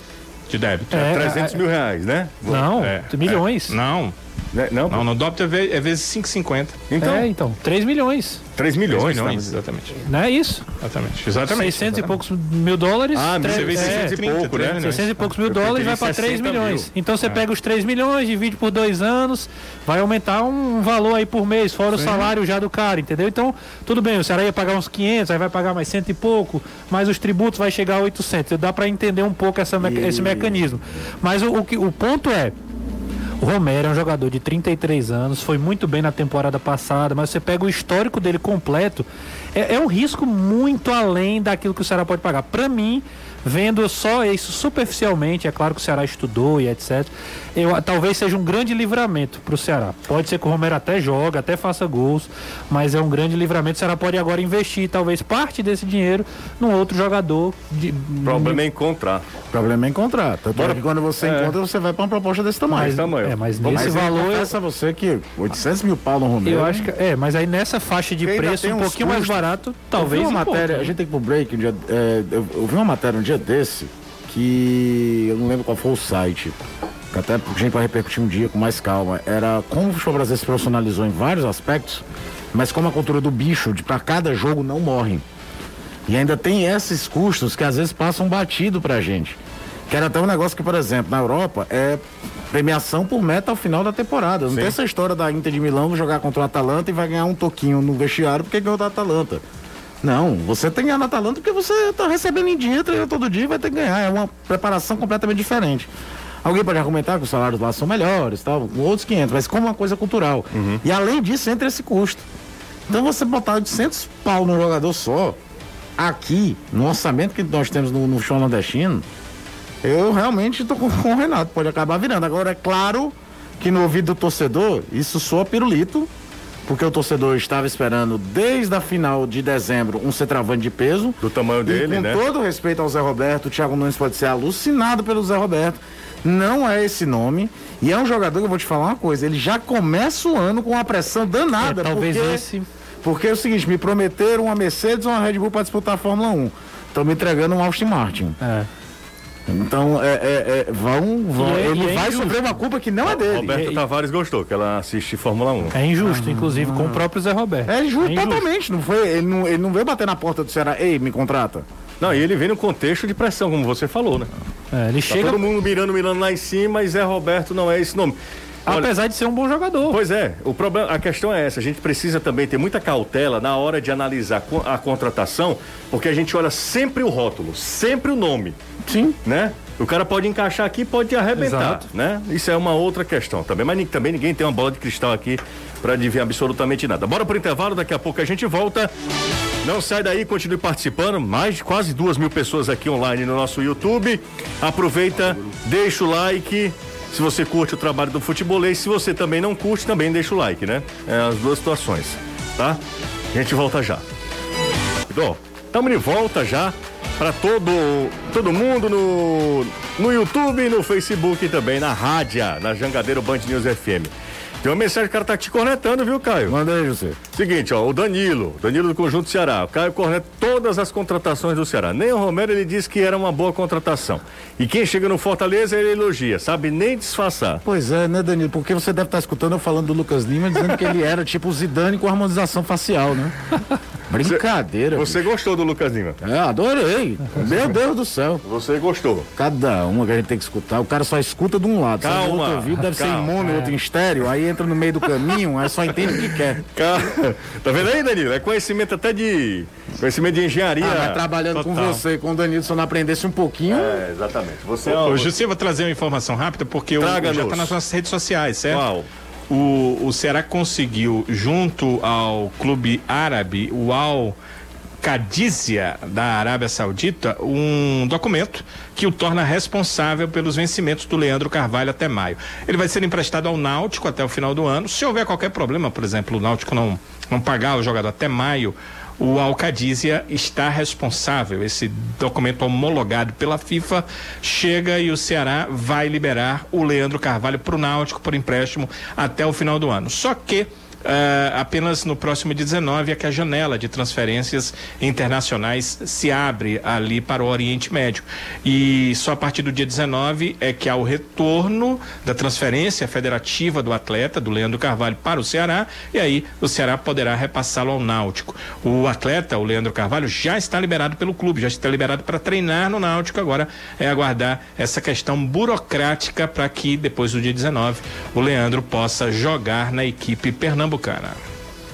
de 0.48 0.56
débito. 0.56 0.94
É, 0.96 1.14
300 1.14 1.54
mil 1.54 1.66
reais, 1.66 2.04
né? 2.06 2.28
Não, 2.40 2.84
É, 2.84 3.02
milhões. 3.16 3.68
é. 3.72 3.74
Não, 3.74 4.14
Né? 4.52 4.68
Não, 4.72 4.88
não, 4.88 5.04
no 5.04 5.14
débito 5.14 5.42
é, 5.42 5.46
ve- 5.46 5.70
é 5.72 5.80
vezes 5.80 6.04
5,50. 6.04 6.68
Então, 6.90 7.14
É, 7.14 7.26
então, 7.26 7.54
3 7.62 7.84
milhões. 7.84 8.40
3 8.56 8.74
3 8.74 8.76
milhões. 8.76 9.14
milhões, 9.16 9.44
tá? 9.44 9.58
exatamente. 9.58 9.94
Não 10.08 10.18
é 10.20 10.30
isso? 10.30 10.64
Exatamente. 10.80 11.28
Exatamente. 11.28 11.72
600 11.72 11.98
e 11.98 12.02
poucos 12.02 12.30
mil 12.30 12.76
dólares. 12.76 13.16
Ah, 13.18 13.38
tre- 13.40 13.52
Você 13.52 13.64
vê 13.64 13.74
é, 13.74 13.76
600 13.76 14.12
e 14.12 14.16
pouco, 14.32 14.58
né? 14.58 14.80
600 14.80 15.10
e 15.10 15.14
poucos 15.14 15.36
mil 15.38 15.50
dólares 15.50 15.86
vai 15.86 15.96
para 15.96 16.14
3 16.14 16.30
60 16.38 16.42
milhões. 16.50 16.82
mil. 16.84 16.92
Então 16.96 17.16
você 17.16 17.28
pega 17.30 17.52
os 17.52 17.60
3 17.60 17.84
milhões, 17.84 18.26
divide 18.26 18.56
por 18.56 18.70
dois 18.70 19.00
anos, 19.02 19.48
vai 19.86 20.00
aumentar 20.00 20.42
um 20.42 20.80
valor 20.82 21.14
aí 21.14 21.26
por 21.26 21.46
mês, 21.46 21.72
fora 21.74 21.94
o 21.94 21.98
salário 21.98 22.44
já 22.46 22.58
do 22.58 22.70
cara, 22.70 22.98
entendeu? 22.98 23.28
Então, 23.28 23.54
tudo 23.86 24.00
bem, 24.02 24.18
o 24.18 24.24
Ceará 24.24 24.42
ia 24.42 24.52
pagar 24.52 24.76
uns 24.76 24.88
500, 24.88 25.30
aí 25.30 25.38
vai 25.38 25.50
pagar 25.50 25.72
mais 25.74 25.86
cento 25.88 26.08
e 26.08 26.14
pouco, 26.14 26.60
mas 26.90 27.08
os 27.08 27.18
tributos 27.18 27.58
vai 27.58 27.70
chegar 27.70 27.96
a 27.96 28.00
800. 28.00 28.58
Dá 28.58 28.72
para 28.72 28.88
entender 28.88 29.22
um 29.22 29.32
pouco 29.32 29.60
essa 29.60 29.78
meca- 29.78 30.00
esse 30.00 30.20
mecanismo. 30.22 30.80
Mas 31.22 31.42
o, 31.42 31.52
o, 31.52 31.86
o 31.86 31.92
ponto 31.92 32.28
é, 32.30 32.50
O 33.40 33.46
Romero 33.46 33.86
é 33.86 33.90
um 33.92 33.94
jogador 33.94 34.28
de 34.30 34.40
33 34.40 35.12
anos, 35.12 35.40
foi 35.40 35.58
muito 35.58 35.86
bem 35.86 36.02
na 36.02 36.10
temporada 36.10 36.58
passada, 36.58 37.14
mas 37.14 37.30
você 37.30 37.38
pega 37.38 37.64
o 37.64 37.68
histórico 37.68 38.18
dele 38.18 38.38
completo, 38.38 39.06
é, 39.54 39.76
é 39.76 39.80
um 39.80 39.86
risco 39.86 40.26
muito 40.26 40.90
além 40.90 41.40
daquilo 41.40 41.72
que 41.72 41.80
o 41.80 41.84
Ceará 41.84 42.04
pode 42.04 42.20
pagar. 42.20 42.42
Para 42.42 42.68
mim, 42.68 43.00
vendo 43.48 43.88
só 43.88 44.24
isso 44.24 44.52
superficialmente, 44.52 45.48
é 45.48 45.52
claro 45.52 45.74
que 45.74 45.80
o 45.80 45.84
Ceará 45.84 46.04
estudou 46.04 46.60
e 46.60 46.68
etc. 46.68 47.06
Eu, 47.56 47.80
talvez 47.82 48.16
seja 48.16 48.36
um 48.36 48.44
grande 48.44 48.72
livramento 48.74 49.40
para 49.40 49.54
o 49.54 49.58
Ceará. 49.58 49.92
Pode 50.06 50.28
ser 50.28 50.38
que 50.38 50.46
o 50.46 50.50
Romero 50.50 50.74
até 50.76 51.00
joga, 51.00 51.40
até 51.40 51.56
faça 51.56 51.84
gols, 51.86 52.28
mas 52.70 52.94
é 52.94 53.00
um 53.00 53.08
grande 53.08 53.34
livramento. 53.34 53.76
O 53.76 53.78
Ceará 53.78 53.96
pode 53.96 54.16
agora 54.16 54.40
investir 54.40 54.88
talvez 54.88 55.22
parte 55.22 55.62
desse 55.62 55.84
dinheiro 55.84 56.24
num 56.60 56.72
outro 56.72 56.96
jogador. 56.96 57.52
De, 57.72 57.90
O 57.90 58.22
problema 58.22 58.62
é 58.62 58.66
encontrar. 58.66 59.22
O 59.48 59.50
problema 59.50 59.86
é 59.86 59.88
encontrar. 59.88 60.38
Tanto 60.38 60.54
Bora- 60.56 60.72
é 60.72 60.74
que 60.76 60.82
quando 60.82 61.00
você 61.00 61.26
É. 61.26 61.42
encontra, 61.42 61.60
você 61.60 61.78
vai 61.80 61.92
pra 61.92 62.02
uma 62.04 62.08
proposta 62.08 62.42
desse 62.44 62.60
tamanho. 62.60 62.84
Mas 62.86 62.94
tamanho. 62.94 63.28
É, 63.28 63.34
mas 63.34 63.58
nesse 63.58 63.74
Mas 63.74 63.86
eu 63.86 63.92
valor. 64.02 64.24
confesso 64.26 64.56
a 64.56 64.60
você 64.60 64.92
que 64.92 65.18
800 65.36 65.82
mil 65.82 65.96
pau 65.96 66.20
no 66.20 66.26
Romero. 66.26 66.56
Eu 66.58 66.64
acho 66.64 66.82
que. 66.82 66.90
É, 66.90 67.16
mas 67.16 67.34
aí 67.34 67.46
nessa 67.46 67.80
faixa 67.80 68.14
de 68.14 68.26
preço, 68.26 68.68
um 68.68 68.78
pouquinho 68.78 69.08
mais 69.08 69.20
custos. 69.20 69.34
barato, 69.34 69.70
Eu 69.70 69.74
talvez. 69.90 70.22
vi 70.22 70.28
uma 70.28 70.44
matéria, 70.44 70.76
né? 70.76 70.82
a 70.82 70.84
gente 70.84 70.96
tem 70.96 71.06
que 71.06 71.10
ir 71.10 71.18
pro 71.18 71.20
break 71.20 71.56
um 71.56 71.58
dia. 71.58 71.74
é, 71.88 72.22
eu, 72.30 72.46
eu 72.54 72.66
vi 72.66 72.74
uma 72.76 72.84
matéria 72.84 73.18
um 73.18 73.22
dia 73.22 73.37
desse 73.38 73.86
que 74.28 75.26
eu 75.30 75.36
não 75.36 75.48
lembro 75.48 75.64
qual 75.64 75.76
foi 75.76 75.92
o 75.92 75.96
site. 75.96 76.52
Que 77.12 77.18
até 77.18 77.34
a 77.34 77.58
gente 77.58 77.70
vai 77.70 77.82
repercutir 77.82 78.22
um 78.22 78.28
dia 78.28 78.48
com 78.48 78.58
mais 78.58 78.80
calma. 78.80 79.20
Era 79.24 79.62
como 79.70 79.88
o 79.88 79.92
futebol 79.92 80.14
brasileiro 80.14 80.40
se 80.40 80.46
profissionalizou 80.46 81.06
em 81.06 81.10
vários 81.10 81.44
aspectos, 81.44 82.04
mas 82.52 82.70
como 82.70 82.88
a 82.88 82.92
cultura 82.92 83.20
do 83.20 83.30
bicho, 83.30 83.72
de 83.72 83.82
para 83.82 83.98
cada 83.98 84.34
jogo 84.34 84.62
não 84.62 84.78
morre. 84.78 85.18
E 86.06 86.16
ainda 86.16 86.36
tem 86.36 86.66
esses 86.66 87.06
custos 87.06 87.54
que 87.54 87.64
às 87.64 87.76
vezes 87.76 87.92
passam 87.92 88.28
batido 88.28 88.80
pra 88.80 89.00
gente. 89.00 89.36
Que 89.90 89.96
era 89.96 90.06
até 90.06 90.20
um 90.20 90.26
negócio 90.26 90.56
que, 90.56 90.62
por 90.62 90.74
exemplo, 90.74 91.10
na 91.10 91.18
Europa 91.18 91.66
é 91.70 91.98
premiação 92.50 93.04
por 93.04 93.22
meta 93.22 93.50
ao 93.50 93.56
final 93.56 93.82
da 93.82 93.92
temporada. 93.92 94.46
Não 94.46 94.54
tem 94.54 94.66
essa 94.66 94.84
história 94.84 95.14
da 95.14 95.30
Inter 95.30 95.52
de 95.52 95.60
Milão 95.60 95.94
jogar 95.96 96.20
contra 96.20 96.40
o 96.40 96.44
Atalanta 96.44 96.90
e 96.90 96.94
vai 96.94 97.08
ganhar 97.08 97.24
um 97.24 97.34
toquinho 97.34 97.80
no 97.80 97.94
vestiário 97.94 98.44
porque 98.44 98.60
ganhou 98.60 98.76
da 98.76 98.86
Atalanta. 98.86 99.40
Não, 100.02 100.36
você 100.36 100.70
tem 100.70 100.84
que 100.84 100.88
ganhar 100.88 100.98
na 100.98 101.06
Atalanta 101.06 101.40
porque 101.40 101.52
você 101.52 101.92
tá 101.92 102.06
recebendo 102.06 102.48
em 102.48 102.56
dia, 102.56 102.84
treina 102.84 103.06
todo 103.06 103.28
dia 103.28 103.44
e 103.44 103.46
vai 103.46 103.58
ter 103.58 103.70
que 103.70 103.76
ganhar. 103.76 103.98
É 103.98 104.08
uma 104.08 104.28
preparação 104.46 104.96
completamente 104.96 105.36
diferente. 105.38 105.88
Alguém 106.44 106.64
pode 106.64 106.78
argumentar 106.78 107.18
que 107.18 107.24
os 107.24 107.30
salários 107.30 107.60
lá 107.60 107.72
são 107.72 107.86
melhores, 107.86 108.42
tal, 108.42 108.68
com 108.68 108.80
outros 108.80 109.04
500, 109.04 109.32
mas 109.32 109.46
como 109.48 109.66
uma 109.66 109.74
coisa 109.74 109.96
cultural. 109.96 110.44
E 110.84 110.92
além 110.92 111.20
disso, 111.20 111.50
entra 111.50 111.66
esse 111.66 111.82
custo. 111.82 112.22
Então 112.88 113.02
você 113.02 113.24
botar 113.24 113.54
800 113.54 114.08
pau 114.24 114.46
no 114.46 114.56
jogador 114.58 114.92
só, 114.92 115.34
aqui, 115.96 116.56
no 116.72 116.86
orçamento 116.86 117.34
que 117.34 117.42
nós 117.42 117.68
temos 117.68 117.90
no, 117.90 118.06
no 118.06 118.20
show 118.20 118.38
nordestino, 118.38 119.02
eu 119.82 120.12
realmente 120.12 120.64
tô 120.64 120.76
com, 120.76 120.88
com 120.90 121.12
o 121.12 121.16
Renato, 121.16 121.50
pode 121.52 121.68
acabar 121.68 121.98
virando. 121.98 122.24
Agora, 122.24 122.50
é 122.50 122.54
claro 122.54 123.12
que 123.60 123.70
no 123.70 123.82
ouvido 123.82 124.14
do 124.14 124.14
torcedor, 124.14 124.82
isso 124.92 125.18
soa 125.18 125.44
pirulito, 125.44 126.08
porque 126.68 126.84
o 126.84 126.90
torcedor 126.90 127.34
estava 127.34 127.66
esperando 127.66 128.18
desde 128.18 128.74
a 128.74 128.80
final 128.80 129.26
de 129.26 129.40
dezembro 129.40 129.98
um 130.04 130.12
centroavante 130.12 130.60
de 130.60 130.70
peso. 130.70 131.14
Do 131.18 131.30
tamanho 131.30 131.64
dele, 131.64 131.96
com 131.96 132.02
né? 132.02 132.12
todo 132.12 132.42
respeito 132.42 132.82
ao 132.82 132.88
Zé 132.90 133.00
Roberto, 133.00 133.46
o 133.46 133.50
Thiago 133.50 133.74
Nunes 133.74 133.96
pode 133.96 134.14
ser 134.14 134.26
alucinado 134.26 135.02
pelo 135.02 135.24
Zé 135.24 135.34
Roberto. 135.34 135.80
Não 136.22 136.68
é 136.68 136.84
esse 136.84 137.06
nome. 137.06 137.48
E 137.80 137.90
é 137.90 137.96
um 137.96 138.04
jogador 138.04 138.38
que 138.40 138.44
eu 138.44 138.48
vou 138.50 138.58
te 138.58 138.66
falar 138.66 138.88
uma 138.88 138.96
coisa, 138.96 139.24
ele 139.24 139.38
já 139.38 139.58
começa 139.58 140.28
o 140.28 140.36
ano 140.36 140.62
com 140.62 140.72
uma 140.72 140.84
pressão 140.84 141.26
danada. 141.26 141.80
É, 141.80 141.84
talvez 141.84 142.14
porque... 142.14 142.34
esse. 142.34 142.62
Porque 143.02 143.28
é 143.28 143.32
o 143.32 143.36
seguinte, 143.36 143.66
me 143.66 143.78
prometeram 143.78 144.44
uma 144.44 144.54
Mercedes 144.54 145.06
ou 145.06 145.12
uma 145.12 145.24
Red 145.24 145.38
Bull 145.38 145.50
para 145.50 145.62
disputar 145.62 145.94
a 145.94 145.96
Fórmula 145.96 146.28
1. 146.28 146.50
Estão 146.88 147.02
me 147.02 147.14
entregando 147.14 147.54
um 147.54 147.64
Austin 147.64 147.86
Martin. 147.86 148.36
É. 148.42 148.64
Então, 149.48 150.02
é, 150.02 150.06
é, 150.14 150.64
é, 150.68 150.72
vão, 150.72 151.24
vão 151.24 151.56
é- 151.56 151.66
ele 151.68 151.90
é 151.90 151.94
vai 151.94 152.08
injusto. 152.08 152.22
sofrer 152.24 152.40
uma 152.40 152.54
culpa 152.54 152.78
que 152.78 152.90
não 152.90 153.08
é 153.08 153.16
dele. 153.16 153.36
Roberto 153.36 153.72
Tavares 153.74 154.10
gostou, 154.10 154.44
que 154.44 154.52
ela 154.52 154.78
assiste 154.78 155.16
Fórmula 155.16 155.52
1. 155.52 155.68
É 155.74 155.86
injusto, 155.86 156.28
inclusive, 156.30 156.70
com 156.72 156.84
o 156.84 156.88
próprio 156.90 157.20
Zé 157.22 157.32
Roberto. 157.32 157.70
É 157.70 157.84
justo, 157.84 158.10
injusto. 158.10 158.28
totalmente. 158.28 158.72
Não 158.72 158.82
foi, 158.82 159.08
ele, 159.08 159.26
não, 159.26 159.46
ele 159.46 159.58
não 159.58 159.72
veio 159.72 159.84
bater 159.84 160.06
na 160.06 160.14
porta 160.16 160.44
do 160.44 160.50
Ceará, 160.50 160.76
ei, 160.78 160.98
me 160.98 161.10
contrata. 161.10 161.62
Não, 162.00 162.14
e 162.14 162.18
ele 162.18 162.36
vem 162.36 162.48
no 162.48 162.56
contexto 162.56 163.06
de 163.06 163.14
pressão, 163.14 163.50
como 163.50 163.64
você 163.64 163.88
falou, 163.88 164.18
né? 164.18 164.26
É, 164.72 164.88
ele 164.90 165.00
Tá 165.02 165.08
chega, 165.14 165.30
todo 165.30 165.38
mundo 165.38 165.60
mirando, 165.62 165.92
mirando 165.92 166.20
lá 166.20 166.30
em 166.30 166.36
cima, 166.36 166.82
e 166.84 166.88
Zé 166.88 167.02
Roberto 167.02 167.54
não 167.54 167.70
é 167.70 167.80
esse 167.80 167.96
nome. 167.96 168.14
Olha, 168.66 168.78
apesar 168.80 169.06
de 169.06 169.14
ser 169.14 169.24
um 169.24 169.32
bom 169.34 169.48
jogador. 169.48 169.90
Pois 169.90 170.10
é, 170.10 170.34
o 170.44 170.52
problema, 170.52 170.90
a 170.90 170.98
questão 170.98 171.32
é 171.32 171.46
essa, 171.46 171.58
a 171.58 171.62
gente 171.62 171.80
precisa 171.80 172.20
também 172.20 172.46
ter 172.46 172.58
muita 172.58 172.78
cautela 172.78 173.40
na 173.40 173.56
hora 173.56 173.80
de 173.80 173.90
analisar 173.90 174.42
a 174.66 174.76
contratação, 174.76 175.56
porque 175.90 176.06
a 176.06 176.12
gente 176.14 176.36
olha 176.36 176.50
sempre 176.50 177.02
o 177.02 177.08
rótulo, 177.08 177.54
sempre 177.56 178.12
o 178.12 178.16
nome, 178.16 178.52
Sim. 178.88 179.14
né? 179.26 179.52
O 179.78 179.86
cara 179.86 180.04
pode 180.04 180.26
encaixar 180.26 180.66
aqui, 180.66 180.84
pode 180.84 181.14
arrebentar, 181.14 181.60
Exato. 181.60 181.86
né? 181.94 182.20
Isso 182.30 182.50
é 182.50 182.56
uma 182.56 182.72
outra 182.72 183.04
questão 183.04 183.44
também, 183.44 183.64
mas 183.64 183.88
também 183.88 184.10
ninguém 184.10 184.34
tem 184.34 184.44
uma 184.44 184.52
bola 184.52 184.72
de 184.72 184.78
cristal 184.78 185.12
aqui 185.12 185.38
para 185.80 185.92
adivinhar 185.92 186.24
absolutamente 186.24 186.88
nada. 186.88 187.06
Bora 187.06 187.24
pro 187.24 187.36
intervalo, 187.36 187.76
daqui 187.76 187.94
a 187.94 187.98
pouco 187.98 188.20
a 188.20 188.24
gente 188.24 188.44
volta. 188.44 188.90
Não 189.64 189.80
sai 189.80 190.02
daí, 190.02 190.24
continue 190.24 190.56
participando. 190.56 191.20
Mais 191.20 191.56
de 191.56 191.64
quase 191.64 191.94
duas 191.94 192.16
mil 192.16 192.28
pessoas 192.28 192.68
aqui 192.68 192.90
online 192.90 193.24
no 193.24 193.36
nosso 193.36 193.62
YouTube. 193.62 194.20
Aproveita, 194.60 195.36
deixa 195.66 196.02
o 196.02 196.10
like. 196.10 196.72
Se 197.12 197.22
você 197.22 197.44
curte 197.44 197.74
o 197.74 197.76
trabalho 197.76 198.10
do 198.10 198.20
futebolês, 198.20 198.78
se 198.78 198.88
você 198.88 199.14
também 199.14 199.40
não 199.40 199.54
curte, 199.54 199.86
também 199.86 200.10
deixa 200.10 200.34
o 200.34 200.38
like, 200.38 200.66
né? 200.66 200.82
É 201.06 201.20
as 201.28 201.36
duas 201.36 201.58
situações, 201.58 202.06
tá? 202.56 202.76
A 203.30 203.38
gente 203.38 203.54
volta 203.54 203.82
já. 203.82 203.98
Ó, 205.16 205.34
estamos 205.66 205.90
de 205.90 205.96
volta 205.96 206.44
já 206.44 206.72
para 207.18 207.32
todo 207.32 208.08
todo 208.32 208.52
mundo 208.52 208.88
no 208.88 209.66
no 209.98 210.12
YouTube, 210.12 210.68
no 210.68 210.82
Facebook 210.82 211.44
e 211.44 211.48
também 211.48 211.80
na 211.80 211.92
rádio, 211.92 212.42
na 212.60 212.72
Jangadeiro 212.74 213.20
Band 213.20 213.40
News 213.48 213.64
FM. 213.64 214.06
Tem 214.62 214.72
uma 214.72 214.76
mensagem 214.76 215.08
que 215.08 215.10
o 215.10 215.12
cara 215.12 215.24
tá 215.24 215.36
te 215.36 215.52
cornetando, 215.52 216.04
viu, 216.04 216.18
Caio? 216.18 216.50
Manda 216.50 216.74
aí, 216.74 216.84
José. 216.86 217.12
Seguinte, 217.32 217.72
ó, 217.72 217.86
o 217.88 217.92
Danilo, 217.92 218.56
Danilo 218.60 218.88
do 218.88 218.94
Conjunto 218.94 219.28
Ceará. 219.30 219.62
O 219.64 219.68
Caio 219.68 219.92
corneta 219.92 220.26
todas 220.40 220.80
as 220.80 220.90
contratações 220.90 221.54
do 221.56 221.64
Ceará. 221.64 221.92
Nem 221.92 222.12
o 222.12 222.18
Romero 222.18 222.50
ele 222.50 222.64
disse 222.64 222.90
que 222.90 222.98
era 222.98 223.16
uma 223.16 223.30
boa 223.30 223.52
contratação. 223.52 224.20
E 224.58 224.66
quem 224.66 224.84
chega 224.84 225.08
no 225.08 225.16
Fortaleza 225.16 225.76
ele 225.76 225.92
elogia, 225.92 226.40
sabe 226.40 226.72
nem 226.72 226.98
disfarçar. 226.98 227.60
Pois 227.64 227.92
é, 227.92 228.08
né, 228.08 228.20
Danilo? 228.20 228.50
Porque 228.50 228.74
você 228.74 228.92
deve 228.92 229.06
estar 229.06 229.20
escutando 229.20 229.52
eu 229.52 229.58
falando 229.60 229.86
do 229.86 229.92
Lucas 229.92 230.24
Lima 230.24 230.50
dizendo 230.50 230.76
que 230.76 230.84
ele 230.84 231.04
era 231.04 231.24
tipo 231.24 231.48
o 231.48 231.52
Zidane 231.52 231.96
com 231.96 232.08
harmonização 232.08 232.64
facial, 232.64 233.14
né? 233.14 233.30
Brincadeira. 234.10 234.96
Você 234.96 235.22
gostou 235.22 235.54
do 235.54 235.62
Lucas 235.62 235.92
Lima? 235.92 236.14
É, 236.22 236.38
adorei. 236.38 237.16
Meu 237.46 237.68
Deus 237.68 237.94
do 237.94 238.04
céu. 238.04 238.40
Você 238.48 238.78
gostou. 238.78 239.24
Cada 239.36 239.84
uma 239.86 240.04
que 240.06 240.12
a 240.12 240.16
gente 240.16 240.26
tem 240.26 240.38
que 240.38 240.44
escutar. 240.44 240.80
O 240.80 240.84
cara 240.84 241.04
só 241.04 241.18
escuta 241.18 241.60
de 241.60 241.66
um 241.66 241.80
lado. 241.80 242.00
Calma, 242.00 242.26
O 242.28 242.38
outro 242.38 242.54
ouvido 242.56 242.80
deve 242.82 242.96
ser 242.96 243.04
em 243.04 243.10
calma. 243.10 243.32
mono, 243.32 243.54
outro 243.54 243.70
em 243.70 243.76
estéreo. 243.76 244.28
Aí 244.28 244.47
entra 244.48 244.66
no 244.66 244.74
meio 244.74 244.92
do 244.92 245.00
caminho, 245.00 245.58
aí 245.58 245.68
só 245.68 245.84
entende 245.84 246.14
o 246.14 246.20
que 246.20 246.36
quer. 246.36 246.62
Cara, 246.74 247.36
tá 247.62 247.70
vendo 247.70 247.88
aí, 247.88 248.02
Danilo? 248.02 248.32
É 248.32 248.38
conhecimento 248.38 248.94
até 248.94 249.12
de. 249.12 249.64
Conhecimento 249.98 250.34
de 250.34 250.44
engenharia. 250.44 250.86
Ah, 250.86 250.96
mas 250.98 251.12
trabalhando 251.14 251.62
com 251.62 251.74
total. 251.74 251.92
você 251.92 252.14
e 252.14 252.18
com 252.18 252.32
o 252.32 252.34
Danilo, 252.34 252.62
se 252.62 252.70
eu 252.70 252.76
não 252.76 252.84
aprendesse 252.84 253.26
um 253.26 253.30
pouquinho. 253.30 253.76
É, 253.76 254.10
exatamente. 254.12 254.58
Você 254.64 254.90
é 254.90 254.96
Ô, 254.96 255.10
o. 255.10 255.16
José, 255.16 255.44
eu 255.44 255.48
vou 255.48 255.56
trazer 255.56 255.84
uma 255.84 255.90
informação 255.90 256.36
rápida, 256.36 256.64
porque 256.64 256.98
o, 256.98 257.02
já 257.02 257.18
está 257.18 257.56
nas 257.56 257.70
nossas 257.70 257.90
redes 257.90 258.10
sociais, 258.10 258.58
certo? 258.58 258.78
Qual? 258.78 259.04
O, 259.50 259.98
o 260.02 260.12
Ceará 260.12 260.42
conseguiu, 260.42 261.24
junto 261.26 262.04
ao 262.04 262.52
clube 262.58 263.00
árabe, 263.08 263.70
o 263.72 263.92
Al 263.92 264.36
Qadizia 265.08 265.98
da 266.08 266.22
Arábia 266.22 266.68
Saudita, 266.68 267.34
um 267.40 268.06
documento 268.06 268.62
que 268.94 269.06
o 269.06 269.10
torna 269.10 269.42
responsável 269.42 270.28
pelos 270.28 270.54
vencimentos 270.54 271.06
do 271.06 271.16
Leandro 271.16 271.48
Carvalho 271.48 271.88
até 271.88 272.06
maio. 272.06 272.36
Ele 272.66 272.76
vai 272.76 272.88
ser 272.88 273.02
emprestado 273.02 273.48
ao 273.48 273.56
Náutico 273.56 274.06
até 274.06 274.22
o 274.22 274.28
final 274.28 274.54
do 274.54 274.66
ano. 274.66 274.86
Se 274.86 275.06
houver 275.06 275.24
qualquer 275.24 275.48
problema, 275.48 275.90
por 275.90 276.04
exemplo, 276.04 276.36
o 276.36 276.40
Náutico 276.40 276.74
não, 276.74 277.00
não 277.30 277.40
pagar 277.40 277.78
o 277.78 277.82
jogador 277.82 278.08
até 278.08 278.28
maio, 278.28 278.74
o 279.18 279.38
Alcadizia 279.38 280.26
está 280.28 280.68
responsável. 280.68 281.64
Esse 281.64 281.88
documento 282.18 282.60
homologado 282.60 283.32
pela 283.32 283.56
FIFA 283.56 284.04
chega 284.42 284.98
e 284.98 285.10
o 285.10 285.16
Ceará 285.16 285.68
vai 285.70 286.06
liberar 286.06 286.66
o 286.70 286.84
Leandro 286.84 287.18
Carvalho 287.18 287.58
para 287.58 287.74
o 287.74 287.78
Náutico 287.78 288.20
por 288.20 288.34
empréstimo 288.34 288.86
até 289.16 289.46
o 289.46 289.54
final 289.54 289.78
do 289.78 289.88
ano. 289.88 290.10
Só 290.10 290.34
que 290.34 290.66
eh, 291.04 291.52
apenas 291.54 292.04
no 292.04 292.16
próximo 292.16 292.52
dia 292.52 292.64
19 292.64 293.12
é 293.12 293.14
que 293.14 293.26
a 293.26 293.30
janela 293.30 293.78
de 293.78 293.88
transferências 293.88 294.74
internacionais 295.00 295.98
se 296.04 296.30
abre 296.30 296.80
ali 296.82 297.20
para 297.20 297.42
o 297.42 297.46
Oriente 297.46 297.92
Médio. 297.92 298.22
E 298.64 299.14
só 299.14 299.32
a 299.32 299.36
partir 299.36 299.62
do 299.62 299.70
dia 299.70 299.86
19 299.86 300.56
é 300.60 300.72
que 300.72 300.88
há 300.88 300.96
o 300.96 301.02
retorno 301.02 302.00
da 302.24 302.34
transferência 302.34 303.06
federativa 303.06 303.82
do 303.82 303.92
atleta, 303.92 304.40
do 304.40 304.50
Leandro 304.50 304.78
Carvalho, 304.78 305.16
para 305.16 305.40
o 305.40 305.44
Ceará, 305.44 305.86
e 306.12 306.18
aí 306.18 306.44
o 306.60 306.68
Ceará 306.68 306.98
poderá 306.98 307.34
repassá-lo 307.34 307.92
ao 307.92 308.00
Náutico. 308.00 308.54
O 308.82 309.06
atleta, 309.06 309.56
o 309.56 309.64
Leandro 309.64 309.92
Carvalho, 309.92 310.28
já 310.28 310.58
está 310.58 310.80
liberado 310.80 311.16
pelo 311.16 311.32
clube, 311.32 311.60
já 311.60 311.68
está 311.68 311.88
liberado 311.88 312.22
para 312.22 312.38
treinar 312.38 312.90
no 312.90 312.98
Náutico. 312.98 313.40
Agora 313.40 313.68
é 313.98 314.08
aguardar 314.08 314.62
essa 314.76 315.00
questão 315.00 315.44
burocrática 315.44 316.48
para 316.48 316.68
que 316.68 316.96
depois 316.96 317.32
do 317.32 317.40
dia 317.40 317.52
19 317.52 318.00
o 318.34 318.40
Leandro 318.40 318.82
possa 318.82 319.30
jogar 319.30 319.92
na 319.92 320.04
equipe 320.04 320.50
pernambucana. 320.88 321.30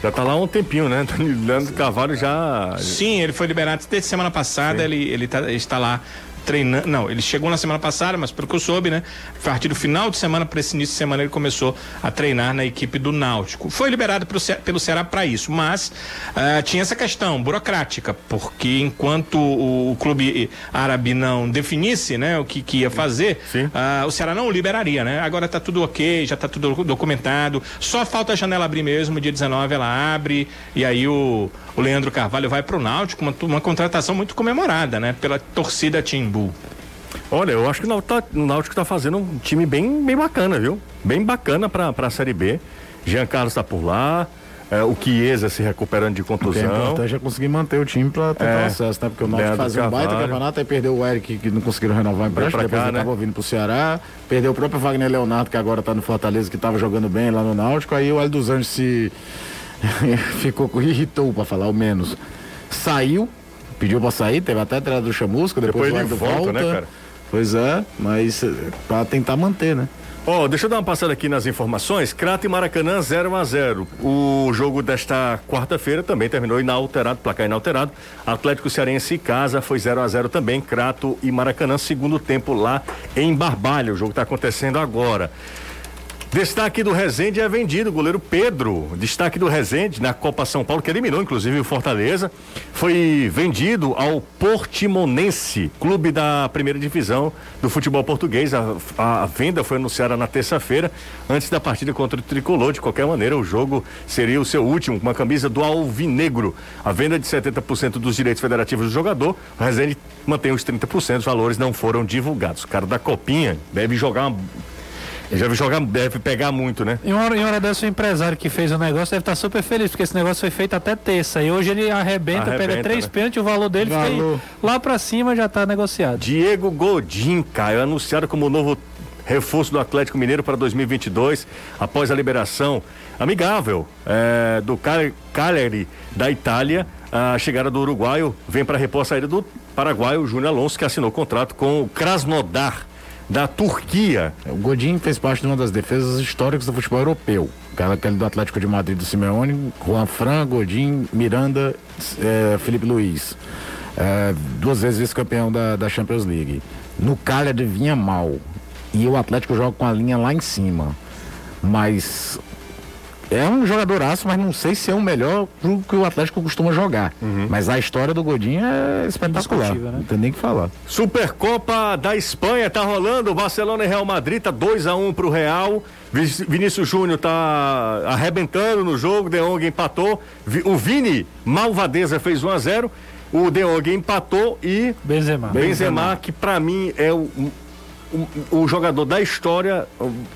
Já 0.02 0.12
tá 0.12 0.22
lá 0.22 0.32
há 0.32 0.36
um 0.36 0.46
tempinho, 0.46 0.88
né? 0.88 1.06
Leandro 1.46 1.72
Carvalho 1.72 2.14
já. 2.14 2.76
Sim, 2.78 3.22
ele 3.22 3.32
foi 3.32 3.46
liberado 3.46 3.82
desde 3.90 4.08
semana 4.08 4.30
passada, 4.30 4.84
ele, 4.84 5.08
ele 5.08 5.26
tá- 5.26 5.50
está 5.50 5.78
lá 5.78 6.00
treinando. 6.44 6.86
Não, 6.88 7.10
ele 7.10 7.22
chegou 7.22 7.50
na 7.50 7.56
semana 7.56 7.78
passada, 7.78 8.16
mas 8.18 8.30
pelo 8.30 8.46
que 8.46 8.54
eu 8.54 8.60
soube, 8.60 8.90
né? 8.90 9.02
A 9.40 9.44
partir 9.44 9.68
do 9.68 9.74
final 9.74 10.10
de 10.10 10.16
semana 10.16 10.44
para 10.46 10.60
esse 10.60 10.74
início 10.76 10.92
de 10.92 10.98
semana 10.98 11.22
ele 11.22 11.30
começou 11.30 11.76
a 12.02 12.10
treinar 12.10 12.54
na 12.54 12.64
equipe 12.64 12.98
do 12.98 13.10
Náutico. 13.12 13.70
Foi 13.70 13.90
liberado 13.90 14.26
pelo, 14.26 14.38
Ce- 14.40 14.54
pelo 14.56 14.78
Ceará 14.78 15.02
para 15.04 15.24
isso, 15.26 15.50
mas 15.50 15.90
ah, 16.36 16.62
tinha 16.62 16.82
essa 16.82 16.94
questão 16.94 17.42
burocrática, 17.42 18.14
porque 18.28 18.78
enquanto 18.80 19.38
o, 19.38 19.92
o 19.92 19.96
clube 19.96 20.50
árabe 20.72 21.14
não 21.14 21.48
definisse, 21.50 22.16
né, 22.18 22.38
o 22.38 22.44
que, 22.44 22.62
que 22.62 22.78
ia 22.78 22.90
fazer, 22.90 23.40
ah, 23.74 24.04
o 24.06 24.10
Ceará 24.10 24.34
não 24.34 24.46
o 24.48 24.50
liberaria, 24.50 25.02
né? 25.04 25.20
Agora 25.20 25.48
tá 25.48 25.58
tudo 25.60 25.82
ok, 25.82 26.26
já 26.26 26.36
tá 26.36 26.48
tudo 26.48 26.84
documentado. 26.84 27.62
Só 27.80 28.04
falta 28.04 28.32
a 28.32 28.36
janela 28.36 28.64
abrir 28.64 28.82
mesmo, 28.82 29.20
dia 29.20 29.32
19 29.32 29.74
ela 29.74 30.14
abre 30.14 30.46
e 30.74 30.84
aí 30.84 31.06
o, 31.08 31.50
o 31.76 31.80
Leandro 31.80 32.10
Carvalho 32.10 32.48
vai 32.48 32.62
pro 32.62 32.78
Náutico, 32.80 33.22
uma, 33.22 33.34
uma 33.42 33.60
contratação 33.60 34.14
muito 34.14 34.34
comemorada, 34.34 35.00
né? 35.00 35.14
Pela 35.20 35.38
torcida 35.38 36.02
Timbu. 36.34 36.52
Olha, 37.30 37.52
eu 37.52 37.68
acho 37.70 37.80
que 37.80 37.86
o 37.86 37.88
Náutico 37.88 38.08
tá, 38.20 38.24
o 38.34 38.44
Náutico 38.46 38.74
tá 38.74 38.84
fazendo 38.84 39.18
um 39.18 39.38
time 39.38 39.64
bem, 39.64 40.04
bem 40.04 40.16
bacana, 40.16 40.58
viu? 40.58 40.78
Bem 41.04 41.24
bacana 41.24 41.68
pra, 41.68 41.92
pra 41.92 42.10
Série 42.10 42.32
B. 42.32 42.58
Jean 43.06 43.26
Carlos 43.26 43.54
tá 43.54 43.62
por 43.62 43.84
lá, 43.84 44.26
é, 44.70 44.82
o 44.82 44.96
Chiesa 44.98 45.48
se 45.48 45.62
recuperando 45.62 46.14
de 46.16 46.22
O 46.22 46.24
é 46.24 46.26
contusão. 46.26 46.64
importante 46.64 47.14
é 47.14 47.18
conseguir 47.18 47.48
manter 47.48 47.78
o 47.78 47.84
time 47.84 48.10
pra 48.10 48.34
tentar 48.34 48.50
É. 48.50 48.62
o 48.64 48.66
acesso, 48.66 48.98
né? 49.02 49.08
Porque 49.10 49.24
o 49.24 49.28
Náutico 49.28 49.56
fazia 49.56 49.84
um 49.84 49.90
baita 49.90 50.16
campeonato, 50.16 50.58
aí 50.58 50.64
perdeu 50.64 50.96
o 50.96 51.06
Eric, 51.06 51.38
que 51.38 51.50
não 51.50 51.60
conseguiram 51.60 51.94
renovar 51.94 52.26
o 52.28 52.30
empréstimo, 52.30 52.62
depois 52.62 52.80
cá, 52.82 52.88
ele 52.88 52.92
né? 52.94 53.00
acabou 53.00 53.16
vindo 53.16 53.32
pro 53.32 53.42
Ceará. 53.42 54.00
Perdeu 54.28 54.50
o 54.50 54.54
próprio 54.54 54.80
Wagner 54.80 55.08
Leonardo, 55.10 55.50
que 55.50 55.56
agora 55.56 55.82
tá 55.82 55.94
no 55.94 56.02
Fortaleza, 56.02 56.50
que 56.50 56.56
tava 56.58 56.78
jogando 56.78 57.08
bem 57.08 57.30
lá 57.30 57.42
no 57.42 57.54
Náutico. 57.54 57.94
Aí 57.94 58.10
o 58.10 58.18
Hélio 58.18 58.30
dos 58.30 58.50
Anjos 58.50 58.68
se 58.68 59.12
ficou 60.40 60.70
irritou, 60.82 61.32
pra 61.32 61.44
falar 61.44 61.68
o 61.68 61.72
menos. 61.72 62.16
Saiu, 62.70 63.28
pediu 63.84 64.00
pra 64.00 64.10
sair, 64.10 64.40
teve 64.40 64.58
até 64.58 64.80
treinador 64.80 65.12
chamusca, 65.12 65.60
depois, 65.60 65.92
Depois 65.92 66.10
o 66.10 66.14
ele 66.14 66.22
Hélio 66.22 66.36
volta, 66.36 66.52
né, 66.52 66.72
cara? 66.72 66.88
Pois 67.30 67.54
é, 67.54 67.84
mas 67.98 68.42
eh, 68.42 68.52
pra 68.88 69.04
tentar 69.04 69.36
manter, 69.36 69.76
né? 69.76 69.88
Ó, 70.26 70.48
deixa 70.48 70.64
eu 70.64 70.70
dar 70.70 70.76
uma 70.76 70.82
passada 70.82 71.12
aqui 71.12 71.28
nas 71.28 71.44
informações. 71.44 72.14
Crato 72.14 72.46
e 72.46 72.48
Maracanã 72.48 73.02
0 73.02 73.34
a 73.36 73.44
0 73.44 73.86
O 74.02 74.50
jogo 74.54 74.80
desta 74.80 75.38
quarta-feira 75.46 76.02
também 76.02 76.30
terminou 76.30 76.58
inalterado, 76.58 77.18
placar 77.22 77.44
inalterado. 77.44 77.92
Atlético 78.26 78.70
Cearense 78.70 79.14
e 79.14 79.18
Casa 79.18 79.60
foi 79.60 79.78
0 79.78 80.00
a 80.00 80.08
0 80.08 80.30
também. 80.30 80.62
Crato 80.62 81.18
e 81.22 81.30
Maracanã, 81.30 81.76
segundo 81.76 82.18
tempo 82.18 82.54
lá 82.54 82.82
em 83.14 83.34
Barbalha. 83.34 83.92
O 83.92 83.96
jogo 83.96 84.12
está 84.12 84.22
acontecendo 84.22 84.78
agora. 84.78 85.30
Destaque 86.34 86.82
do 86.82 86.90
Resende 86.90 87.40
é 87.40 87.48
vendido, 87.48 87.92
goleiro 87.92 88.18
Pedro. 88.18 88.90
Destaque 88.96 89.38
do 89.38 89.46
Resende 89.46 90.02
na 90.02 90.12
Copa 90.12 90.44
São 90.44 90.64
Paulo, 90.64 90.82
que 90.82 90.90
eliminou 90.90 91.22
inclusive 91.22 91.60
o 91.60 91.62
Fortaleza. 91.62 92.28
Foi 92.72 93.30
vendido 93.32 93.94
ao 93.96 94.20
Portimonense, 94.20 95.70
clube 95.78 96.10
da 96.10 96.50
primeira 96.52 96.76
divisão 96.76 97.32
do 97.62 97.70
futebol 97.70 98.02
português. 98.02 98.52
A, 98.52 98.74
a 98.98 99.26
venda 99.26 99.62
foi 99.62 99.76
anunciada 99.76 100.16
na 100.16 100.26
terça-feira, 100.26 100.90
antes 101.30 101.48
da 101.48 101.60
partida 101.60 101.92
contra 101.92 102.18
o 102.18 102.22
Tricolor. 102.22 102.72
De 102.72 102.80
qualquer 102.80 103.06
maneira, 103.06 103.38
o 103.38 103.44
jogo 103.44 103.84
seria 104.04 104.40
o 104.40 104.44
seu 104.44 104.64
último, 104.64 104.98
com 104.98 105.06
uma 105.06 105.14
camisa 105.14 105.48
do 105.48 105.62
Alvinegro. 105.62 106.52
A 106.84 106.90
venda 106.90 107.16
de 107.16 107.28
70% 107.28 107.92
dos 107.92 108.16
direitos 108.16 108.40
federativos 108.40 108.86
do 108.86 108.92
jogador, 108.92 109.36
o 109.56 109.62
Resende 109.62 109.96
mantém 110.26 110.50
os 110.50 110.64
30%, 110.64 111.18
os 111.18 111.24
valores 111.24 111.58
não 111.58 111.72
foram 111.72 112.04
divulgados. 112.04 112.64
O 112.64 112.68
cara 112.68 112.86
da 112.86 112.98
Copinha 112.98 113.56
deve 113.72 113.94
jogar 113.94 114.26
uma 114.26 114.73
ele 115.30 115.40
deve 115.40 115.54
jogar, 115.54 115.80
deve 115.80 116.18
pegar 116.18 116.52
muito, 116.52 116.84
né? 116.84 116.98
Em 117.04 117.12
uma, 117.12 117.24
hora, 117.24 117.36
em 117.36 117.44
hora 117.44 117.60
dessa, 117.60 117.86
o 117.86 117.88
empresário 117.88 118.36
que 118.36 118.48
fez 118.48 118.70
o 118.70 118.78
negócio 118.78 119.10
deve 119.10 119.22
estar 119.22 119.34
super 119.34 119.62
feliz, 119.62 119.90
porque 119.90 120.02
esse 120.02 120.14
negócio 120.14 120.40
foi 120.40 120.50
feito 120.50 120.74
até 120.74 120.94
terça. 120.94 121.42
E 121.42 121.50
hoje 121.50 121.70
ele 121.70 121.90
arrebenta, 121.90 122.44
pega 122.44 122.64
Arrebenta, 122.64 122.82
três 122.82 123.04
né? 123.04 123.10
pênaltis, 123.12 123.40
o 123.40 123.44
valor 123.44 123.68
dele 123.68 123.90
fica 123.90 124.02
aí, 124.02 124.16
Valor. 124.16 124.40
lá 124.62 124.78
pra 124.78 124.98
cima 124.98 125.34
já 125.34 125.48
tá 125.48 125.64
negociado. 125.66 126.18
Diego 126.18 126.70
Godin, 126.70 127.42
Caio, 127.42 127.82
anunciado 127.82 128.28
como 128.28 128.48
novo 128.48 128.76
reforço 129.24 129.72
do 129.72 129.80
Atlético 129.80 130.18
Mineiro 130.18 130.42
para 130.42 130.56
2022, 130.56 131.46
após 131.80 132.10
a 132.10 132.14
liberação 132.14 132.82
amigável 133.18 133.86
eh, 134.06 134.60
do 134.62 134.78
Cagliari 135.32 135.88
da 136.14 136.30
Itália. 136.30 136.86
A 137.10 137.38
chegada 137.38 137.70
do 137.70 137.80
uruguaio 137.80 138.34
vem 138.48 138.64
para 138.64 138.76
repor 138.76 139.02
a 139.02 139.04
saída 139.04 139.28
do 139.28 139.44
paraguaio 139.74 140.22
o 140.22 140.26
Júnior 140.26 140.48
Alonso, 140.48 140.78
que 140.78 140.84
assinou 140.84 141.12
contrato 141.12 141.54
com 141.54 141.82
o 141.82 141.88
Krasnodar 141.88 142.86
da 143.28 143.46
Turquia. 143.46 144.32
O 144.46 144.56
Godin 144.56 144.98
fez 144.98 145.18
parte 145.18 145.40
de 145.40 145.46
uma 145.46 145.56
das 145.56 145.70
defesas 145.70 146.20
históricas 146.20 146.66
do 146.66 146.72
futebol 146.72 146.98
europeu. 146.98 147.50
Aquele 147.92 148.16
do 148.16 148.24
Atlético 148.24 148.60
de 148.60 148.66
Madrid 148.66 148.96
do 148.96 149.04
Simeone, 149.04 149.72
Juan 149.84 150.06
Fran, 150.06 150.46
Godin, 150.46 151.08
Miranda, 151.12 151.74
eh, 152.18 152.56
Felipe 152.58 152.86
Luiz. 152.86 153.36
Eh, 153.96 154.34
duas 154.60 154.82
vezes 154.82 155.00
vice-campeão 155.00 155.50
da, 155.50 155.76
da 155.76 155.88
Champions 155.88 156.24
League. 156.24 156.62
No 156.98 157.16
Cagliari 157.16 157.64
vinha 157.64 157.96
mal. 157.96 158.36
E 158.92 159.06
o 159.08 159.16
Atlético 159.16 159.56
joga 159.56 159.72
com 159.72 159.86
a 159.86 159.92
linha 159.92 160.16
lá 160.16 160.32
em 160.32 160.40
cima. 160.40 160.94
Mas 161.62 162.38
é 163.30 163.44
um 163.48 163.66
jogadoraço, 163.66 164.26
mas 164.28 164.38
não 164.38 164.52
sei 164.52 164.74
se 164.74 164.90
é 164.90 164.94
o 164.94 165.00
melhor 165.00 165.46
pro 165.60 165.78
que 165.88 165.96
o 165.96 166.04
Atlético 166.04 166.42
costuma 166.42 166.72
jogar. 166.72 167.12
Mas 167.48 167.68
a 167.68 167.78
história 167.78 168.12
do 168.14 168.22
Godin 168.22 168.58
é 168.58 169.06
espetacular. 169.08 169.74
Né? 169.74 169.90
Não 169.92 170.02
tem 170.02 170.18
nem 170.18 170.30
o 170.30 170.34
que 170.34 170.38
falar. 170.38 170.70
Supercopa 170.86 171.96
da 171.96 172.14
Espanha 172.16 172.68
tá 172.68 172.82
rolando. 172.82 173.34
Barcelona 173.34 173.84
e 173.84 173.86
Real 173.86 174.04
Madrid 174.04 174.42
tá 174.42 174.50
2 174.50 174.86
a 174.86 174.94
1 174.94 175.12
pro 175.12 175.30
Real. 175.30 175.82
Vi- 176.12 176.44
Vinícius 176.48 176.88
Júnior 176.88 177.18
tá 177.18 178.02
arrebentando 178.06 178.84
no 178.84 178.96
jogo. 178.98 179.28
De 179.30 179.38
Jong 179.40 179.66
empatou. 179.66 180.22
O 180.64 180.76
Vini 180.76 181.26
Malvadeza 181.44 182.18
fez 182.20 182.42
1 182.44 182.48
a 182.50 182.58
0. 182.58 182.90
O 183.32 183.50
De 183.50 183.62
Jong 183.62 183.92
empatou 183.94 184.58
e 184.62 184.94
Benzema. 185.02 185.48
Benzema, 185.48 186.16
que 186.20 186.30
pra 186.30 186.60
mim 186.60 186.92
é 186.96 187.12
o, 187.12 187.28
o, 188.12 188.28
o 188.52 188.68
jogador 188.68 189.04
da 189.04 189.20
história 189.20 189.86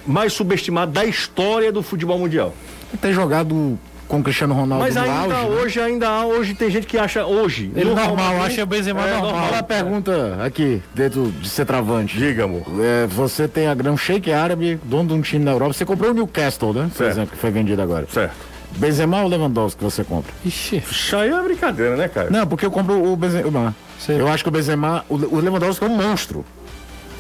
mais 0.07 0.33
subestimado 0.33 0.91
da 0.93 1.05
história 1.05 1.71
do 1.71 1.83
futebol 1.83 2.19
mundial. 2.19 2.53
Ter 3.01 3.13
jogado 3.13 3.79
com 4.09 4.21
o 4.21 4.23
Cristiano 4.23 4.55
Ronaldo 4.55 4.85
Mas 4.85 4.97
ainda 4.97 5.35
auge, 5.35 5.51
né? 5.51 5.61
hoje, 5.61 5.81
ainda 5.81 6.09
há, 6.09 6.25
hoje 6.25 6.55
tem 6.55 6.71
gente 6.71 6.87
que 6.87 6.97
acha 6.97 7.27
hoje. 7.27 7.71
Ele 7.77 7.95
normal, 7.95 8.41
acha 8.43 8.63
o 8.63 8.67
Benzema 8.67 9.07
É, 9.07 9.13
normal. 9.21 9.49
Olha 9.49 9.59
a 9.59 9.63
pergunta 9.63 10.39
aqui, 10.43 10.83
dentro 10.95 11.31
de 11.31 11.49
ser 11.49 11.67
travante. 11.67 12.17
Diga, 12.17 12.45
amor. 12.45 12.63
É, 12.81 13.07
você 13.07 13.47
tem 13.47 13.67
a 13.69 13.75
Grão 13.75 13.97
Sheik 13.99 14.33
árabe, 14.33 14.81
dono 14.83 15.09
de 15.11 15.15
um 15.15 15.21
time 15.21 15.45
na 15.45 15.51
Europa. 15.51 15.75
Você 15.75 15.85
comprou 15.85 16.11
o 16.11 16.15
Newcastle, 16.15 16.73
né? 16.73 16.89
Por 16.91 16.97
Certo. 16.97 17.11
exemplo, 17.11 17.31
que 17.33 17.37
foi 17.39 17.51
vendido 17.51 17.83
agora. 17.83 18.07
Certo. 18.11 18.35
Benzema 18.77 19.23
ou 19.23 19.29
Lewandowski 19.29 19.79
que 19.79 19.85
você 19.85 20.05
compra? 20.05 20.33
Ixi, 20.45 20.83
Isso 20.91 21.17
aí 21.17 21.31
é 21.31 21.43
brincadeira, 21.43 21.97
né, 21.97 22.09
cara? 22.09 22.31
Não, 22.31 22.47
porque 22.47 22.65
eu 22.65 22.71
compro 22.71 23.13
o 23.13 23.17
Benzema. 23.17 23.75
Sim. 23.99 24.19
Eu 24.19 24.29
acho 24.29 24.43
que 24.43 24.49
o 24.49 24.53
Benzema, 24.53 25.05
o, 25.09 25.15
o 25.17 25.41
Lewandowski 25.41 25.85
é 25.85 25.89
um 25.89 25.97
monstro. 25.97 26.45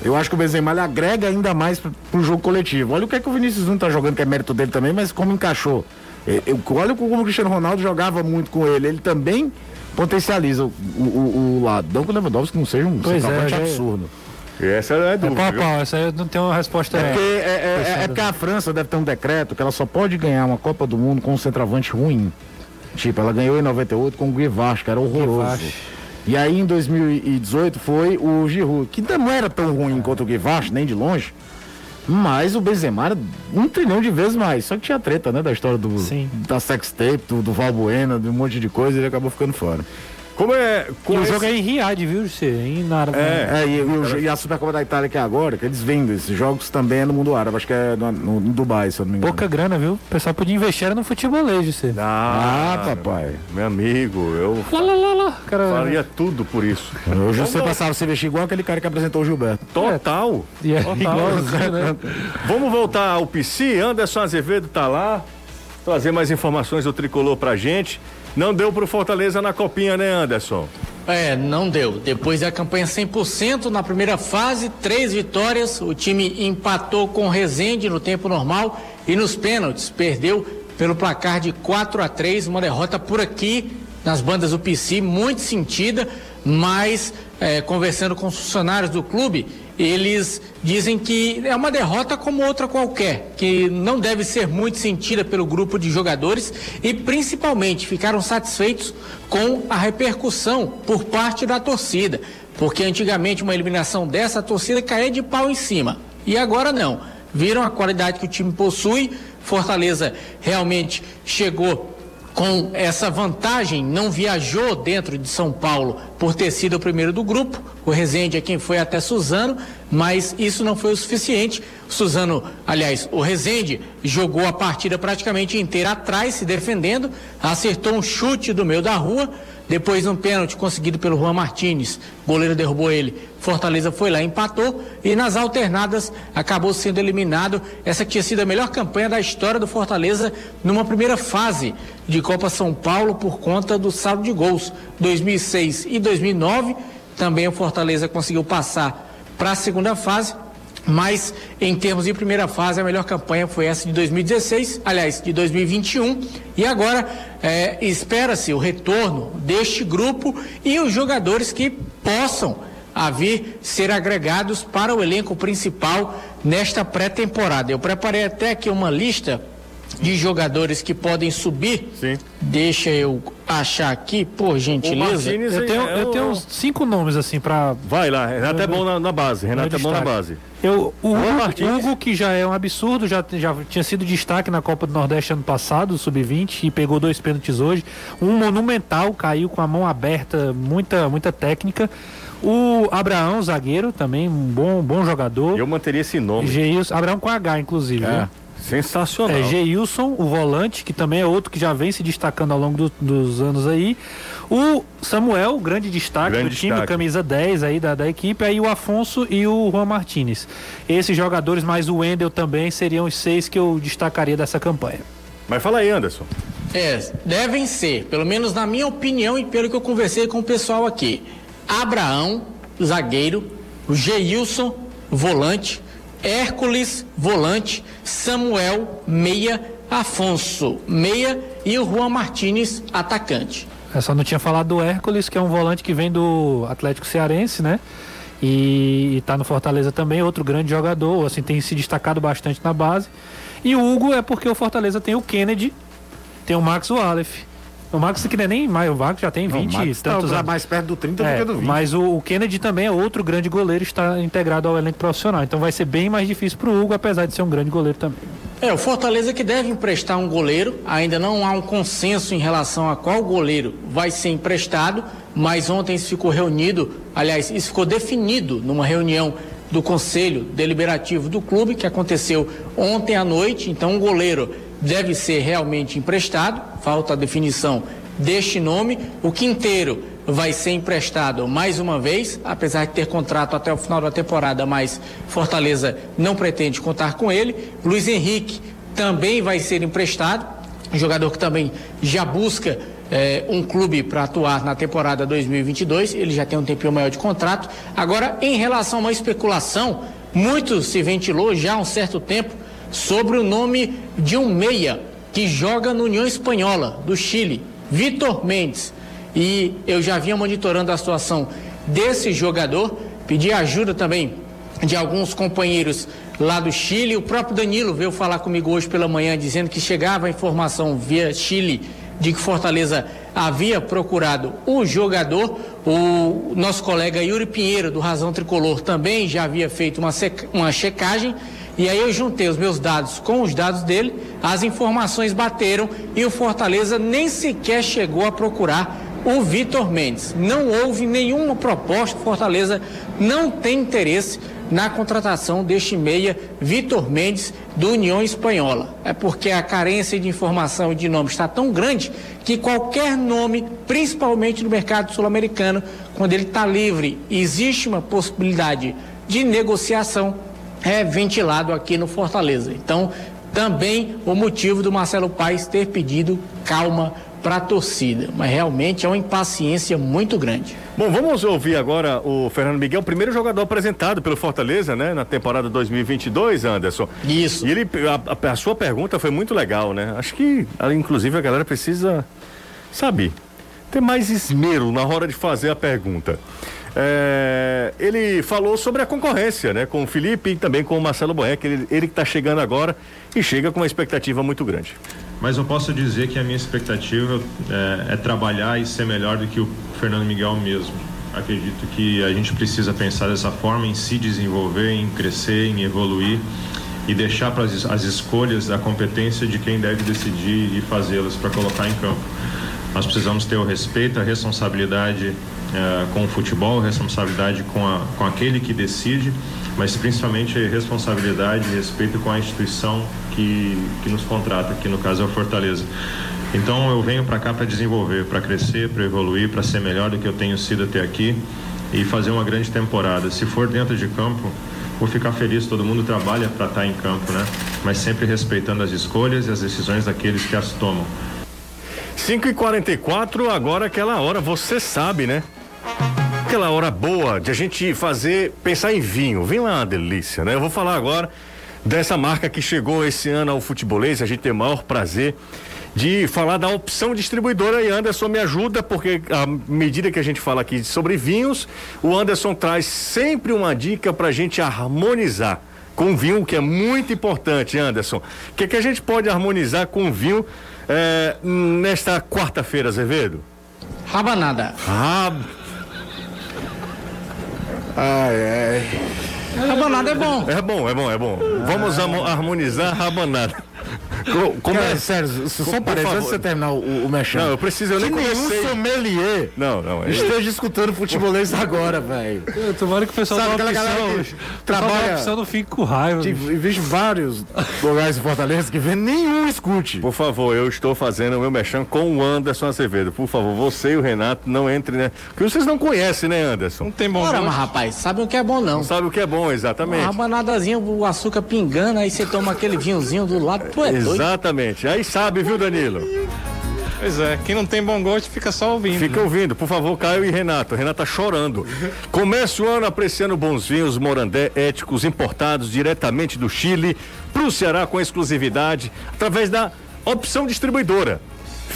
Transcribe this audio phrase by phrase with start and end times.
[0.03, 2.95] Eu acho que o Benzema ele agrega ainda mais pro, pro jogo coletivo.
[2.95, 4.93] Olha o que é que o Vinícius não tá jogando, que é mérito dele também,
[4.93, 5.85] mas como encaixou.
[6.27, 8.87] Eu, eu- olha como o Cristiano Ronaldo jogava muito com ele.
[8.87, 9.53] Ele também
[9.97, 11.89] potencializa o, o, o- o lado.
[11.93, 14.11] Não que o Lewandowski não seja um Pois é, centroavante já- absurdo.
[14.61, 15.37] Essa é é dúvida.
[15.37, 15.61] pau a viu?
[15.61, 16.99] pau, essa aí eu não tenho uma resposta.
[16.99, 17.25] É porque, É.
[17.25, 20.45] é, é- é porque a França deve ter um decreto que ela só pode ganhar
[20.47, 22.33] uma Copa do Mundo com um centroavante ruim.
[22.97, 25.43] Tipo, ela ganhou em 98 com o Guivache, que era horroroso.
[25.57, 25.75] Guivache.
[26.29, 30.71] E aí em 2018 foi o Giroud, que não era tão ruim quanto o Guivache,
[30.71, 31.33] nem de longe.
[32.07, 33.19] Mas o Benzema era
[33.55, 34.67] um trilhão de vezes mais.
[34.67, 35.43] Só que tinha treta, né?
[35.43, 36.29] Da história do, Sim.
[36.47, 39.83] da sextape, do, do Valbuena, de um monte de coisa, e ele acabou ficando fora.
[40.39, 40.87] Como é.
[40.89, 42.47] E Com o esse- jogo é em Riad, viu, José?
[42.47, 43.19] Em Nárabe.
[43.19, 43.65] É.
[43.65, 46.35] É, e, e e a Supercopa da Itália que é agora, que eles vendem esses
[46.39, 49.05] jogos também é no mundo árabe, acho que é no, no- no Dubai, se eu
[49.05, 49.33] não me engano.
[49.33, 49.95] Pouca grana, viu?
[49.95, 51.93] O pessoal podia investir era no futebolês, José.
[51.99, 53.33] Ah, Ah, papai.
[53.53, 55.39] meu amigo, eu Lá, lá, lá, lá.
[55.47, 56.93] Cara, faria tudo por isso.
[57.29, 59.67] Hoje você passava a se vestir igual aquele cara que apresentou o Gilberto.
[59.75, 60.45] Total.
[60.63, 61.17] E é Total.
[61.73, 61.97] né?
[62.47, 63.81] Vamos voltar ao PC.
[63.81, 65.21] Anderson Azevedo tá lá.
[65.85, 68.01] Trazer mais informações do tricolor pra gente.
[68.39, 70.69] Não deu pro Fortaleza na copinha, né, Anderson?
[71.09, 71.99] É, não deu.
[71.99, 77.91] Depois da campanha 100% na primeira fase, três vitórias, o time empatou com o Rezende
[77.91, 80.47] no tempo normal e nos pênaltis perdeu
[80.79, 83.73] pelo placar de 4 a 3, uma derrota por aqui
[84.05, 86.07] nas bandas do PC muito sentida,
[86.45, 89.49] mas é, conversando com os funcionários do clube,
[89.79, 95.25] eles dizem que é uma derrota como outra qualquer, que não deve ser muito sentida
[95.25, 96.53] pelo grupo de jogadores
[96.83, 98.93] e principalmente ficaram satisfeitos
[99.29, 102.21] com a repercussão por parte da torcida,
[102.59, 106.01] porque antigamente uma eliminação dessa a torcida caía de pau em cima.
[106.27, 107.01] E agora não.
[107.33, 109.13] Viram a qualidade que o time possui,
[109.43, 111.98] Fortaleza realmente chegou
[112.39, 117.25] com essa vantagem, não viajou dentro de São Paulo por ter sido o primeiro do
[117.25, 117.61] grupo.
[117.85, 119.57] O Rezende é quem foi até Suzano,
[119.91, 121.61] mas isso não foi o suficiente.
[121.89, 127.11] Suzano, aliás, o Rezende jogou a partida praticamente inteira atrás, se defendendo,
[127.43, 129.29] acertou um chute do meio da rua
[129.69, 133.29] depois um pênalti conseguido pelo Juan Martins, o goleiro derrubou ele.
[133.39, 137.61] Fortaleza foi lá, empatou e nas alternadas acabou sendo eliminado.
[137.85, 140.33] Essa tinha sido a melhor campanha da história do Fortaleza
[140.65, 141.75] numa primeira fase
[142.09, 144.73] de Copa São Paulo por conta do saldo de gols.
[144.99, 146.75] 2006 e 2009
[147.17, 149.07] também o Fortaleza conseguiu passar
[149.37, 150.35] para a segunda fase
[150.89, 155.35] mas em termos de primeira fase, a melhor campanha foi essa de 2016, aliás, de
[155.35, 156.21] 2021.
[156.57, 157.07] E agora
[157.43, 160.35] é, espera-se o retorno deste grupo
[160.65, 161.69] e os jogadores que
[162.03, 162.57] possam
[162.95, 167.71] a vir ser agregados para o elenco principal nesta pré-temporada.
[167.71, 169.43] Eu preparei até aqui uma lista
[170.01, 171.91] de jogadores que podem subir.
[171.95, 172.19] Sim.
[172.41, 175.33] Deixa eu achar aqui, por gentileza.
[175.33, 178.85] Eu tenho, é eu tenho uns cinco nomes assim para Vai lá, Renato é bom
[178.85, 179.47] na, na base.
[179.47, 180.37] Renato é bom na base.
[180.63, 181.69] Eu, o Hugo, Martins.
[181.69, 185.33] Hugo, que já é um absurdo, já, já tinha sido destaque na Copa do Nordeste
[185.33, 187.85] ano passado, sub-20, e pegou dois pênaltis hoje.
[188.21, 191.89] Um monumental, caiu com a mão aberta, muita, muita técnica.
[192.43, 195.59] O Abraão, zagueiro, também um bom, bom jogador.
[195.59, 196.49] Eu manteria esse nome.
[196.49, 198.05] Geilson, Abraão com H, inclusive.
[198.05, 198.29] É, né?
[198.63, 199.37] Sensacional.
[199.37, 202.77] É, Geilson, o volante, que também é outro que já vem se destacando ao longo
[202.77, 203.97] do- dos anos aí.
[204.51, 206.89] O Samuel, grande destaque Grande do time, destaque.
[206.93, 208.45] camisa 10 aí da, da equipe.
[208.45, 210.49] Aí o Afonso e o Juan Martinez.
[210.89, 215.01] Esses jogadores, mais o Wendel também, seriam os seis que eu destacaria dessa campanha.
[215.49, 216.25] Mas fala aí, Anderson.
[216.75, 220.43] É, devem ser, pelo menos na minha opinião e pelo que eu conversei com o
[220.43, 221.23] pessoal aqui.
[221.67, 222.43] Abraão,
[222.83, 223.45] zagueiro,
[223.89, 224.75] o Geilson,
[225.11, 225.83] volante,
[226.23, 229.61] Hércules, volante, Samuel, meia,
[229.91, 233.67] Afonso, meia e o Juan Martins, atacante.
[233.95, 237.07] Eu só não tinha falado do Hércules, que é um volante que vem do Atlético
[237.07, 237.81] Cearense, né?
[238.43, 242.73] E, e tá no Fortaleza também, outro grande jogador, assim, tem se destacado bastante na
[242.73, 243.09] base.
[243.65, 245.73] E o Hugo é porque o Fortaleza tem o Kennedy,
[246.47, 247.48] tem o Max Wallace.
[247.91, 249.95] O Max que não é nem mais, o Max já tem 20 Não, o e
[249.95, 250.47] tá tantos anos.
[250.47, 251.65] mais perto do 30 do É, que do 20.
[251.67, 255.43] mas o, o Kennedy também é outro grande goleiro, está integrado ao elenco profissional.
[255.43, 258.19] Então vai ser bem mais difícil pro Hugo, apesar de ser um grande goleiro também.
[258.61, 262.91] É, o Fortaleza que deve emprestar um goleiro, ainda não há um consenso em relação
[262.91, 265.03] a qual goleiro vai ser emprestado,
[265.35, 269.33] mas ontem isso ficou reunido, aliás, isso ficou definido numa reunião
[269.71, 275.41] do Conselho Deliberativo do clube, que aconteceu ontem à noite, então um goleiro deve ser
[275.41, 277.83] realmente emprestado, falta a definição
[278.19, 283.73] deste nome, o Quinteiro vai ser emprestado mais uma vez, apesar de ter contrato até
[283.73, 287.73] o final da temporada, mas Fortaleza não pretende contar com ele.
[287.83, 288.61] Luiz Henrique
[288.95, 290.47] também vai ser emprestado,
[290.93, 292.79] jogador que também já busca
[293.11, 296.15] eh, um clube para atuar na temporada 2022.
[296.15, 297.69] Ele já tem um tempinho maior de contrato.
[297.97, 302.55] Agora, em relação a uma especulação, muito se ventilou já há um certo tempo
[302.91, 305.01] sobre o nome de um meia
[305.33, 308.93] que joga no União Espanhola do Chile, Vitor Mendes
[309.35, 311.49] e eu já vinha monitorando a situação
[311.87, 314.35] desse jogador, pedi ajuda também
[314.83, 316.09] de alguns companheiros
[316.41, 317.17] lá do Chile.
[317.17, 321.33] O próprio Danilo veio falar comigo hoje pela manhã dizendo que chegava a informação via
[321.33, 321.83] Chile
[322.21, 325.59] de que Fortaleza havia procurado o jogador.
[325.87, 330.11] O nosso colega Yuri Pinheiro, do Razão Tricolor, também já havia feito uma,
[330.53, 331.35] uma checagem.
[331.77, 334.13] E aí eu juntei os meus dados com os dados dele,
[334.43, 340.35] as informações bateram e o Fortaleza nem sequer chegou a procurar o Vitor Mendes.
[340.37, 342.83] Não houve nenhuma proposta, Fortaleza
[343.21, 344.41] não tem interesse
[344.71, 348.95] na contratação deste meia Vitor Mendes do União Espanhola.
[349.05, 352.13] É porque a carência de informação e de nome está tão grande
[352.45, 355.83] que qualquer nome, principalmente no mercado sul-americano,
[356.15, 358.95] quando ele está livre, existe uma possibilidade
[359.27, 360.35] de negociação,
[360.83, 362.73] é ventilado aqui no Fortaleza.
[362.73, 363.13] Então,
[363.53, 369.09] também o motivo do Marcelo Paes ter pedido calma para a torcida, mas realmente é
[369.09, 370.77] uma impaciência muito grande.
[370.97, 375.25] Bom, vamos ouvir agora o Fernando Miguel, o primeiro jogador apresentado pelo Fortaleza, né, na
[375.25, 377.09] temporada 2022, Anderson.
[377.25, 377.67] Isso.
[377.67, 380.15] E ele, a, a- sua pergunta foi muito legal, né?
[380.19, 382.25] Acho que, inclusive, a galera precisa,
[382.93, 383.33] sabe,
[383.91, 386.39] ter mais esmero na hora de fazer a pergunta.
[386.97, 389.87] É, ele falou sobre a concorrência, né?
[389.87, 392.97] Com o Felipe e também com o Marcelo Boeck, ele, ele que está chegando agora
[393.37, 394.97] e chega com uma expectativa muito grande.
[395.41, 399.47] Mas eu posso dizer que a minha expectativa é, é trabalhar e ser melhor do
[399.47, 399.69] que o
[400.01, 400.95] Fernando Miguel mesmo.
[401.33, 406.41] Acredito que a gente precisa pensar dessa forma, em se desenvolver, em crescer, em evoluir
[407.07, 411.51] e deixar para as, as escolhas da competência de quem deve decidir e fazê-las para
[411.51, 412.21] colocar em campo.
[412.95, 415.35] Nós precisamos ter o respeito, a responsabilidade
[415.75, 419.33] eh, com o futebol, responsabilidade com, a, com aquele que decide,
[419.79, 425.23] mas principalmente responsabilidade e respeito com a instituição que, que nos contrata, que no caso
[425.23, 425.85] é o Fortaleza.
[426.53, 430.19] Então eu venho para cá para desenvolver, para crescer, para evoluir, para ser melhor do
[430.19, 431.37] que eu tenho sido até aqui
[431.93, 433.31] e fazer uma grande temporada.
[433.31, 434.51] Se for dentro de campo,
[434.99, 437.47] vou ficar feliz, todo mundo trabalha para estar em campo, né?
[437.85, 441.07] Mas sempre respeitando as escolhas e as decisões daqueles que as tomam.
[442.17, 445.43] 5 e 44 agora aquela hora, você sabe, né?
[446.49, 449.45] Aquela hora boa de a gente fazer, pensar em vinho.
[449.45, 450.55] Vinho é uma delícia, né?
[450.55, 451.29] Eu vou falar agora
[451.85, 455.35] dessa marca que chegou esse ano ao futebolês, a gente tem o maior prazer
[455.95, 460.41] de falar da opção distribuidora e Anderson me ajuda, porque à medida que a gente
[460.41, 461.69] fala aqui sobre vinhos,
[462.03, 465.61] o Anderson traz sempre uma dica para a gente harmonizar
[465.95, 468.23] com vinho, que é muito importante, Anderson.
[468.53, 470.47] O que, que a gente pode harmonizar com vinho
[470.89, 473.45] é, nesta quarta-feira, Azevedo?
[474.07, 474.75] Rabanada.
[474.87, 475.58] Rab...
[478.01, 479.28] Ai, ai.
[479.67, 480.45] Rabanada é bom.
[480.49, 481.39] É bom, é bom, é bom.
[481.67, 483.55] Vamos amo- harmonizar rabanada.
[484.25, 484.97] Co- Como Cara, é?
[484.97, 487.41] sério, só parece, antes de você terminar o, o mexão.
[487.43, 488.63] Não, eu preciso, eu nem que nenhum comecei.
[488.69, 490.05] sommelier Não, não.
[490.05, 492.43] é- esteja escutando futebolês agora, velho.
[492.79, 494.07] Tomara que o pessoal Sabe dá aquela opção.
[494.07, 494.35] galera que
[494.67, 496.21] trabalha- opção não fique com raiva.
[496.23, 497.45] Vejo vários
[497.83, 499.99] lugares em Fortaleza que vê nenhum escute.
[500.01, 503.13] Por favor, eu estou fazendo o meu mexão com o Anderson Azevedo.
[503.13, 505.13] Por favor, você e o Renato não entrem, né?
[505.29, 506.85] Porque vocês não conhecem, né, Anderson?
[506.85, 508.79] Não tem bom Ora, mas rapaz, sabe o que é bom não?
[508.79, 510.05] Não sabe o que é bom, Uma exatamente.
[510.05, 514.15] rabanadazinha, o açúcar pingando, aí você toma aquele vinhozinho do lado, tu é doido.
[514.15, 514.87] Exatamente.
[514.87, 516.01] Aí sabe, viu, Danilo?
[516.99, 518.99] Pois é, quem não tem bom gosto fica só ouvindo.
[518.99, 520.75] Fica ouvindo, por favor, Caio e Renato.
[520.75, 521.65] Renato tá chorando.
[522.11, 526.97] Comece o ano apreciando bons vinhos Morandé éticos importados diretamente do Chile
[527.33, 529.71] para o Ceará com exclusividade através da
[530.05, 531.21] opção distribuidora.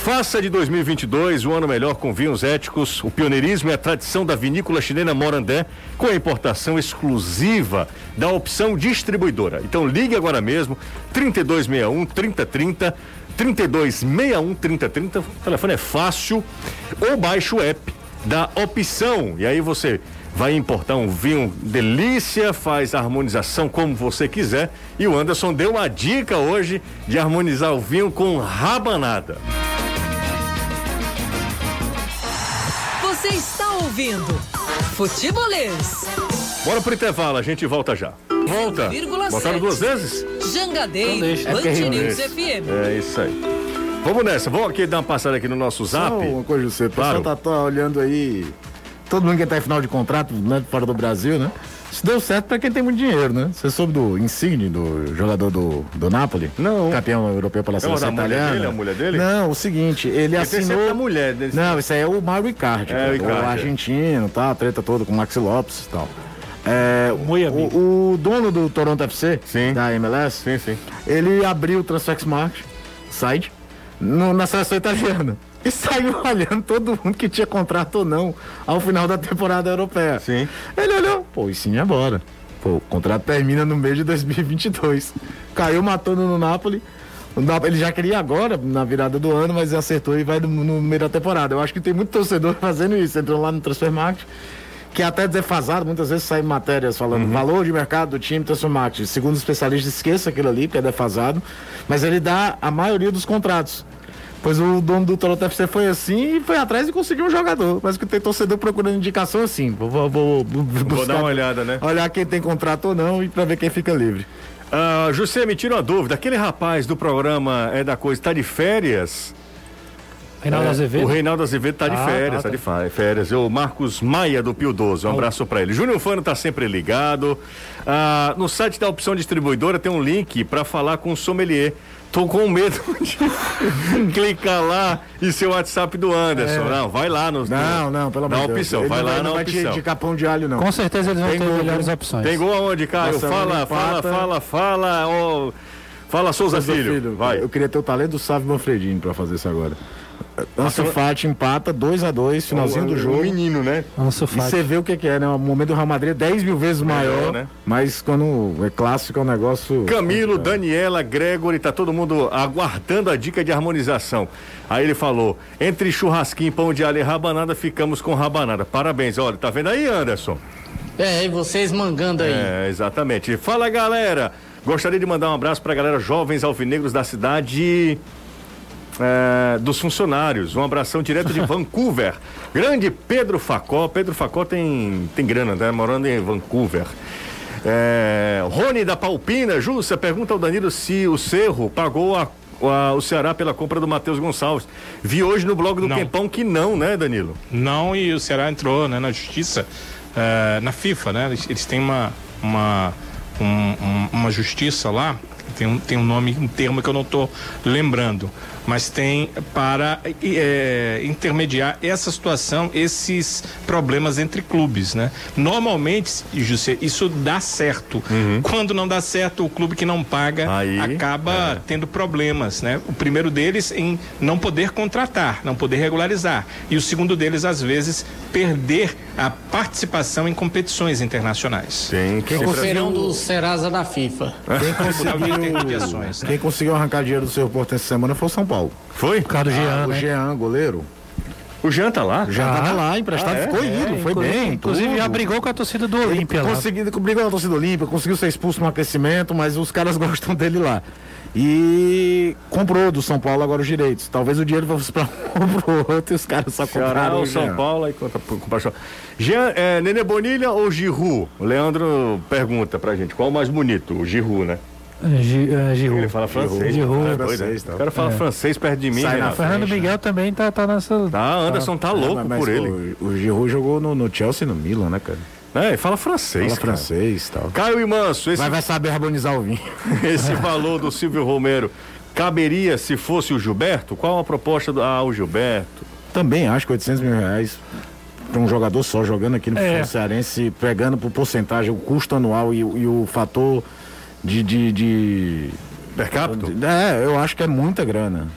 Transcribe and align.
Faça 0.03 0.43
de 0.43 0.51
2022 0.51 1.45
um 1.45 1.53
ano 1.53 1.69
melhor 1.69 1.95
com 1.95 2.13
vinhos 2.13 2.43
éticos, 2.43 3.05
o 3.05 3.11
pioneirismo 3.11 3.71
e 3.71 3.73
a 3.73 3.79
tradição 3.79 4.27
da 4.27 4.35
vinícola 4.35 4.81
chilena 4.81 5.15
Morandé 5.15 5.65
com 5.97 6.07
a 6.07 6.15
importação 6.15 6.77
exclusiva 6.77 7.87
da 8.19 8.27
opção 8.27 8.77
distribuidora. 8.77 9.61
Então 9.63 9.87
ligue 9.87 10.17
agora 10.17 10.41
mesmo 10.41 10.77
3261 11.13 12.05
3030 12.05 12.97
3261 13.37 14.55
3030. 14.57 15.21
O 15.21 15.25
telefone 15.45 15.75
é 15.75 15.77
fácil 15.77 16.43
ou 17.01 17.17
baixe 17.17 17.55
o 17.55 17.63
app 17.63 17.95
da 18.25 18.51
opção. 18.57 19.37
E 19.39 19.47
aí 19.47 19.61
você 19.61 20.01
vai 20.35 20.53
importar 20.53 20.97
um 20.97 21.07
vinho 21.07 21.53
delícia, 21.63 22.53
faz 22.53 22.93
a 22.93 22.99
harmonização 22.99 23.69
como 23.69 23.95
você 23.95 24.27
quiser. 24.27 24.73
E 24.99 25.07
o 25.07 25.17
Anderson 25.17 25.55
deu 25.55 25.71
uma 25.71 25.89
dica 25.89 26.39
hoje 26.39 26.83
de 27.07 27.21
harmonizar 27.21 27.73
o 27.73 27.81
vinho 27.81 28.11
com 28.11 28.37
rabanada. 28.39 29.39
Ouvindo 33.93 34.25
Futebolês. 34.97 36.07
Bora 36.65 36.81
pro 36.81 36.95
intervalo, 36.95 37.37
a 37.37 37.43
gente 37.43 37.67
volta 37.67 37.95
já. 37.95 38.15
Volta. 38.49 38.91
Botaram 39.31 39.59
duas 39.59 39.79
vezes? 39.79 40.25
Jangadeiro, 40.51 41.21
deixa. 41.21 41.51
É 41.51 41.53
Band 41.53 41.91
News. 41.91 42.17
FM. 42.19 42.71
É 42.87 42.99
isso 42.99 43.21
aí. 43.21 43.43
Vamos 44.03 44.25
nessa, 44.25 44.49
vamos 44.49 44.71
aqui 44.71 44.87
dar 44.87 44.97
uma 44.99 45.03
passada 45.03 45.37
aqui 45.37 45.47
no 45.47 45.57
nosso 45.57 45.85
zap. 45.85 46.09
Só 46.09 46.19
uma 46.21 46.43
coisa, 46.43 46.71
você, 46.71 46.87
o 46.87 46.91
pessoal 46.91 47.21
Claro. 47.23 47.23
tá, 47.23 47.37
tá 47.37 47.63
olhando 47.65 48.01
aí. 48.01 48.47
Todo 49.11 49.27
mundo 49.27 49.37
que 49.37 49.45
tá 49.45 49.59
em 49.59 49.61
final 49.61 49.83
de 49.83 49.89
contrato, 49.89 50.33
né, 50.33 50.65
fora 50.71 50.87
do 50.87 50.95
Brasil, 50.95 51.39
né? 51.39 51.51
Isso 51.93 52.07
deu 52.07 52.19
certo 52.21 52.47
pra 52.47 52.59
quem 52.59 52.73
tem 52.73 52.83
muito 52.83 52.97
dinheiro, 52.97 53.35
né? 53.35 53.51
Você 53.53 53.71
soube 53.71 53.93
do 53.93 54.17
Insigne, 54.17 54.71
do 54.71 55.15
jogador 55.15 55.51
do, 55.51 55.85
do 55.95 56.09
Napoli? 56.09 56.51
Não. 56.59 56.91
Campeão 56.91 57.29
europeu 57.29 57.63
pela 57.63 57.77
É 57.77 57.81
seleção 57.81 58.11
mulher 58.11 58.25
italiana. 58.29 58.53
dele, 58.55 58.67
a 58.67 58.73
mulher 58.73 58.95
dele? 58.95 59.19
Não, 59.19 59.51
o 59.51 59.55
seguinte, 59.55 60.09
ele 60.09 60.37
Porque 60.39 60.57
assinou... 60.57 60.89
a 60.89 60.95
mulher 60.95 61.35
desse- 61.35 61.55
Não, 61.55 61.79
esse 61.79 61.93
aí 61.93 62.01
é 62.01 62.07
o 62.07 62.21
Mauro 62.23 62.49
Icardi, 62.49 62.95
É, 62.95 63.19
o 63.21 63.25
o 63.27 63.31
é. 63.31 63.45
argentino, 63.45 64.29
tá? 64.31 64.51
A 64.51 64.55
treta 64.55 64.83
toda 64.83 65.05
com 65.05 65.13
o 65.13 65.15
Maxi 65.15 65.39
Lopes 65.39 65.85
e 65.85 65.89
tal. 65.91 66.09
É, 66.65 67.13
o, 67.13 68.13
o 68.13 68.17
dono 68.17 68.51
do 68.51 68.71
Toronto 68.71 69.03
FC, 69.03 69.39
Sim. 69.45 69.75
da 69.75 69.93
MLS, 69.93 70.43
Sim, 70.45 70.59
sim. 70.59 70.79
ele 71.07 71.45
abriu 71.45 71.81
o 71.81 71.85
Transfermarkt 71.85 72.65
site 73.11 73.53
no- 74.01 74.33
na 74.33 74.47
seleção 74.47 74.79
italiana. 74.79 75.37
E 75.65 75.71
saiu 75.71 76.21
olhando 76.25 76.63
todo 76.63 76.99
mundo 77.03 77.17
que 77.17 77.29
tinha 77.29 77.47
contrato 77.47 77.97
ou 77.97 78.05
não 78.05 78.35
ao 78.67 78.81
final 78.81 79.07
da 79.07 79.17
temporada 79.17 79.71
europeia. 79.71 80.19
Sim. 80.19 80.49
Ele 80.77 80.95
olhou, 80.95 81.27
pô, 81.33 81.49
e 81.49 81.55
sim, 81.55 81.79
agora. 81.79 82.21
Pô, 82.63 82.77
o 82.77 82.81
contrato 82.81 83.23
termina 83.23 83.65
no 83.65 83.77
mês 83.77 83.97
de 83.97 84.05
2022. 84.05 85.13
Caiu 85.55 85.83
matando 85.83 86.23
no 86.23 86.39
Napoli. 86.39 86.83
Ele 87.65 87.79
já 87.79 87.91
queria 87.91 88.19
agora, 88.19 88.59
na 88.63 88.85
virada 88.85 89.19
do 89.19 89.33
ano, 89.33 89.55
mas 89.55 89.73
acertou 89.73 90.19
e 90.19 90.23
vai 90.23 90.39
no, 90.39 90.49
no 90.49 90.83
meio 90.83 91.01
da 91.01 91.09
temporada. 91.09 91.55
Eu 91.55 91.61
acho 91.61 91.73
que 91.73 91.81
tem 91.81 91.93
muito 91.93 92.11
torcedor 92.11 92.55
fazendo 92.61 92.97
isso. 92.97 93.19
Entrou 93.19 93.41
lá 93.41 93.51
no 93.51 93.61
Transfermarkt, 93.61 94.27
que 94.93 95.03
é 95.03 95.07
até 95.07 95.27
defasado, 95.27 95.87
muitas 95.87 96.11
vezes 96.11 96.25
saem 96.25 96.43
matérias 96.43 96.99
falando 96.99 97.27
valor 97.33 97.65
de 97.65 97.73
mercado 97.73 98.11
do 98.11 98.19
time 98.19 98.45
Transfermarkt. 98.45 99.07
Segundo 99.07 99.33
os 99.33 99.39
especialistas, 99.39 99.95
esqueça 99.95 100.29
aquilo 100.29 100.51
ali, 100.51 100.69
que 100.69 100.77
é 100.77 100.83
defasado. 100.83 101.43
Mas 101.89 102.05
ele 102.05 102.21
dá 102.21 102.59
a 102.61 102.71
maioria 102.71 103.11
dos 103.11 103.25
contratos. 103.25 103.85
Pois 104.43 104.59
o 104.59 104.81
dono 104.81 105.07
do 105.07 105.17
Toronto 105.17 105.45
FC 105.45 105.67
foi 105.69 105.87
assim 105.87 106.37
e 106.37 106.41
foi 106.41 106.57
atrás 106.57 106.89
e 106.89 106.93
conseguiu 106.93 107.27
um 107.27 107.31
jogador. 107.31 107.79
Mas 107.83 107.97
que 107.97 108.05
tem 108.05 108.21
torcedor 108.21 108.59
procurando 108.59 108.97
indicação 108.97 109.43
assim. 109.43 109.71
Vou, 109.71 109.89
vou, 109.89 110.11
vou, 110.11 110.45
Vou 110.45 110.63
buscar- 110.65 111.07
dar 111.07 111.17
uma 111.17 111.25
olhada, 111.29 111.65
né? 111.65 111.79
Olhar 111.81 112.09
quem 112.11 112.27
tem 112.27 112.41
contrato 112.41 112.87
ou 112.87 112.95
não 112.95 113.23
e 113.23 113.29
pra 113.29 113.45
ver 113.45 113.57
quem 113.57 113.71
fica 113.71 113.93
livre. 113.93 114.27
Ah, 114.73 115.11
José, 115.13 115.47
me 115.47 115.55
tira 115.55 115.77
uma 115.77 115.83
dúvida. 115.83 116.15
Aquele 116.17 116.35
rapaz 116.37 116.87
do 116.87 116.97
programa 116.97 117.71
É 117.73 117.85
da 117.85 117.97
Coisa 117.97 118.21
está 118.21 118.33
de 118.33 118.43
férias? 118.43 119.33
Reinaldo 120.43 120.67
É, 120.67 120.71
Azevedo. 120.71 121.05
O 121.05 121.07
Reinaldo 121.07 121.43
Azevedo 121.45 121.77
tá 121.77 121.87
de 121.87 121.95
Ah, 121.95 122.05
férias, 122.05 122.43
tá, 122.43 122.49
tá, 122.49 122.49
de 122.49 122.57
tá. 122.57 122.63
fa- 122.63 122.91
férias. 122.91 123.31
O 123.31 123.49
Marcos 123.49 124.01
Maia 124.01 124.43
do 124.43 124.53
Pio 124.53 124.73
12, 124.73 125.07
um 125.07 125.11
abraço 125.11 125.47
pra 125.47 125.63
ele. 125.63 125.73
Júnior 125.73 126.01
Fano 126.01 126.21
tá 126.21 126.35
sempre 126.35 126.67
ligado. 126.67 127.39
Ah, 127.87 128.35
no 128.37 128.49
site 128.49 128.81
da 128.81 128.89
opção 128.89 129.15
distribuidora 129.15 129.79
tem 129.79 129.93
um 129.93 130.03
link 130.03 130.43
pra 130.43 130.65
falar 130.65 130.97
com 130.97 131.13
o 131.13 131.17
sommelier. 131.17 131.75
Tô 132.13 132.27
com 132.27 132.47
medo 132.47 132.79
de 133.01 134.13
clicar 134.13 134.63
lá 134.63 135.01
e 135.21 135.33
ser 135.33 135.47
o 135.47 135.51
WhatsApp 135.53 135.97
do 135.97 136.13
Anderson. 136.15 136.65
Não, 136.65 136.89
vai 136.91 137.09
lá 137.09 137.33
no. 137.33 137.47
Não, 137.47 137.91
não, 137.91 138.11
pelo 138.11 138.27
amor 138.27 138.37
Na 138.37 138.41
de 138.43 138.53
Deus. 138.53 138.61
opção, 138.61 138.81
Ele 138.81 138.89
vai 138.91 138.99
não 138.99 139.07
lá 139.09 139.17
não 139.17 139.23
na 139.25 139.31
vai 139.37 139.45
te 139.47 139.57
opção. 139.57 139.73
de 139.73 139.83
capão 139.83 140.15
de 140.15 140.27
alho, 140.27 140.47
não. 140.49 140.59
Com 140.59 140.71
certeza 140.71 141.11
eles 141.11 141.23
vão 141.23 141.31
Tem 141.31 141.39
ter 141.41 141.47
gol, 141.47 141.57
melhores 141.57 141.87
viu? 141.87 141.95
opções. 141.95 142.23
Tem 142.27 142.37
gol 142.39 142.53
aonde, 142.53 142.87
Caio? 142.87 143.19
Fala, 143.19 143.67
fala, 143.67 144.03
fala, 144.03 144.41
fala, 144.41 145.09
ó. 145.09 145.53
Fala, 146.11 146.33
Souza 146.35 146.61
Souza 146.61 146.75
Filho. 146.75 147.17
Vai. 147.17 147.41
Eu 147.41 147.49
queria 147.49 147.69
ter 147.71 147.79
o 147.79 147.83
talento 147.83 148.11
do 148.11 148.19
Sávio 148.19 148.47
Manfredini 148.47 149.01
pra 149.01 149.15
fazer 149.15 149.37
isso 149.37 149.49
agora. 149.49 149.73
Ansu 150.59 150.85
Fati 150.87 151.27
empata 151.27 151.73
2 151.73 152.05
a 152.05 152.11
2 152.11 152.47
finalzinho 152.47 152.87
do 152.87 152.97
jogo. 152.97 153.19
O 153.19 153.23
menino, 153.23 153.63
né? 153.63 153.85
Ansu 153.99 154.25
E 154.25 154.27
Fati. 154.29 154.51
você 154.51 154.63
vê 154.63 154.77
o 154.77 154.83
que, 154.83 154.97
que 154.97 155.07
é, 155.07 155.19
né? 155.19 155.29
O 155.29 155.39
momento 155.39 155.69
do 155.69 155.75
Real 155.75 155.87
Madrid 155.87 156.11
é 156.11 156.15
10 156.15 156.43
mil 156.45 156.57
vezes 156.57 156.81
maior, 156.83 157.33
né? 157.33 157.47
mas 157.67 158.01
quando 158.01 158.55
é 158.65 158.71
clássico 158.71 159.19
é 159.19 159.23
um 159.23 159.25
negócio. 159.27 159.85
Camilo, 159.85 160.39
Daniela, 160.39 161.03
Gregory, 161.03 161.59
tá 161.59 161.71
todo 161.73 161.93
mundo 161.93 162.29
aguardando 162.33 163.11
a 163.11 163.17
dica 163.17 163.45
de 163.45 163.53
harmonização. 163.53 164.27
Aí 164.69 164.85
ele 164.85 164.95
falou: 164.95 165.39
entre 165.61 165.93
churrasquinho, 165.93 166.53
pão 166.53 166.73
de 166.73 166.83
alho 166.85 166.99
e 166.99 167.03
rabanada, 167.03 167.55
ficamos 167.55 168.01
com 168.01 168.15
rabanada. 168.15 168.65
Parabéns, 168.65 169.19
olha, 169.19 169.37
tá 169.37 169.51
vendo 169.51 169.69
aí, 169.69 169.87
Anderson? 169.87 170.39
É, 170.99 171.25
e 171.25 171.29
vocês 171.29 171.73
mangando 171.73 172.23
aí. 172.23 172.33
É, 172.33 172.67
exatamente. 172.69 173.37
Fala, 173.37 173.69
galera! 173.69 174.33
Gostaria 174.65 174.99
de 175.01 175.07
mandar 175.07 175.31
um 175.31 175.35
abraço 175.35 175.61
pra 175.61 175.75
galera 175.75 175.99
jovens 175.99 176.45
alvinegros 176.45 176.93
da 176.93 177.03
cidade. 177.03 177.99
É, 179.01 179.59
dos 179.59 179.79
funcionários, 179.79 180.55
um 180.57 180.63
abração 180.63 181.03
direto 181.03 181.33
de 181.33 181.41
Vancouver. 181.47 182.15
Grande 182.55 182.91
Pedro 182.91 183.39
Facó. 183.39 183.89
Pedro 183.89 184.15
Facó 184.15 184.45
tem, 184.45 185.09
tem 185.17 185.25
grana, 185.27 185.55
né? 185.55 185.71
Morando 185.71 186.07
em 186.07 186.21
Vancouver. 186.21 186.87
É, 187.65 188.43
Rony 188.51 188.85
da 188.85 188.97
Palpina, 188.97 189.61
Júcia, 189.61 189.97
pergunta 189.97 190.33
ao 190.33 190.39
Danilo 190.39 190.71
se 190.71 191.07
o 191.07 191.17
Cerro 191.17 191.71
pagou 191.71 192.17
a- 192.17 192.27
a- 192.63 192.93
o 192.95 193.01
Ceará 193.01 193.33
pela 193.35 193.55
compra 193.55 193.79
do 193.81 193.87
Matheus 193.87 194.19
Gonçalves. 194.19 194.67
Vi 195.03 195.23
hoje 195.23 195.47
no 195.47 195.55
blog 195.55 195.81
do 195.81 195.89
Não. 195.89 195.97
Tempão 195.97 196.29
que 196.29 196.43
não, 196.43 196.77
né, 196.77 196.97
Danilo? 196.97 197.37
Não, 197.51 197.95
e 197.95 198.13
o 198.13 198.19
Ceará 198.21 198.51
entrou 198.51 198.89
né, 198.89 198.99
na 198.99 199.13
justiça, 199.13 199.67
eh, 200.17 200.59
na 200.61 200.73
FIFA, 200.73 201.13
né? 201.13 201.27
Eles, 201.27 201.49
eles 201.49 201.65
têm 201.65 201.79
uma, 201.79 202.13
uma, 202.43 202.93
um- 203.41 203.45
um- 203.45 204.09
uma 204.13 204.31
justiça 204.33 204.91
lá, 204.91 205.17
tem 205.57 205.67
um, 205.67 205.79
tem 205.79 205.97
um 205.99 206.05
nome, 206.05 206.37
um 206.41 206.49
termo 206.49 206.83
que 206.83 206.89
eu 206.89 206.95
não 206.95 207.03
estou 207.03 207.31
lembrando, 207.65 208.29
mas 208.67 208.89
tem 208.89 209.31
para 209.55 210.01
eh, 210.23 211.01
intermediar 211.05 211.79
essa 211.83 212.11
situação, 212.11 212.71
esses 212.75 213.43
problemas 213.67 214.19
entre 214.19 214.43
clubes, 214.43 214.95
né? 214.95 215.11
Normalmente, 215.37 216.13
José, 216.35 216.77
isso 216.81 217.09
dá 217.09 217.41
certo. 217.41 218.03
Quando 218.43 218.75
não 218.75 218.87
dá 218.87 219.01
certo, 219.01 219.45
o 219.45 219.49
clube 219.49 219.77
que 219.77 219.85
não 219.85 220.03
paga 220.03 220.43
Uhum. 220.47 220.53
Aí, 220.53 220.81
acaba 220.81 221.53
é. 221.53 221.59
tendo 221.67 221.87
problemas, 221.87 222.63
né? 222.63 222.81
O 222.89 222.93
primeiro 222.93 223.31
deles 223.31 223.73
em 223.73 223.99
não 224.21 224.39
poder 224.39 224.71
contratar, 224.71 225.41
não 225.45 225.55
poder 225.55 225.77
regularizar. 225.77 226.47
E 226.71 226.77
o 226.77 226.81
segundo 226.81 227.17
deles, 227.17 227.45
às 227.45 227.63
vezes, 227.63 228.05
perder 228.33 228.97
a 229.17 229.31
participação 229.31 230.27
em 230.27 230.35
competições 230.35 231.01
internacionais. 231.01 231.89
Tem 231.91 232.21
que 232.21 232.35
O 232.35 232.53
feirão 232.53 232.93
do 232.93 233.13
Serasa 233.13 233.71
da 233.71 233.85
FIFA. 233.85 234.35
Quem 234.61 234.75
conseguiu, 234.75 235.99
né? 235.99 236.11
quem 236.27 236.39
conseguiu 236.39 236.75
arrancar 236.75 237.03
dinheiro 237.03 237.27
do 237.27 237.31
seu 237.31 237.49
porto 237.49 237.75
essa 237.75 237.85
semana 237.85 238.15
foi 238.15 238.27
o 238.27 238.31
São 238.31 238.47
Paulo. 238.47 238.52
Foi? 238.95 239.21
Por 239.23 239.29
causa 239.29 239.51
do 239.51 239.57
Jean, 239.57 239.85
o 239.85 239.89
né? 239.89 240.01
Jean, 240.01 240.37
goleiro. 240.37 240.85
O 241.63 241.71
Jean 241.71 241.93
tá 241.93 242.03
lá? 242.03 242.27
Já 242.29 242.55
tava 242.55 242.73
lá, 242.73 242.99
emprestado, 242.99 243.35
Ah, 243.37 243.39
é? 243.39 243.43
ficou 243.47 243.65
indo, 243.65 244.03
foi 244.03 244.11
inclusive, 244.13 244.35
bem. 244.41 244.53
Inclusive, 244.55 244.89
tudo. 244.89 244.99
já 244.99 245.09
brigou 245.09 245.41
com 245.41 245.49
a 245.49 245.55
torcida 245.55 245.87
do 245.87 245.97
Olímpia 245.97 246.43
lá. 246.43 246.51
conseguiu, 246.51 246.85
brigou 247.01 247.23
na 247.23 247.31
torcida 247.31 247.55
olímpica, 247.55 247.87
conseguiu 247.89 248.17
ser 248.17 248.27
expulso 248.27 248.61
no 248.61 248.67
aquecimento, 248.67 249.33
mas 249.33 249.57
os 249.57 249.71
caras 249.71 249.97
gostam 249.99 250.35
dele 250.35 250.59
lá. 250.59 250.83
E 251.35 252.37
comprou 252.51 252.93
do 252.93 253.01
São 253.01 253.19
Paulo 253.19 253.43
agora 253.43 253.63
os 253.63 253.67
direitos. 253.67 254.07
Talvez 254.09 254.39
o 254.39 254.45
dinheiro 254.45 254.67
fosse 254.67 254.93
pra 254.93 255.05
um 255.41 255.61
pro 255.61 255.95
outro 255.95 256.13
e 256.13 256.17
os 256.17 256.27
caras 256.27 256.53
só 256.53 256.67
compraram 256.67 257.23
o 257.23 257.27
São 257.27 257.45
Jean. 257.45 257.57
Paulo 257.57 257.85
aí 257.85 257.93
conta 257.93 258.19
com. 258.19 258.39
Jean, 259.19 259.53
é, 259.55 259.81
Nenê 259.81 260.03
Bonilha 260.05 260.51
ou 260.51 260.71
Giru? 260.71 261.29
O 261.39 261.45
Leandro 261.45 262.21
pergunta 262.29 262.79
pra 262.79 262.95
gente, 262.97 263.15
qual 263.15 263.29
o 263.29 263.33
mais 263.33 263.49
bonito? 263.49 263.95
O 263.95 264.05
Giru, 264.05 264.45
né? 264.45 264.59
É, 265.03 265.23
Gi- 265.23 265.51
é, 265.53 265.75
Giroud. 265.75 266.01
Ele 266.03 266.09
fala 266.09 266.29
francês. 266.29 266.75
Giroud. 266.75 267.09
Ah, 267.09 267.13
é 267.13 267.17
doido, 267.17 267.31
né? 267.31 267.37
Francês, 267.37 267.63
tá. 267.63 267.75
O 267.75 267.79
cara 267.79 267.91
fala 267.91 268.11
francês 268.13 268.59
perto 268.59 268.79
de 268.81 268.91
mim, 268.91 269.03
Sai 269.03 269.21
né? 269.21 269.33
Fernando 269.37 269.69
Miguel 269.69 269.99
também 269.99 270.33
tá, 270.33 270.51
tá 270.53 270.67
nessa. 270.67 271.09
Tá, 271.11 271.35
Anderson 271.39 271.77
tá 271.77 271.93
louco 271.93 272.19
Ah, 272.21 272.25
mas 272.29 272.39
por 272.39 272.49
o- 272.49 272.53
ele. 272.53 272.97
O, 273.01 273.17
Giroud 273.17 273.51
jogou 273.51 273.81
no, 273.81 273.95
no 273.95 274.15
Chelsea 274.15 274.45
e 274.47 274.49
no 274.49 274.55
Milan, 274.55 274.91
né, 274.91 275.01
cara? 275.01 275.19
É, 275.55 275.69
ele 275.69 275.77
fala 275.77 275.97
francês, 275.99 276.47
Fala 276.47 276.57
cara. 276.61 276.77
francês 276.79 277.29
e 277.29 277.33
tal. 277.33 277.51
Caio 277.53 277.79
e 277.81 277.85
Manso, 277.85 278.31
esse, 278.31 278.41
Mas 278.41 278.51
vai 278.51 278.63
saber 278.63 278.89
harmonizar 278.91 279.37
o 279.39 279.43
vinho. 279.43 279.61
esse 280.03 280.35
valor 280.37 280.81
do 280.81 280.91
Silvio 280.91 281.25
Romero 281.25 281.71
caberia 282.15 282.79
se 282.79 282.97
fosse 282.97 283.35
o 283.35 283.39
Gilberto? 283.39 283.95
Qual 283.97 284.19
a 284.19 284.25
proposta 284.25 284.73
do... 284.73 284.83
Ah, 284.83 285.03
o 285.03 285.13
Gilberto. 285.13 285.83
Também 286.13 286.47
acho 286.49 286.67
que 286.67 286.73
800 286.73 287.01
mil 287.03 287.13
reais 287.15 287.59
para 288.31 288.41
um 288.41 288.49
jogador 288.49 288.83
só 288.83 289.05
jogando 289.05 289.35
aqui 289.35 289.51
no 289.51 289.59
É. 289.59 289.85
cearense, 289.85 290.51
pegando 290.59 290.97
por 290.97 291.11
porcentagem 291.11 291.71
o 291.71 291.75
custo 291.77 292.15
anual 292.17 292.55
e, 292.55 292.65
o- 292.65 292.79
e 292.79 292.87
o 292.87 293.07
fator 293.11 293.63
de, 294.23 294.43
de, 294.43 294.73
de- 294.73 295.51
Per 295.97 296.09
capita? 296.11 296.47
É, 296.67 297.05
eu 297.05 297.19
acho 297.19 297.37
que 297.37 297.43
é 297.43 297.47
muita 297.47 297.85
grana. 297.85 298.29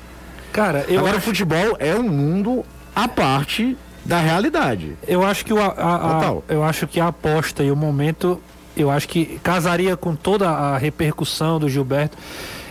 Cara, 0.51 0.85
eu 0.87 0.99
Agora, 0.99 1.15
o 1.15 1.17
acho, 1.17 1.25
futebol 1.27 1.75
é 1.79 1.95
um 1.95 2.03
mundo 2.03 2.65
à 2.95 3.07
parte 3.07 3.77
da 4.03 4.19
realidade. 4.19 4.95
eu 5.07 5.25
acho 5.25 5.45
que 5.45 5.53
o, 5.53 5.59
a- 5.61 5.67
a- 5.77 6.29
a- 6.29 6.37
eu 6.49 6.63
acho 6.63 6.85
que 6.87 6.99
a 6.99 7.07
aposta 7.07 7.63
e 7.63 7.71
o 7.71 7.75
momento, 7.75 8.41
eu 8.75 8.89
acho 8.91 9.07
que 9.07 9.39
casaria 9.43 9.95
com 9.97 10.15
toda 10.15 10.49
a 10.49 10.77
repercussão 10.77 11.59
do 11.59 11.67
Gilberto. 11.69 12.17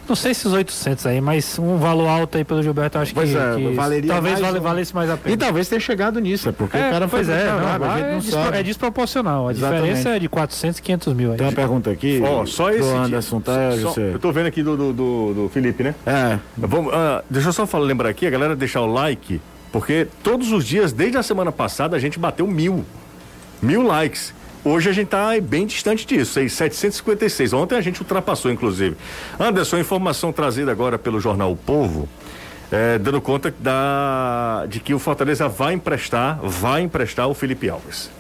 Não 0.09 0.15
sei 0.15 0.35
se 0.35 0.47
os 0.47 0.53
800 0.53 1.07
aí, 1.07 1.21
mas 1.21 1.59
um 1.59 1.79
valor 1.79 2.07
alto 2.09 2.37
aí 2.37 2.45
pelo 2.45 2.63
Gilberto, 2.63 2.99
eu 2.99 3.03
acho 3.03 3.15
Pois 3.15 3.31
que, 3.31 3.37
é, 3.37 3.55
que 3.57 3.69
valeria 3.75 4.13
talvez 4.13 4.35
mais 4.35 4.45
vale, 4.47 4.59
um- 4.59 4.63
valesse 4.63 4.95
mais 4.95 5.11
a 5.11 5.17
pena. 5.17 5.35
E 5.35 5.39
talvez 5.39 5.69
tenha 5.69 5.81
chegado 5.81 6.21
nisso, 6.21 6.49
é 6.49 6.53
porque 6.53 6.77
É, 6.77 6.89
o 6.89 6.91
cara 6.91 7.09
pois 7.09 7.27
foi 7.27 7.35
é, 7.35 7.47
não, 7.47 7.95
é, 7.97 8.13
não 8.13 8.19
despro- 8.19 8.43
sabe. 8.45 8.59
é 8.59 8.63
desproporcional. 8.63 9.49
A 9.49 9.53
Exatamente. 9.53 9.83
diferença 9.83 10.09
é 10.11 10.19
de 10.19 10.29
400, 10.29 10.81
500 10.81 11.15
mil 11.15 11.31
aí. 11.33 11.39
Tem 11.39 11.47
uma 11.47 11.53
pergunta 11.55 11.91
aqui. 11.91 12.21
Ó, 12.23 12.45
só 12.45 12.71
esse. 12.71 12.81
do 12.81 12.95
Anderson, 12.97 13.41
tá, 13.41 13.71
só- 13.73 13.77
José? 13.79 14.11
Eu 14.13 14.19
tô 14.19 14.31
vendo 14.31 14.47
aqui 14.47 14.63
do, 14.63 14.77
do, 14.77 14.93
do- 14.93 15.35
do 15.35 15.49
Felipe, 15.49 15.83
né? 15.83 15.95
É, 16.05 16.39
Vamos, 16.59 16.93
ah, 16.93 17.25
deixa 17.31 17.49
eu 17.49 17.53
só 17.55 17.67
falar, 17.67 17.85
lembrar 17.87 18.11
aqui, 18.11 18.27
a 18.27 18.31
galera 18.31 18.55
deixar 18.55 18.83
o 18.83 18.87
like, 18.93 19.41
porque 19.73 20.07
todos 20.23 20.53
os 20.53 20.67
dias, 20.67 20.93
desde 20.93 21.17
a 21.17 21.23
semana 21.23 21.51
passada, 21.51 21.97
a 21.97 21.99
gente 21.99 22.19
bateu 22.19 22.47
mil. 22.47 22.85
Mil 23.63 23.81
likes. 23.83 24.34
Hoje 24.65 24.89
a 24.89 24.93
gente 24.93 25.09
tá 25.09 25.29
bem 25.43 25.67
distante 25.67 26.07
disso, 26.07 26.33
seis- 26.33 26.53
756. 26.55 27.53
Ontem 27.53 27.77
a 27.77 27.81
gente 27.83 28.01
ultrapassou, 28.01 28.51
inclusive. 28.51 28.97
Anderson, 29.39 29.79
informação 29.79 30.33
trazida 30.33 30.73
agora 30.73 30.99
pelo 30.99 31.21
jornal 31.21 31.53
O 31.53 31.57
Povo, 31.57 32.09
eh, 32.73 32.99
dando 32.99 33.21
conta 33.21 33.55
da, 33.59 34.65
de 34.67 34.81
que 34.81 34.95
o 34.95 34.99
Fortaleza 34.99 35.49
vai 35.49 35.75
emprestar, 35.75 36.39
vai 36.43 36.81
emprestar 36.81 37.29
o 37.29 37.35
Felipe 37.35 37.69
Alves. 37.69 38.11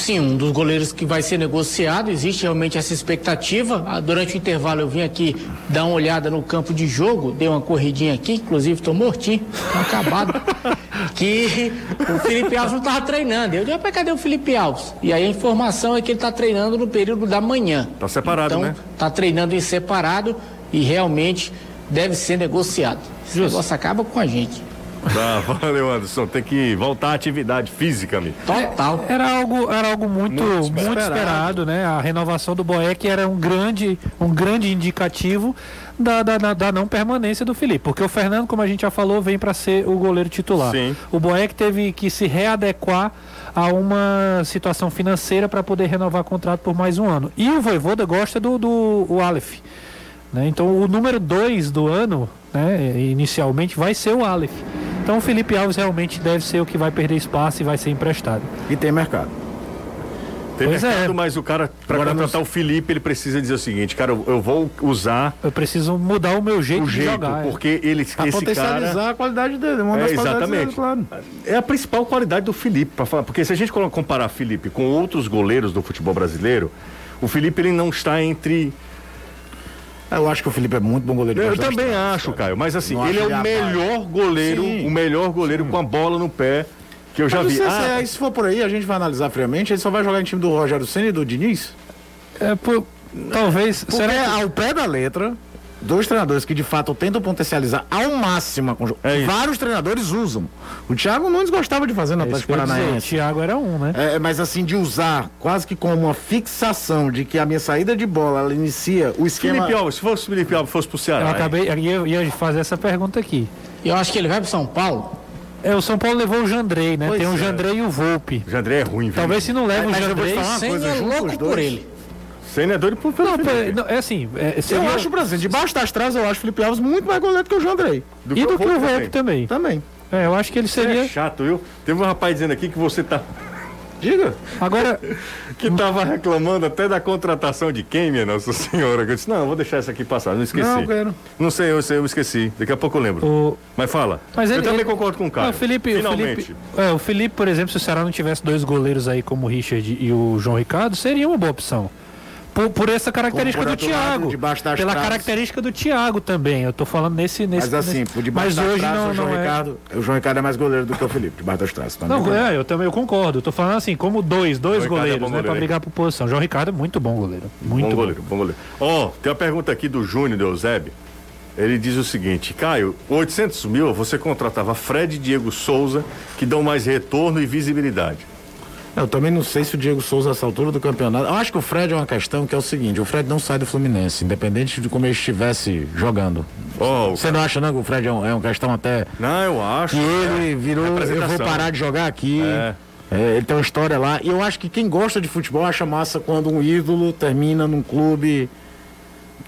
Sim, 0.00 0.18
um 0.18 0.36
dos 0.36 0.50
goleiros 0.50 0.92
que 0.92 1.04
vai 1.04 1.20
ser 1.20 1.38
negociado, 1.38 2.10
existe 2.10 2.44
realmente 2.44 2.78
essa 2.78 2.94
expectativa. 2.94 3.84
Ah, 3.86 4.00
Durante 4.00 4.34
o 4.34 4.38
intervalo 4.38 4.80
eu 4.80 4.88
vim 4.88 5.02
aqui 5.02 5.36
dar 5.68 5.84
uma 5.84 5.92
olhada 5.94 6.30
no 6.30 6.42
campo 6.42 6.72
de 6.72 6.86
jogo, 6.86 7.32
dei 7.32 7.46
uma 7.46 7.60
corridinha 7.60 8.14
aqui, 8.14 8.36
inclusive 8.36 8.80
tô 8.80 8.94
mortinho, 8.94 9.42
tô 9.72 9.78
acabado. 9.78 10.40
que 11.14 11.70
o 11.98 12.18
Felipe 12.20 12.56
Alves 12.56 12.72
não 12.72 12.78
estava 12.78 13.02
treinando. 13.02 13.54
Eu 13.56 13.60
disse, 13.60 13.72
"Rapaz, 13.72 13.94
cadê 13.94 14.10
o 14.10 14.16
Felipe 14.16 14.56
Alves? 14.56 14.94
E 15.02 15.12
aí 15.12 15.22
a 15.22 15.28
informação 15.28 15.94
é 15.94 16.00
que 16.00 16.12
ele 16.12 16.16
está 16.16 16.32
treinando 16.32 16.78
no 16.78 16.88
período 16.88 17.26
da 17.26 17.40
manhã. 17.40 17.86
Tá 17.98 18.08
separado, 18.08 18.54
então, 18.54 18.62
né? 18.62 18.74
Tá 18.96 19.10
treinando 19.10 19.54
em 19.54 19.60
separado 19.60 20.34
e 20.72 20.80
realmente 20.80 21.52
deve 21.90 22.14
ser 22.14 22.38
negociado. 22.38 23.00
Esse 23.28 23.38
negócio 23.38 23.74
acaba 23.74 24.02
com 24.02 24.18
a 24.18 24.26
gente. 24.26 24.69
Tá, 25.02 25.40
valeu, 25.60 25.90
Anderson. 25.90 26.26
Tem 26.26 26.42
que 26.42 26.74
voltar 26.76 27.10
à 27.10 27.14
atividade 27.14 27.70
física, 27.72 28.18
amigo. 28.18 28.34
Total. 28.46 29.04
Era 29.08 29.38
algo, 29.38 29.70
era 29.70 29.90
algo 29.90 30.08
muito, 30.08 30.42
Muito 30.42 30.72
muito, 30.72 30.78
esperado. 30.98 31.14
esperado. 31.16 31.66
né? 31.66 31.84
A 31.84 32.00
renovação 32.00 32.54
do 32.54 32.62
Boeck 32.62 33.08
era 33.08 33.28
um 33.28 33.36
grande, 33.36 33.98
um 34.20 34.28
grande 34.28 34.70
indicativo 34.72 35.54
da, 35.98 36.22
da, 36.22 36.38
da- 36.38 36.54
da 36.54 36.72
não 36.72 36.86
permanência 36.86 37.44
do 37.44 37.54
Felipe. 37.54 37.80
Porque 37.84 38.02
o 38.02 38.08
Fernando, 38.08 38.46
como 38.46 38.62
a 38.62 38.66
gente 38.66 38.82
já 38.82 38.90
falou, 38.90 39.20
vem 39.22 39.38
para 39.38 39.54
ser 39.54 39.88
o 39.88 39.96
goleiro 39.96 40.28
titular. 40.28 40.70
Sim. 40.70 40.94
O 41.10 41.18
Boeck 41.18 41.54
teve 41.54 41.92
que 41.92 42.10
se 42.10 42.26
readequar 42.26 43.12
a 43.54 43.66
uma 43.68 44.42
situação 44.44 44.90
financeira 44.90 45.48
para 45.48 45.62
poder 45.62 45.86
renovar 45.86 46.22
contrato 46.24 46.60
por 46.60 46.74
mais 46.76 46.98
um 46.98 47.08
ano. 47.08 47.32
E 47.36 47.50
o 47.50 47.60
Voivoda 47.60 48.04
gosta 48.04 48.38
do, 48.38 48.58
do 48.58 49.06
o 49.08 49.20
Aleph. 49.20 49.54
né? 50.32 50.46
Então 50.46 50.66
o 50.80 50.86
número 50.86 51.18
2 51.18 51.70
do 51.70 51.88
ano, 51.88 52.28
né, 52.54 52.94
inicialmente, 53.00 53.76
vai 53.76 53.92
ser 53.94 54.14
o 54.14 54.24
Aleph. 54.24 54.52
Então 55.10 55.18
o 55.18 55.20
Felipe 55.20 55.56
Alves 55.56 55.74
realmente 55.74 56.20
deve 56.20 56.44
ser 56.44 56.60
o 56.60 56.64
que 56.64 56.78
vai 56.78 56.92
perder 56.92 57.16
espaço 57.16 57.60
e 57.62 57.64
vai 57.64 57.76
ser 57.76 57.90
emprestado. 57.90 58.42
e 58.70 58.76
tem 58.76 58.92
mercado. 58.92 59.28
Tem 60.56 60.68
Pois 60.68 60.84
mercado, 60.84 61.10
é. 61.10 61.12
mas 61.12 61.36
o 61.36 61.42
cara, 61.42 61.68
pra 61.84 61.96
Agora 61.96 62.10
contratar 62.10 62.40
o 62.40 62.44
Felipe, 62.44 62.92
ele 62.92 63.00
precisa 63.00 63.40
dizer 63.40 63.54
o 63.54 63.58
seguinte, 63.58 63.96
cara, 63.96 64.12
eu, 64.12 64.22
eu 64.28 64.40
vou 64.40 64.70
usar 64.80 65.34
Eu 65.42 65.50
preciso 65.50 65.98
mudar 65.98 66.38
o 66.38 66.42
meu 66.42 66.62
jeito 66.62 66.84
o 66.84 66.86
de 66.86 66.92
jeito, 66.92 67.10
jogar. 67.10 67.40
é. 67.44 67.50
porque 67.50 67.80
ele, 67.82 68.04
Pra 68.04 68.28
esse 68.28 68.38
potencializar 68.38 68.94
cara... 68.94 69.10
a 69.10 69.14
qualidade 69.14 69.56
dele, 69.58 69.82
uma 69.82 69.96
É, 69.98 70.02
das 70.02 70.12
qualidades 70.12 70.26
exatamente. 70.42 70.60
dele, 70.60 70.72
claro. 70.76 71.06
É 71.44 71.56
a 71.56 71.62
principal 71.62 72.06
qualidade 72.06 72.46
do 72.46 72.52
Felipe, 72.52 72.92
para 72.94 73.04
falar, 73.04 73.24
porque 73.24 73.44
se 73.44 73.52
a 73.52 73.56
gente 73.56 73.72
comparar 73.72 74.28
Felipe 74.28 74.70
com 74.70 74.84
outros 74.84 75.26
goleiros 75.26 75.72
do 75.72 75.82
futebol 75.82 76.14
brasileiro, 76.14 76.70
o 77.20 77.26
Felipe 77.26 77.60
ele 77.62 77.72
não 77.72 77.88
está 77.88 78.22
entre. 78.22 78.72
Eu 80.10 80.28
acho 80.28 80.42
que 80.42 80.48
o 80.48 80.52
Felipe 80.52 80.76
é 80.76 80.80
muito 80.80 81.04
bom 81.04 81.14
goleiro. 81.14 81.40
Eu 81.40 81.56
também 81.56 81.94
acho, 81.94 82.32
cara. 82.32 82.36
Caio, 82.50 82.56
mas 82.56 82.74
assim, 82.74 82.94
Não 82.94 83.06
ele 83.06 83.20
é 83.20 83.26
o 83.26 83.42
melhor 83.42 84.00
goleiro, 84.06 84.62
Sim. 84.62 84.86
o 84.86 84.90
melhor 84.90 85.30
goleiro 85.30 85.64
com 85.64 85.76
a 85.76 85.82
bola 85.82 86.18
no 86.18 86.28
pé 86.28 86.66
que 87.14 87.22
eu 87.22 87.28
já 87.28 87.42
Mas 87.42 87.52
vi. 87.52 87.58
se, 87.58 87.62
Ah, 87.62 87.98
se, 88.00 88.06
se 88.08 88.18
for 88.18 88.30
por 88.32 88.46
aí, 88.46 88.62
a 88.62 88.68
gente 88.68 88.84
vai 88.86 88.96
analisar 88.96 89.30
friamente, 89.30 89.72
ele 89.72 89.80
só 89.80 89.90
vai 89.90 90.02
jogar 90.02 90.20
em 90.20 90.24
time 90.24 90.40
do 90.40 90.48
Rogério 90.50 90.86
Senna 90.86 91.06
e 91.08 91.12
do 91.12 91.24
Diniz? 91.24 91.74
É, 92.40 92.54
por- 92.56 92.84
talvez. 93.32 93.84
Porque 93.84 93.96
será 93.96 94.12
que- 94.12 94.42
ao 94.42 94.50
pé 94.50 94.72
da 94.74 94.84
letra, 94.86 95.34
dois 95.80 96.06
treinadores 96.06 96.44
que 96.44 96.54
de 96.54 96.62
fato 96.62 96.94
tentam 96.94 97.20
potencializar 97.20 97.86
ao 97.90 98.16
máximo 98.16 98.76
com 98.76 98.88
É. 99.02 99.24
Vários 99.24 99.58
treinadores 99.58 100.10
usam. 100.10 100.44
O 100.88 100.94
Thiago 100.94 101.30
Nunes 101.30 101.50
gostava 101.50 101.86
de 101.86 101.94
fazer 101.94 102.16
no 102.16 102.22
É 102.22 102.26
Atlético 102.26 102.52
dizer, 102.52 102.64
o 102.64 102.66
Paranaense. 102.68 103.08
Thiago 103.08 103.40
era 103.40 103.56
um, 103.56 103.78
né? 103.78 103.92
É, 103.96 104.18
mas 104.18 104.40
assim, 104.40 104.64
de 104.64 104.76
usar 104.76 105.30
quase 105.38 105.66
que 105.66 105.74
como 105.76 105.94
uma 105.94 106.14
fixação 106.14 107.10
de 107.10 107.24
que 107.24 107.38
a 107.38 107.46
minha 107.46 107.60
saída 107.60 107.96
de 107.96 108.06
bola 108.06 108.40
ela 108.40 108.54
inicia 108.54 109.14
o 109.18 109.26
esquema. 109.26 109.54
Felipe 109.54 109.74
Alves, 109.74 109.94
se 109.96 110.00
fosse 110.00 110.22
o 110.24 110.30
Felipe 110.30 110.54
Alves 110.54 110.72
fosse 110.72 110.88
pro 110.88 110.98
Ceará. 110.98 111.24
Eu 111.26 111.28
acabei, 111.28 111.68
eu 111.68 112.06
ia, 112.06 112.30
fazer 112.30 112.60
essa 112.60 112.76
pergunta 112.76 113.18
aqui. 113.18 113.48
Eu 113.84 113.96
acho 113.96 114.12
que 114.12 114.18
ele 114.18 114.28
vai 114.28 114.40
pro 114.40 114.48
São 114.48 114.66
Paulo. 114.66 115.18
É, 115.62 115.74
o 115.74 115.82
São 115.82 115.98
Paulo 115.98 116.16
levou 116.16 116.42
o 116.42 116.46
Jandrei, 116.48 116.96
né? 116.96 117.06
Pois 117.08 117.18
Tem 117.20 117.28
o 117.28 117.34
é. 117.34 117.36
Jandrei 117.36 117.74
e 117.74 117.82
o 117.82 117.90
Volpe. 117.90 118.42
O 118.46 118.50
Jandré 118.50 118.80
é 118.80 118.82
ruim, 118.82 119.06
viu? 119.06 119.14
Talvez 119.16 119.44
se 119.44 119.52
não 119.52 119.66
leva 119.66 119.88
o 119.88 119.90
Mas 119.90 120.00
eu 120.00 120.16
vou 120.16 120.24
te 120.24 120.30
Jandrei. 120.30 120.34
falar 120.36 120.48
uma 120.48 120.58
Sem 120.58 120.70
coisa, 120.70 120.86
é 120.88 121.00
louco 121.00 121.38
por 121.38 121.58
ele. 121.58 121.86
Senna 122.54 122.74
é 122.74 122.78
doido 122.78 122.96
por 122.96 123.12
Não, 123.18 123.38
Felipe. 123.38 123.72
não, 123.72 123.86
é 123.86 123.96
assim, 123.98 124.28
é, 124.36 124.54
Eu 124.56 124.62
seria- 124.62 124.90
acho, 124.90 125.08
por 125.10 125.18
exemplo, 125.18 125.38
debaixo 125.38 125.74
das 125.74 125.92
traves 125.92 126.16
eu 126.16 126.22
acho 126.24 126.32
o 126.32 126.40
Felipe 126.40 126.62
Alves 126.64 126.80
muito 126.80 127.06
mais 127.06 127.20
goleiro 127.20 127.44
que 127.48 127.54
o 127.54 127.60
João 127.60 127.74
Andrei. 127.74 128.02
Do 128.24 128.36
E 128.36 128.42
do 128.46 128.58
que 128.58 128.64
o 128.66 128.80
Volpe 128.80 129.08
também. 129.08 129.46
Também. 129.46 129.82
É, 130.12 130.26
eu 130.26 130.34
acho 130.34 130.52
que 130.52 130.58
ele 130.58 130.66
Você 130.68 130.80
é 130.80 130.84
seria. 130.86 131.08
chato, 131.08 131.44
viu? 131.44 131.60
Teve 131.84 132.00
um 132.00 132.04
rapaz 132.04 132.34
dizendo 132.34 132.52
aqui 132.52 132.68
que 132.68 132.78
você 132.78 133.02
tá. 133.04 133.22
Diga. 134.00 134.34
Agora, 134.58 134.98
Que 135.58 135.70
tava 135.70 136.02
reclamando 136.06 136.64
até 136.64 136.88
da 136.88 136.98
contratação 136.98 137.70
de 137.70 137.82
quem, 137.82 138.10
minha 138.10 138.24
Nossa 138.24 138.50
Senhora? 138.50 139.04
Que 139.04 139.12
Eu 139.12 139.16
disse, 139.16 139.28
não, 139.28 139.40
eu 139.40 139.46
vou 139.46 139.54
deixar 139.54 139.78
isso 139.78 139.90
aqui 139.90 140.04
passar, 140.06 140.34
não 140.34 140.42
esqueci. 140.42 140.66
Não, 140.66 140.86
quero. 140.86 141.14
Não 141.38 141.50
sei, 141.50 141.70
eu 141.70 141.82
sei, 141.82 141.98
eu 141.98 142.06
esqueci. 142.06 142.50
Daqui 142.58 142.72
a 142.72 142.78
pouco 142.78 142.96
eu 142.96 143.02
lembro. 143.02 143.26
o. 143.26 143.58
Mas 143.76 143.90
fala. 143.90 144.18
Mas 144.34 144.48
eu 144.50 144.56
ele- 144.56 144.62
também 144.64 144.80
ele- 144.80 144.88
concordo 144.90 145.18
com 145.18 145.26
o 145.26 145.30
cara. 145.30 145.48
Não, 145.48 145.54
o 145.54 145.56
Felipe, 145.56 145.92
o 145.92 145.96
Finalmente. 145.98 146.42
Felipe, 146.44 146.56
é, 146.78 146.90
o 146.92 146.98
Felipe, 146.98 147.34
por 147.36 147.46
exemplo, 147.46 147.70
se 147.70 147.76
o 147.76 147.80
Ceará 147.80 148.02
não 148.02 148.10
tivesse 148.10 148.42
dois 148.42 148.64
goleiros 148.64 149.06
aí 149.06 149.22
como 149.22 149.46
o 149.46 149.50
Richard 149.50 149.98
e 150.00 150.10
o 150.10 150.38
João 150.40 150.56
Ricardo, 150.56 150.96
seria 150.96 151.28
uma 151.28 151.36
boa 151.36 151.50
opção. 151.52 151.90
Por, 152.60 152.70
por 152.70 152.88
essa 152.88 153.10
característica 153.10 153.64
do 153.64 153.76
Thiago. 153.76 154.30
Pela 154.30 154.54
traves. 154.74 154.94
característica 154.94 155.62
do 155.62 155.72
Thiago 155.72 156.20
também. 156.20 156.62
Eu 156.62 156.72
tô 156.72 156.84
falando 156.84 157.14
nesse. 157.14 157.46
nesse 157.46 157.70
Mas 157.70 157.74
assim, 157.74 158.04
por 158.04 158.22
debaixo 158.22 158.48
mas 158.48 158.56
das 158.56 158.66
hoje 158.66 158.80
traves, 158.80 159.00
não, 159.00 159.10
o 159.10 159.14
João 159.14 159.28
não 159.28 159.34
é. 159.34 159.40
Ricardo. 159.40 159.78
O 159.94 160.02
João 160.02 160.14
Ricardo 160.16 160.38
é 160.38 160.42
mais 160.42 160.56
goleiro 160.56 160.86
do 160.86 160.94
que 160.94 161.04
o 161.04 161.08
Felipe, 161.08 161.36
debaixo 161.38 161.60
das 161.60 161.72
traves. 161.72 161.96
também. 161.96 162.20
Não, 162.20 162.34
é, 162.34 162.56
eu 162.56 162.64
também 162.64 162.84
eu 162.84 162.92
concordo. 162.92 163.38
Eu 163.38 163.42
tô 163.42 163.52
falando 163.52 163.76
assim, 163.76 163.96
como 163.96 164.20
dois, 164.20 164.58
dois 164.58 164.84
João 164.84 164.96
Ricardo 164.96 164.98
é 164.98 165.18
goleiros, 165.18 165.20
bom 165.20 165.26
né? 165.26 165.30
Pra 165.30 165.42
goleiro, 165.42 165.60
brigar 165.60 165.80
por 165.80 165.90
posição. 165.90 166.28
João 166.28 166.40
Ricardo 166.40 166.68
é 166.68 166.72
muito 166.72 167.00
bom 167.00 167.14
goleiro. 167.14 167.50
Muito 167.62 167.84
bom 167.84 167.90
bom. 167.90 167.96
goleiro, 167.96 168.22
bom 168.22 168.36
goleiro. 168.36 168.58
Ó, 168.78 169.08
tem 169.22 169.30
uma 169.30 169.36
pergunta 169.36 169.72
aqui 169.72 169.88
do 169.88 170.04
Júnior 170.04 170.36
de 170.36 170.44
Eusébio. 170.44 170.92
Ele 171.58 171.78
diz 171.78 171.96
o 171.96 172.04
seguinte, 172.04 172.54
Caio, 172.54 172.94
800 173.08 173.64
mil 173.66 173.92
você 173.92 174.16
contratava 174.16 174.74
Fred 174.74 175.16
e 175.16 175.18
Diego 175.18 175.50
Souza, 175.50 176.04
que 176.38 176.46
dão 176.46 176.62
mais 176.62 176.86
retorno 176.86 177.40
e 177.40 177.46
visibilidade. 177.46 178.29
Eu 178.96 179.06
também 179.06 179.30
não 179.30 179.42
sei 179.42 179.64
se 179.64 179.74
o 179.74 179.78
Diego 179.78 180.00
Souza, 180.00 180.30
nessa 180.30 180.44
altura 180.44 180.72
do 180.72 180.80
campeonato. 180.80 181.26
Eu 181.26 181.34
acho 181.34 181.52
que 181.52 181.58
o 181.58 181.62
Fred 181.62 181.92
é 181.92 181.96
uma 181.96 182.06
questão 182.06 182.46
que 182.46 182.54
é 182.54 182.58
o 182.58 182.62
seguinte: 182.62 183.00
o 183.00 183.04
Fred 183.04 183.28
não 183.28 183.38
sai 183.38 183.58
do 183.58 183.66
Fluminense, 183.66 184.24
independente 184.24 184.80
de 184.80 184.88
como 184.88 185.06
ele 185.06 185.12
estivesse 185.12 185.88
jogando. 185.94 186.44
Você 187.10 187.30
não 187.30 187.40
acha, 187.40 187.60
não, 187.60 187.72
que 187.72 187.78
o 187.78 187.84
Fred 187.84 188.06
é, 188.08 188.12
um, 188.12 188.26
é 188.26 188.34
uma 188.34 188.40
questão 188.40 188.72
até. 188.72 189.06
Não, 189.18 189.42
eu 189.42 189.62
acho. 189.62 189.96
que 189.96 190.02
ele 190.02 190.54
virou. 190.54 190.98
Eu 190.98 191.28
vou 191.28 191.38
parar 191.38 191.70
de 191.70 191.78
jogar 191.78 192.06
aqui. 192.06 192.42
É. 192.42 192.74
É, 193.10 193.36
ele 193.36 193.44
tem 193.44 193.56
uma 193.56 193.62
história 193.62 193.98
lá. 193.98 194.20
E 194.22 194.28
eu 194.28 194.40
acho 194.40 194.58
que 194.58 194.68
quem 194.68 194.88
gosta 194.88 195.20
de 195.20 195.26
futebol 195.26 195.64
acha 195.64 195.84
massa 195.84 196.20
quando 196.20 196.48
um 196.48 196.62
ídolo 196.62 197.12
termina 197.12 197.66
num 197.66 197.82
clube 197.82 198.48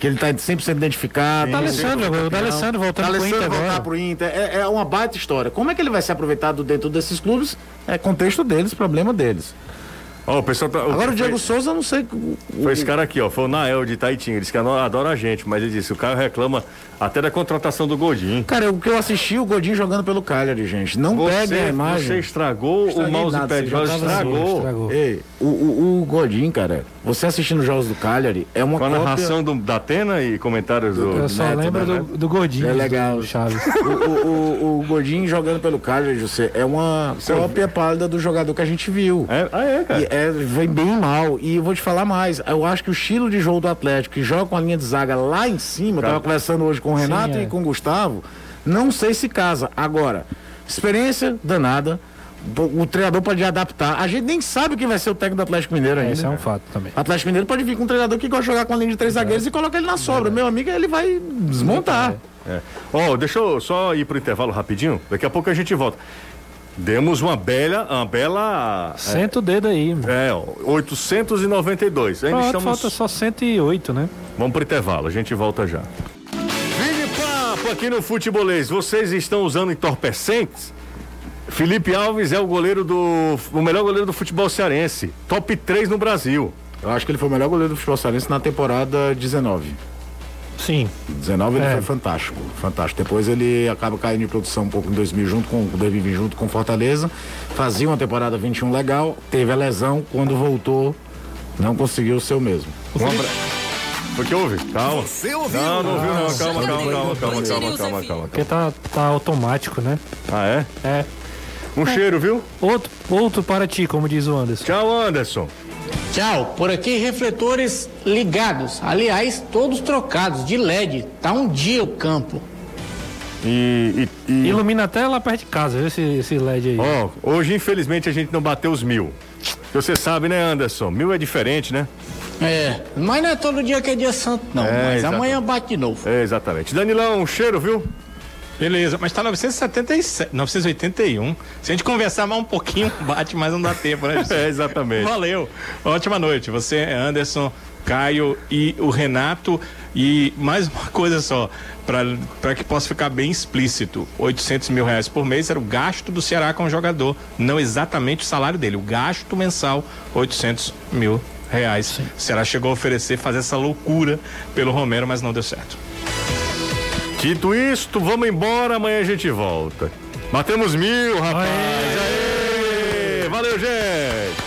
que 0.03 0.09
ele 0.09 0.16
tá 0.16 0.34
100% 0.34 0.68
identificado. 0.72 1.48
O 1.48 1.53
D'Alessandro, 1.53 2.05
sempre 2.05 2.20
o 2.22 2.28
D'Alessandro 2.28 2.80
voltando 2.80 3.05
pro 3.07 3.12
D'Alessandro 3.12 3.36
Inter 3.36 3.48
voltar 3.48 3.64
agora. 3.66 3.80
pro 3.82 3.96
Inter. 3.96 4.28
É, 4.34 4.57
é 4.62 4.66
uma 4.66 4.84
baita 4.84 5.16
história. 5.16 5.48
Como 5.48 5.70
é 5.70 5.76
que 5.76 5.80
ele 5.80 5.90
vai 5.90 6.03
ser 6.03 6.11
aproveitado 6.11 6.64
dentro 6.64 6.90
desses 6.90 7.20
clubes? 7.20 7.57
É 7.86 7.96
contexto 7.96 8.42
deles, 8.42 8.74
problema 8.74 9.12
deles. 9.12 9.55
Ó, 10.26 10.40
o 10.40 10.42
pessoal 10.42 10.68
tá. 10.72 10.80
Agora 10.80 11.12
o 11.12 11.14
Diego 11.14 11.38
foi, 11.38 11.38
Souza, 11.38 11.70
eu 11.70 11.74
não 11.74 11.84
sei. 11.84 12.05
foi 12.62 12.72
esse 12.72 12.84
cara 12.84 13.03
aqui, 13.03 13.20
ó. 13.20 13.30
Foi 13.30 13.44
o 13.44 13.48
Nael 13.48 13.84
de 13.84 13.96
Taitinga. 13.96 14.38
Ele 14.38 14.40
disse 14.40 14.50
que 14.50 14.59
adora 14.59 15.11
a 15.11 15.14
gente, 15.16 15.48
mas 15.48 15.62
ele 15.62 15.70
disse: 15.70 15.92
o 15.92 15.96
Caio 15.96 16.16
reclama 16.16 16.64
até 16.98 17.22
da 17.22 17.30
contratação 17.30 17.86
do 17.86 17.96
Godinho. 17.96 18.42
Cara, 18.42 18.72
o 18.72 18.80
que 18.80 18.88
eu 18.88 18.98
assisti 18.98 19.38
o 19.38 19.44
Godinho 19.44 19.76
jogando 19.76 20.03
pelo 20.03 20.20
Cagliari, 20.20 20.66
gente. 20.66 20.98
Não 20.98 21.16
Você, 21.16 21.55
a 21.55 21.68
imagem. 21.68 22.09
você 22.09 22.18
estragou 22.18 22.88
Estraguei 22.88 23.09
o 23.14 23.18
mousepad, 23.20 23.64
estragou. 23.64 23.84
assim, 24.42 24.57
estragou. 24.57 24.92
Ei, 24.92 25.22
o, 25.40 25.44
o, 25.46 26.03
o 26.03 26.05
Godinho, 26.07 26.50
cara, 26.50 26.84
você 27.05 27.26
assistindo 27.26 27.61
os 27.61 27.66
jogos 27.66 27.88
do 27.88 27.94
Cagliari 27.94 28.46
é 28.55 28.62
uma 28.62 28.78
Com 28.78 28.84
a 28.84 28.88
cópia... 28.88 29.05
narração 29.05 29.42
do, 29.42 29.55
da 29.57 29.76
Atena 29.76 30.22
e 30.22 30.38
comentários 30.38 30.96
do. 30.96 31.16
Eu 31.16 31.28
só 31.28 31.44
Neto, 31.44 31.59
lembro 31.59 31.86
né, 31.86 31.98
do, 31.98 32.16
do 32.18 32.28
Gordinho. 32.28 32.68
É 32.68 32.72
legal. 32.72 33.16
Do 33.16 33.26
Chaves. 33.26 33.61
o, 33.82 33.88
o, 33.88 34.64
o, 34.64 34.80
o 34.80 34.86
Godinho 34.86 35.26
jogando 35.26 35.61
pelo 35.61 35.78
Cagliari, 35.78 36.18
José, 36.18 36.50
é 36.55 36.64
uma 36.64 37.16
Seu- 37.18 37.36
cópia 37.36 37.66
pálida 37.66 38.07
do 38.07 38.18
jogador 38.18 38.55
que 38.55 38.62
a 38.62 38.64
gente 38.64 38.90
viu. 38.90 39.26
É, 39.28 39.48
ah, 39.53 39.64
é, 39.64 39.84
cara. 39.84 40.00
E 40.00 40.05
é, 40.11 40.30
vem 40.30 40.68
bem 40.68 40.96
mal. 40.96 41.38
E 41.40 41.57
eu 41.57 41.62
vou 41.62 41.74
te 41.74 41.80
falar 41.80 42.05
mais. 42.05 42.40
Eu 42.46 42.64
acho 42.64 42.84
que 42.84 42.90
o 42.90 42.92
estilo 42.92 43.28
de 43.28 43.40
jogo 43.40 43.61
do 43.61 43.68
Atlético, 43.68 44.14
que 44.14 44.22
joga 44.22 44.46
com 44.46 44.57
a 44.57 44.61
linha 44.61 44.76
de 44.76 44.84
zaga 44.84 45.16
lá 45.16 45.48
em 45.48 45.59
cima, 45.59 45.98
eu 45.98 46.03
Cara. 46.03 46.12
tava 46.14 46.24
conversando 46.24 46.64
hoje 46.64 46.80
com 46.80 46.92
o 46.92 46.94
Renato 46.94 47.36
é. 47.36 47.42
e 47.42 47.46
com 47.46 47.61
o 47.61 47.64
Gustavo, 47.64 48.22
não 48.64 48.92
sei 48.92 49.12
se 49.12 49.28
casa. 49.28 49.70
Agora, 49.76 50.24
experiência 50.68 51.36
danada. 51.42 51.98
O 52.57 52.86
treinador 52.86 53.22
pode 53.22 53.43
adaptar. 53.45 54.01
A 54.01 54.07
gente 54.09 54.24
nem 54.24 54.40
sabe 54.40 54.76
quem 54.76 54.86
vai 54.86 54.99
ser 54.99 55.11
o 55.11 55.14
técnico 55.14 55.36
do 55.36 55.43
Atlético 55.43 55.74
Mineiro 55.74 56.01
ainda. 56.01 56.12
Esse 56.12 56.26
é 56.26 56.28
um 56.28 56.36
fato 56.36 56.62
também. 56.72 56.93
O 56.95 57.01
Atlético 57.01 57.28
Mineiro 57.28 57.47
pode 57.47 57.62
vir 57.62 57.76
com 57.76 57.84
um 57.84 57.86
treinador 57.86 58.18
que 58.18 58.28
gosta 58.28 58.43
de 58.43 58.47
jogar 58.49 58.64
com 58.64 58.74
a 58.74 58.76
linha 58.76 58.90
de 58.90 58.97
três 58.97 59.14
zagueiros 59.14 59.47
e 59.47 59.51
coloca 59.51 59.78
ele 59.78 59.86
na 59.86 59.97
sobra. 59.97 60.30
Meu 60.30 60.47
amigo, 60.47 60.68
ele 60.68 60.88
vai 60.88 61.20
desmontar. 61.20 62.14
É. 62.47 62.61
Ó, 62.93 63.16
deixa 63.16 63.38
eu 63.38 63.61
só 63.61 63.95
ir 63.95 64.05
pro 64.05 64.18
intervalo 64.18 64.51
rapidinho. 64.51 65.01
Daqui 65.09 65.24
a 65.24 65.30
pouco 65.30 65.49
a 65.49 65.55
gente 65.55 65.72
volta. 65.74 65.97
Demos 66.76 67.20
uma 67.20 67.36
bela, 67.36 67.86
uma 67.88 68.07
bela. 68.07 68.95
Senta 68.97 69.38
o 69.38 69.43
dedo 69.43 69.68
aí. 69.68 69.95
mano. 69.95 70.11
É, 70.11 70.32
ó, 70.32 70.43
892. 70.64 72.24
Ainda 72.24 72.36
Pronto, 72.36 72.47
estamos. 72.47 72.80
Falta 72.80 72.90
só 72.90 73.07
108, 73.07 73.93
né? 73.93 74.09
Vamos 74.38 74.53
pro 74.53 74.62
intervalo, 74.62 75.07
a 75.07 75.11
gente 75.11 75.34
volta 75.34 75.66
já. 75.66 75.82
Vini 76.32 77.07
Papo 77.16 77.70
aqui 77.70 77.90
no 77.90 78.01
Futebolês. 78.03 78.68
Vocês 78.70 79.12
estão 79.12 79.43
usando 79.43 79.70
entorpecentes? 79.70 80.72
Felipe 81.55 81.94
Alves 81.94 82.32
é 82.32 82.40
o 82.40 82.46
goleiro 82.46 82.82
do. 82.84 83.38
o 83.53 83.62
melhor 83.62 83.82
goleiro 83.82 84.07
do 84.07 84.12
futebol 84.12 84.48
cearense. 84.48 85.12
Top 85.28 85.55
3 85.55 85.88
no 85.88 85.98
Brasil. 85.98 86.53
Eu 86.82 86.90
acho 86.90 87.05
que 87.05 87.12
ele 87.12 87.18
foi 87.18 87.28
o 87.28 87.30
melhor 87.32 87.48
goleiro 87.48 87.74
do 87.74 87.76
futebol 87.76 87.96
cearense 87.96 88.28
na 88.30 88.40
temporada 88.40 89.14
19. 89.14 89.74
Sim. 90.59 90.88
19 91.09 91.57
ele 91.57 91.64
É. 91.66 91.72
foi 91.72 91.82
fantástico, 91.82 92.40
fantástico. 92.61 93.03
Depois 93.03 93.28
ele 93.28 93.68
acaba 93.68 93.98
caindo 93.98 94.20
de 94.20 94.26
produção 94.28 94.64
um 94.64 94.68
pouco 94.68 94.88
em 94.88 94.92
2000 94.92 95.26
junto 95.26 95.48
com 95.48 95.64
2020 95.76 96.14
junto 96.14 96.36
com 96.36 96.48
Fortaleza. 96.48 97.11
Fazia 97.55 97.88
uma 97.88 97.96
temporada 97.96 98.38
21 98.38 98.70
legal, 98.72 99.16
teve 99.30 99.50
a 99.53 99.57
lesão, 99.57 100.03
quando 100.11 100.36
voltou 100.36 100.94
não 101.59 101.76
conseguiu 101.76 102.16
o 102.16 102.20
seu 102.20 102.40
mesmo. 102.40 102.72
Um 102.98 103.07
abraço. 103.07 103.28
O 104.18 104.24
que 104.24 104.34
houve? 104.34 104.57
Calma. 104.72 105.03
Você 105.03 105.34
ouviu? 105.34 105.61
Não, 105.61 105.82
não 105.82 105.94
ouviu 105.94 106.14
não. 106.14 106.34
Calma, 106.38 106.62
calma, 106.66 106.66
calma, 106.66 107.16
calma, 107.16 107.42
calma, 107.42 107.76
calma, 107.76 108.03
calma. 108.05 108.22
Porque 108.28 108.44
tá, 108.44 108.72
tá 108.92 109.03
automático, 109.05 109.80
né? 109.80 109.98
Ah, 110.30 110.46
é? 110.46 110.66
É. 110.84 111.05
Um 111.77 111.87
cheiro, 111.87 112.20
viu? 112.20 112.43
Outro, 112.61 112.91
outro 113.09 113.43
para 113.43 113.66
ti, 113.66 113.87
como 113.87 114.09
diz 114.09 114.27
o 114.27 114.37
Anderson. 114.37 114.64
Tchau, 114.64 114.91
Anderson. 115.01 115.49
Tchau. 116.12 116.55
Por 116.57 116.70
aqui, 116.70 116.99
refletores 116.99 117.89
ligados. 118.05 118.81
Aliás, 118.83 119.43
todos 119.51 119.81
trocados 119.81 120.45
de 120.45 120.57
LED. 120.59 121.07
Tá 121.20 121.33
um 121.33 121.49
dia 121.49 121.83
o 121.83 121.87
campo. 121.87 122.41
E. 123.45 124.09
e, 124.29 124.33
e- 124.33 124.49
Ilumina 124.49 124.85
até 124.85 125.07
lá 125.07 125.18
perto 125.20 125.41
de 125.41 125.47
casa, 125.47 125.79
viu 125.79 125.87
esse, 125.89 126.01
esse 126.01 126.39
LED 126.39 126.70
aí. 126.70 126.79
Ó, 126.79 127.09
hoje 127.23 127.55
infelizmente 127.55 128.09
a 128.09 128.12
gente 128.12 128.33
não 128.33 128.41
bateu 128.41 128.70
os 128.70 128.83
mil. 128.83 129.11
Você 129.73 129.97
sabe, 129.97 130.29
né, 130.29 130.41
Anderson? 130.41 130.91
Mil 130.91 131.12
é 131.12 131.18
diferente, 131.18 131.73
né? 131.73 131.89
É, 132.41 132.81
mas 132.97 133.23
não 133.23 133.31
é 133.31 133.37
todo 133.37 133.62
dia 133.62 133.81
que 133.81 133.91
é 133.91 133.97
dia 133.97 134.12
santo, 134.12 134.45
não. 134.55 134.64
É, 134.64 134.85
mas 134.85 134.99
exato. 134.99 135.14
amanhã 135.14 135.43
bate 135.43 135.68
de 135.68 135.77
novo. 135.77 136.09
É, 136.09 136.23
exatamente. 136.23 136.75
Danilão, 136.75 137.20
um 137.23 137.27
cheiro, 137.27 137.59
viu? 137.59 137.83
Beleza, 138.62 138.96
mas 138.96 139.10
tá 139.10 139.24
977, 139.24 140.30
981. 140.32 141.34
Se 141.60 141.72
a 141.72 141.74
gente 141.74 141.82
conversar 141.82 142.28
mais 142.28 142.40
um 142.40 142.44
pouquinho, 142.44 142.92
bate, 143.04 143.34
mas 143.34 143.52
não 143.52 143.60
dá 143.60 143.74
tempo, 143.74 144.06
né? 144.06 144.24
É, 144.30 144.46
exatamente. 144.46 145.02
Valeu. 145.02 145.48
Ótima 145.84 146.16
noite. 146.16 146.48
Você, 146.48 146.84
Anderson, 146.84 147.52
Caio 147.84 148.38
e 148.48 148.76
o 148.78 148.88
Renato. 148.88 149.60
E 149.96 150.32
mais 150.36 150.68
uma 150.68 150.86
coisa 150.92 151.20
só, 151.20 151.50
para 151.84 152.54
que 152.54 152.62
possa 152.62 152.86
ficar 152.86 153.08
bem 153.08 153.32
explícito: 153.32 154.06
800 154.16 154.68
mil 154.68 154.84
reais 154.84 155.08
por 155.08 155.24
mês 155.24 155.50
era 155.50 155.58
o 155.58 155.62
gasto 155.62 156.12
do 156.12 156.22
Ceará 156.22 156.54
com 156.54 156.62
o 156.62 156.70
jogador, 156.70 157.16
não 157.36 157.58
exatamente 157.58 158.22
o 158.22 158.24
salário 158.24 158.60
dele. 158.60 158.76
O 158.76 158.80
gasto 158.80 159.36
mensal, 159.36 159.84
800 160.14 160.72
mil 160.92 161.20
reais. 161.50 161.98
O 162.16 162.20
Ceará 162.20 162.44
chegou 162.44 162.70
a 162.70 162.74
oferecer 162.74 163.18
fazer 163.18 163.38
essa 163.38 163.56
loucura 163.56 164.20
pelo 164.54 164.70
Romero, 164.70 165.04
mas 165.04 165.20
não 165.20 165.32
deu 165.32 165.42
certo. 165.42 165.76
Dito 167.23 167.55
isto, 167.55 168.01
vamos 168.01 168.27
embora, 168.27 168.75
amanhã 168.75 168.99
a 168.99 169.05
gente 169.05 169.31
volta. 169.31 169.93
Batemos 170.33 170.75
mil, 170.75 171.20
rapaz. 171.20 171.49
Aê! 171.49 173.29
Valeu, 173.29 173.57
gente! 173.61 174.41